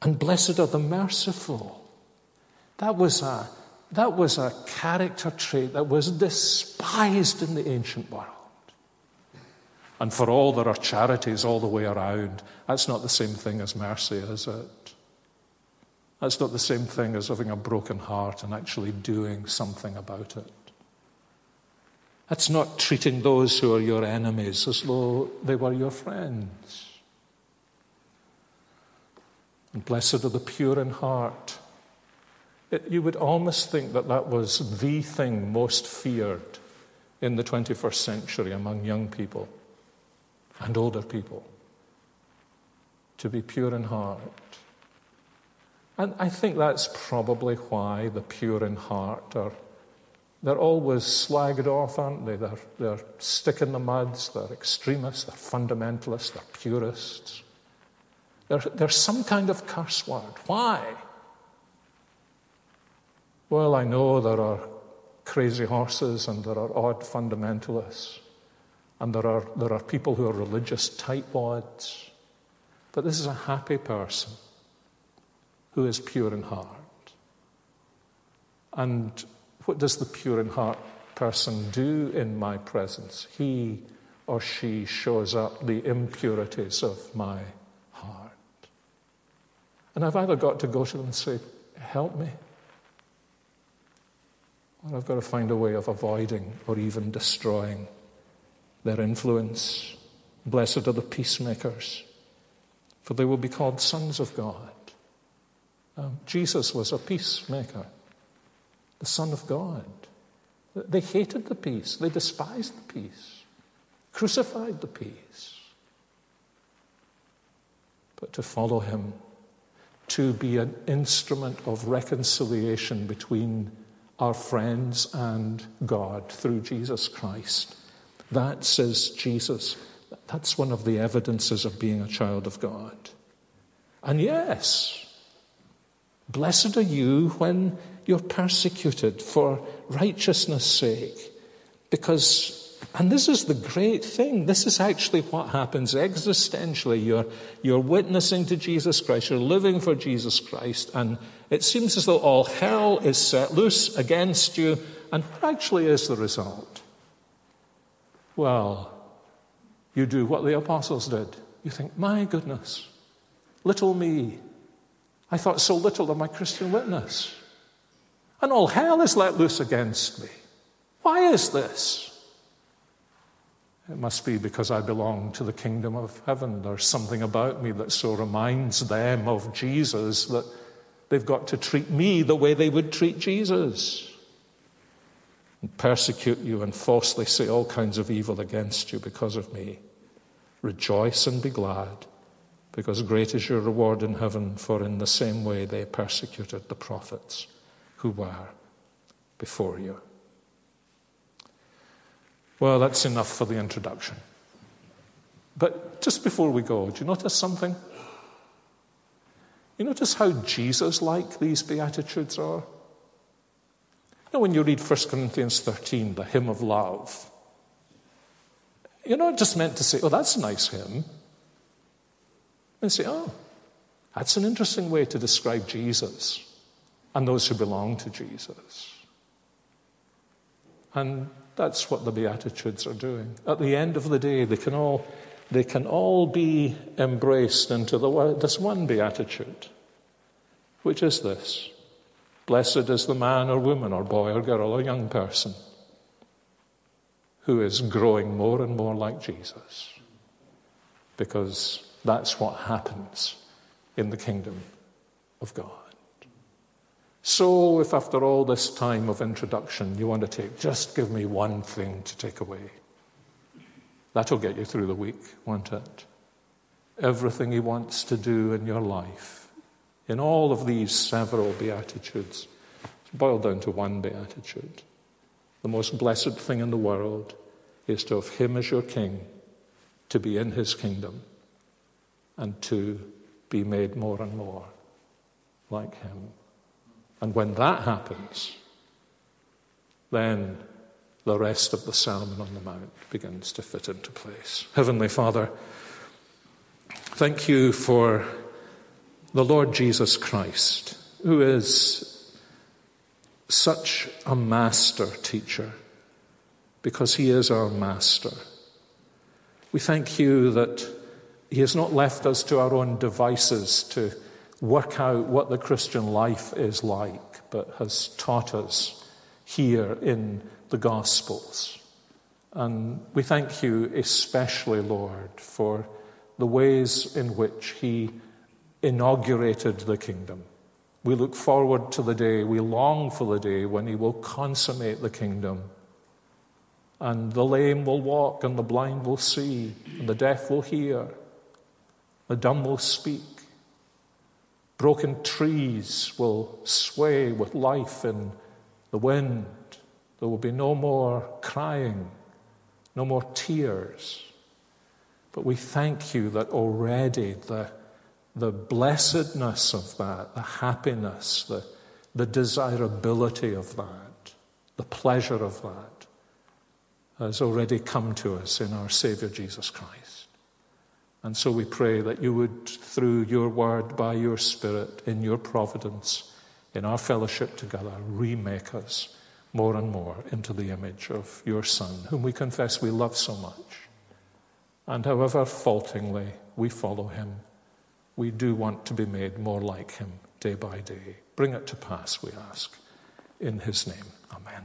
And 0.00 0.18
blessed 0.18 0.58
are 0.58 0.66
the 0.66 0.78
merciful. 0.78 1.86
That 2.78 2.96
was 2.96 3.20
a, 3.20 3.50
that 3.92 4.16
was 4.16 4.38
a 4.38 4.52
character 4.66 5.30
trait 5.30 5.72
that 5.72 5.88
was 5.88 6.10
despised 6.10 7.42
in 7.42 7.54
the 7.54 7.68
ancient 7.68 8.10
world. 8.10 8.26
And 10.00 10.12
for 10.12 10.30
all 10.30 10.52
there 10.52 10.68
are 10.68 10.76
charities 10.76 11.44
all 11.44 11.58
the 11.58 11.66
way 11.66 11.84
around, 11.84 12.42
that's 12.66 12.86
not 12.86 13.02
the 13.02 13.08
same 13.08 13.34
thing 13.34 13.60
as 13.60 13.74
mercy, 13.74 14.16
is 14.16 14.46
it? 14.46 14.94
That's 16.20 16.38
not 16.38 16.52
the 16.52 16.58
same 16.58 16.84
thing 16.84 17.16
as 17.16 17.28
having 17.28 17.50
a 17.50 17.56
broken 17.56 17.98
heart 17.98 18.42
and 18.42 18.52
actually 18.52 18.92
doing 18.92 19.46
something 19.46 19.96
about 19.96 20.36
it. 20.36 20.52
That's 22.28 22.50
not 22.50 22.78
treating 22.78 23.22
those 23.22 23.58
who 23.58 23.74
are 23.74 23.80
your 23.80 24.04
enemies 24.04 24.68
as 24.68 24.82
though 24.82 25.30
they 25.42 25.56
were 25.56 25.72
your 25.72 25.90
friends. 25.90 27.00
And 29.72 29.84
blessed 29.84 30.24
are 30.24 30.28
the 30.28 30.40
pure 30.40 30.78
in 30.78 30.90
heart 30.90 31.58
it, 32.70 32.84
you 32.90 33.02
would 33.02 33.16
almost 33.16 33.70
think 33.70 33.92
that 33.92 34.08
that 34.08 34.28
was 34.28 34.78
the 34.80 35.02
thing 35.02 35.52
most 35.52 35.86
feared 35.86 36.58
in 37.20 37.36
the 37.36 37.44
21st 37.44 37.94
century 37.94 38.52
among 38.52 38.84
young 38.84 39.08
people 39.08 39.48
and 40.60 40.76
older 40.76 41.02
people 41.02 41.44
to 43.18 43.28
be 43.28 43.42
pure 43.42 43.74
in 43.74 43.84
heart. 43.84 44.20
And 45.96 46.14
I 46.18 46.28
think 46.28 46.56
that's 46.56 46.88
probably 46.94 47.56
why 47.56 48.08
the 48.08 48.20
pure 48.20 48.64
in 48.64 48.76
heart 48.76 49.34
are 49.34 49.52
they're 50.42 50.58
always 50.58 51.02
slagged 51.02 51.66
off, 51.66 51.98
aren't 51.98 52.24
they? 52.24 52.36
They're, 52.36 52.58
they're 52.78 53.00
stick 53.18 53.60
in 53.60 53.72
the 53.72 53.80
muds, 53.80 54.28
they're 54.28 54.52
extremists, 54.52 55.24
they're 55.24 55.34
fundamentalists, 55.34 56.32
they're 56.32 56.42
purists. 56.52 57.42
They're, 58.46 58.58
they're 58.58 58.88
some 58.88 59.24
kind 59.24 59.50
of 59.50 59.66
curse 59.66 60.06
word. 60.06 60.32
Why? 60.46 60.94
Well, 63.50 63.74
I 63.74 63.84
know 63.84 64.20
there 64.20 64.40
are 64.40 64.60
crazy 65.24 65.64
horses 65.64 66.28
and 66.28 66.44
there 66.44 66.58
are 66.58 66.76
odd 66.76 67.00
fundamentalists 67.00 68.18
and 69.00 69.14
there 69.14 69.26
are, 69.26 69.46
there 69.56 69.72
are 69.72 69.82
people 69.82 70.14
who 70.14 70.26
are 70.26 70.32
religious 70.32 70.90
tightwads. 70.90 72.10
But 72.92 73.04
this 73.04 73.20
is 73.20 73.26
a 73.26 73.34
happy 73.34 73.78
person 73.78 74.32
who 75.72 75.86
is 75.86 76.00
pure 76.00 76.34
in 76.34 76.42
heart. 76.42 76.66
And 78.72 79.24
what 79.64 79.78
does 79.78 79.96
the 79.96 80.04
pure 80.04 80.40
in 80.40 80.48
heart 80.48 80.78
person 81.14 81.68
do 81.70 82.12
in 82.14 82.38
my 82.38 82.56
presence, 82.58 83.26
he 83.36 83.82
or 84.28 84.40
she 84.40 84.84
shows 84.84 85.34
up 85.34 85.66
the 85.66 85.84
impurities 85.84 86.82
of 86.82 87.14
my 87.14 87.40
heart. 87.90 88.32
And 89.94 90.04
I've 90.04 90.14
either 90.14 90.36
got 90.36 90.60
to 90.60 90.68
go 90.68 90.84
to 90.84 90.96
them 90.96 91.06
and 91.06 91.14
say, 91.14 91.40
Help 91.78 92.16
me, 92.16 92.28
or 94.90 94.96
I've 94.96 95.06
got 95.06 95.16
to 95.16 95.20
find 95.20 95.50
a 95.50 95.56
way 95.56 95.74
of 95.74 95.88
avoiding 95.88 96.52
or 96.66 96.78
even 96.78 97.10
destroying 97.10 97.88
their 98.84 99.00
influence. 99.00 99.96
Blessed 100.46 100.88
are 100.88 100.92
the 100.92 101.02
peacemakers, 101.02 102.04
for 103.02 103.14
they 103.14 103.24
will 103.24 103.36
be 103.36 103.48
called 103.48 103.80
sons 103.80 104.20
of 104.20 104.34
God. 104.34 104.72
Um, 105.96 106.18
Jesus 106.26 106.74
was 106.74 106.92
a 106.92 106.98
peacemaker, 106.98 107.86
the 108.98 109.06
Son 109.06 109.32
of 109.32 109.46
God. 109.46 109.84
They 110.74 111.00
hated 111.00 111.46
the 111.46 111.54
peace, 111.54 111.96
they 111.96 112.08
despised 112.08 112.76
the 112.76 112.92
peace, 112.92 113.42
crucified 114.12 114.80
the 114.80 114.86
peace. 114.86 115.54
But 118.20 118.32
to 118.34 118.42
follow 118.42 118.80
him, 118.80 119.12
to 120.08 120.32
be 120.32 120.56
an 120.56 120.74
instrument 120.86 121.58
of 121.66 121.86
reconciliation 121.86 123.06
between 123.06 123.70
our 124.18 124.34
friends 124.34 125.08
and 125.14 125.64
God 125.86 126.30
through 126.30 126.60
Jesus 126.60 127.08
Christ. 127.08 127.76
That, 128.32 128.64
says 128.64 129.10
Jesus, 129.10 129.76
that's 130.26 130.58
one 130.58 130.72
of 130.72 130.84
the 130.84 130.98
evidences 130.98 131.64
of 131.64 131.78
being 131.78 132.00
a 132.02 132.08
child 132.08 132.46
of 132.46 132.60
God. 132.60 132.96
And 134.02 134.20
yes, 134.20 135.06
blessed 136.28 136.76
are 136.76 136.82
you 136.82 137.30
when 137.38 137.78
you're 138.06 138.18
persecuted 138.18 139.22
for 139.22 139.64
righteousness' 139.88 140.66
sake. 140.66 141.32
Because, 141.90 142.67
and 142.94 143.12
this 143.12 143.28
is 143.28 143.44
the 143.44 143.54
great 143.54 144.04
thing, 144.04 144.46
this 144.46 144.66
is 144.66 144.80
actually 144.80 145.20
what 145.22 145.50
happens 145.50 145.94
existentially. 145.94 147.04
You're, 147.04 147.26
you're 147.62 147.78
witnessing 147.78 148.46
to 148.46 148.56
Jesus 148.56 149.00
Christ, 149.00 149.30
you're 149.30 149.38
living 149.38 149.80
for 149.80 149.94
Jesus 149.94 150.40
Christ, 150.40 150.90
and 150.94 151.18
it 151.50 151.64
seems 151.64 151.96
as 151.96 152.06
though 152.06 152.18
all 152.18 152.44
hell 152.44 152.98
is 152.98 153.18
set 153.18 153.54
loose 153.54 153.96
against 153.96 154.58
you. 154.58 154.78
And 155.12 155.24
what 155.24 155.54
actually 155.54 155.86
is 155.86 156.08
the 156.08 156.16
result? 156.16 156.82
Well, 158.36 158.92
you 159.94 160.06
do 160.06 160.26
what 160.26 160.44
the 160.44 160.56
apostles 160.56 161.08
did. 161.08 161.28
You 161.64 161.70
think, 161.70 161.98
my 161.98 162.24
goodness, 162.24 162.86
little 163.64 163.94
me. 163.94 164.38
I 165.30 165.38
thought 165.38 165.60
so 165.60 165.76
little 165.76 166.10
of 166.10 166.16
my 166.16 166.28
Christian 166.28 166.72
witness. 166.72 167.34
And 168.40 168.52
all 168.52 168.68
hell 168.68 169.00
is 169.00 169.16
let 169.16 169.36
loose 169.36 169.60
against 169.60 170.22
me. 170.22 170.28
Why 171.02 171.32
is 171.32 171.50
this? 171.50 172.07
It 173.90 173.96
must 173.96 174.26
be 174.26 174.36
because 174.36 174.70
I 174.70 174.82
belong 174.82 175.32
to 175.32 175.44
the 175.44 175.52
kingdom 175.52 175.96
of 175.96 176.20
heaven. 176.26 176.62
There's 176.62 176.86
something 176.86 177.22
about 177.22 177.62
me 177.62 177.72
that 177.72 177.90
so 177.90 178.14
reminds 178.14 178.86
them 178.86 179.26
of 179.26 179.54
Jesus 179.54 180.26
that 180.26 180.44
they've 181.08 181.24
got 181.24 181.48
to 181.48 181.56
treat 181.56 181.88
me 181.88 182.22
the 182.22 182.36
way 182.36 182.52
they 182.52 182.68
would 182.68 182.92
treat 182.92 183.18
Jesus. 183.18 184.12
And 185.62 185.74
persecute 185.78 186.38
you 186.38 186.62
and 186.62 186.74
falsely 186.74 187.24
say 187.24 187.48
all 187.48 187.64
kinds 187.64 187.96
of 187.96 188.10
evil 188.10 188.40
against 188.40 188.92
you 188.92 188.98
because 188.98 189.36
of 189.36 189.52
me. 189.54 189.78
Rejoice 190.60 191.26
and 191.26 191.42
be 191.42 191.50
glad, 191.50 192.06
because 192.72 193.00
great 193.02 193.34
is 193.34 193.48
your 193.48 193.60
reward 193.60 194.02
in 194.02 194.14
heaven, 194.14 194.56
for 194.56 194.82
in 194.82 194.98
the 194.98 195.06
same 195.06 195.44
way 195.44 195.64
they 195.64 195.84
persecuted 195.84 196.68
the 196.68 196.74
prophets 196.74 197.46
who 197.96 198.10
were 198.10 198.48
before 199.38 199.78
you. 199.78 200.00
Well, 202.60 202.78
that's 202.78 203.04
enough 203.04 203.28
for 203.28 203.44
the 203.44 203.56
introduction. 203.56 204.16
But 205.56 206.00
just 206.00 206.24
before 206.24 206.50
we 206.50 206.62
go, 206.62 206.90
do 206.90 207.00
you 207.00 207.06
notice 207.06 207.34
something? 207.34 207.74
You 209.76 209.84
notice 209.84 210.14
how 210.14 210.32
Jesus 210.32 211.00
like 211.00 211.38
these 211.38 211.62
Beatitudes 211.62 212.38
are? 212.38 212.58
You 212.58 214.32
know, 214.34 214.40
when 214.40 214.54
you 214.54 214.62
read 214.62 214.80
1 214.80 214.98
Corinthians 215.08 215.60
13, 215.60 216.14
the 216.14 216.24
hymn 216.24 216.48
of 216.48 216.60
love, 216.60 217.30
you're 219.06 219.16
not 219.16 219.38
just 219.38 219.56
meant 219.56 219.76
to 219.76 219.84
say, 219.84 220.00
oh, 220.02 220.08
that's 220.08 220.36
a 220.36 220.40
nice 220.40 220.68
hymn. 220.68 221.04
And 222.82 222.92
say, 222.92 223.04
oh, 223.06 223.32
that's 224.14 224.36
an 224.36 224.44
interesting 224.44 224.90
way 224.90 225.04
to 225.06 225.18
describe 225.18 225.66
Jesus 225.66 226.44
and 227.14 227.26
those 227.26 227.48
who 227.48 227.54
belong 227.54 227.96
to 227.98 228.10
Jesus. 228.10 228.92
And 230.94 231.30
that's 231.58 231.90
what 231.90 232.04
the 232.04 232.12
Beatitudes 232.12 232.86
are 232.86 232.94
doing. 232.94 233.34
At 233.46 233.58
the 233.58 233.74
end 233.74 233.96
of 233.96 234.08
the 234.08 234.18
day, 234.18 234.44
they 234.44 234.56
can 234.56 234.74
all, 234.74 235.04
they 235.50 235.64
can 235.64 235.86
all 235.86 236.26
be 236.26 236.76
embraced 236.96 237.70
into 237.72 237.98
the, 237.98 238.34
this 238.34 238.58
one 238.58 238.86
Beatitude, 238.86 239.66
which 240.82 241.02
is 241.02 241.20
this 241.20 241.68
Blessed 242.46 242.88
is 242.88 243.04
the 243.04 243.14
man 243.14 243.50
or 243.50 243.58
woman 243.58 243.92
or 243.92 244.04
boy 244.04 244.32
or 244.32 244.40
girl 244.40 244.72
or 244.72 244.80
young 244.80 245.10
person 245.10 245.52
who 247.40 247.60
is 247.60 247.82
growing 247.82 248.36
more 248.36 248.62
and 248.62 248.76
more 248.76 248.94
like 248.94 249.20
Jesus. 249.20 249.92
Because 251.18 251.84
that's 252.04 252.38
what 252.40 252.54
happens 252.60 253.34
in 253.96 254.10
the 254.10 254.16
kingdom 254.16 254.62
of 255.42 255.52
God. 255.54 255.77
So, 257.28 257.80
if 257.80 257.92
after 257.92 258.24
all 258.24 258.46
this 258.46 258.70
time 258.70 259.10
of 259.10 259.20
introduction 259.20 259.98
you 259.98 260.06
want 260.06 260.22
to 260.22 260.28
take, 260.28 260.58
just 260.58 260.96
give 260.96 261.10
me 261.10 261.26
one 261.26 261.60
thing 261.60 262.02
to 262.04 262.16
take 262.16 262.40
away. 262.40 262.70
That'll 264.14 264.38
get 264.38 264.56
you 264.56 264.64
through 264.64 264.86
the 264.86 264.94
week, 264.94 265.20
won't 265.44 265.70
it? 265.70 266.06
Everything 266.98 267.52
He 267.52 267.60
wants 267.60 268.02
to 268.04 268.16
do 268.16 268.54
in 268.54 268.66
your 268.66 268.80
life, 268.80 269.46
in 270.08 270.18
all 270.18 270.52
of 270.52 270.64
these 270.64 270.90
several 270.90 271.52
Beatitudes, 271.52 272.48
boiled 273.12 273.42
down 273.42 273.60
to 273.60 273.70
one 273.72 274.00
Beatitude. 274.00 274.80
The 275.60 275.68
most 275.68 275.98
blessed 275.98 276.38
thing 276.38 276.60
in 276.60 276.70
the 276.70 276.78
world 276.78 277.34
is 277.86 278.04
to 278.04 278.14
have 278.14 278.30
Him 278.30 278.56
as 278.56 278.70
your 278.70 278.80
King, 278.80 279.20
to 280.08 280.18
be 280.18 280.38
in 280.38 280.52
His 280.52 280.74
kingdom, 280.74 281.20
and 282.38 282.60
to 282.62 282.98
be 283.50 283.64
made 283.64 283.96
more 283.96 284.22
and 284.22 284.34
more 284.34 284.64
like 285.68 285.94
Him. 285.96 286.30
And 287.20 287.34
when 287.34 287.54
that 287.54 287.82
happens, 287.82 288.54
then 290.10 290.58
the 291.24 291.38
rest 291.38 291.72
of 291.72 291.84
the 291.84 291.92
Sermon 291.92 292.40
on 292.40 292.54
the 292.54 292.60
Mount 292.60 292.90
begins 293.10 293.52
to 293.52 293.62
fit 293.62 293.88
into 293.88 294.10
place. 294.10 294.66
Heavenly 294.74 295.08
Father, 295.08 295.50
thank 296.90 297.48
you 297.48 297.72
for 297.72 298.24
the 299.34 299.44
Lord 299.44 299.74
Jesus 299.74 300.16
Christ, 300.16 300.96
who 301.22 301.42
is 301.42 302.34
such 303.48 304.08
a 304.26 304.36
master 304.36 305.06
teacher 305.22 305.72
because 306.82 307.16
he 307.16 307.30
is 307.30 307.50
our 307.50 307.68
master. 307.68 308.30
We 309.72 309.80
thank 309.80 310.18
you 310.18 310.50
that 310.52 310.86
he 311.50 311.60
has 311.60 311.74
not 311.74 311.92
left 311.92 312.24
us 312.26 312.42
to 312.44 312.58
our 312.60 312.74
own 312.74 312.98
devices 312.98 313.82
to 313.84 314.12
work 314.60 314.98
out 314.98 315.26
what 315.26 315.50
the 315.50 315.58
Christian 315.58 316.08
life 316.08 316.52
is 316.56 316.82
like, 316.82 317.50
but 317.50 317.74
has 317.78 318.08
taught 318.16 318.54
us 318.54 319.04
here 319.44 319.96
in 320.02 320.42
the 320.70 320.78
Gospels. 320.78 321.78
And 322.52 323.00
we 323.14 323.22
thank 323.22 323.62
you 323.62 323.90
especially, 323.94 324.80
Lord, 324.80 325.30
for 325.36 325.86
the 326.38 326.46
ways 326.46 327.16
in 327.16 327.36
which 327.36 327.76
he 327.80 328.10
inaugurated 328.82 329.80
the 329.80 329.96
kingdom 329.96 330.44
we 331.04 331.14
look 331.14 331.34
forward 331.34 331.92
to 331.92 332.02
the 332.02 332.14
day, 332.14 332.44
we 332.44 332.60
long 332.60 333.10
for 333.10 333.32
the 333.32 333.40
day 333.40 333.64
when 333.64 333.86
He 333.86 333.94
will 333.94 334.12
consummate 334.12 335.00
the 335.00 335.10
kingdom. 335.10 335.70
And 337.00 337.32
the 337.32 337.44
lame 337.44 337.84
will 337.84 338.00
walk, 338.02 338.44
and 338.44 338.58
the 338.58 338.62
blind 338.62 339.06
will 339.06 339.16
see, 339.16 339.74
and 339.98 340.08
the 340.08 340.14
deaf 340.14 340.50
will 340.50 340.62
hear, 340.62 341.08
the 342.26 342.36
dumb 342.36 342.64
will 342.64 342.78
speak. 342.78 343.22
Broken 344.78 345.22
trees 345.22 346.12
will 346.18 346.58
sway 346.64 347.32
with 347.32 347.54
life 347.54 348.04
in 348.04 348.32
the 348.90 348.98
wind. 348.98 349.46
There 350.18 350.28
will 350.28 350.38
be 350.38 350.52
no 350.52 350.74
more 350.74 351.28
crying, 351.42 352.10
no 352.96 353.04
more 353.04 353.22
tears. 353.34 354.24
But 355.32 355.44
we 355.44 355.56
thank 355.56 356.14
you 356.14 356.30
that 356.30 356.48
already 356.48 357.34
the 357.34 357.70
the 358.38 358.52
blessedness 358.52 359.74
of 359.74 359.96
that, 359.98 360.34
the 360.34 360.42
happiness, 360.42 361.44
the, 361.44 361.64
the 362.14 362.26
desirability 362.26 363.54
of 363.54 363.76
that, 363.76 364.34
the 364.76 364.84
pleasure 364.84 365.42
of 365.42 365.60
that 365.62 366.06
has 367.18 367.40
already 367.40 367.78
come 367.78 368.14
to 368.14 368.36
us 368.36 368.60
in 368.60 368.72
our 368.72 368.88
Savior 368.88 369.28
Jesus 369.28 369.70
Christ. 369.70 370.07
And 371.22 371.36
so 371.36 371.50
we 371.50 371.64
pray 371.64 372.00
that 372.00 372.22
you 372.22 372.32
would, 372.34 372.68
through 372.68 373.22
your 373.22 373.48
word, 373.48 373.96
by 373.96 374.14
your 374.14 374.36
Spirit, 374.36 375.02
in 375.06 375.22
your 375.22 375.38
providence, 375.38 376.32
in 376.74 376.84
our 376.84 376.98
fellowship 376.98 377.56
together, 377.56 377.92
remake 378.06 378.74
us 378.74 379.16
more 379.52 379.76
and 379.76 379.90
more 379.90 380.16
into 380.30 380.52
the 380.52 380.70
image 380.70 381.10
of 381.10 381.42
your 381.44 381.62
Son, 381.62 382.04
whom 382.08 382.22
we 382.22 382.32
confess 382.32 382.80
we 382.80 382.90
love 382.90 383.16
so 383.16 383.34
much. 383.36 383.88
And 384.86 385.04
however 385.04 385.44
faultingly 385.44 386.28
we 386.56 386.68
follow 386.68 387.08
him, 387.08 387.36
we 388.16 388.30
do 388.30 388.54
want 388.54 388.86
to 388.86 388.94
be 388.94 389.06
made 389.06 389.38
more 389.38 389.60
like 389.60 389.92
him 389.92 390.12
day 390.40 390.54
by 390.54 390.80
day. 390.80 391.16
Bring 391.36 391.54
it 391.54 391.66
to 391.68 391.76
pass, 391.76 392.22
we 392.22 392.30
ask. 392.50 392.76
In 393.40 393.60
his 393.60 393.86
name, 393.86 394.06
amen. 394.32 394.64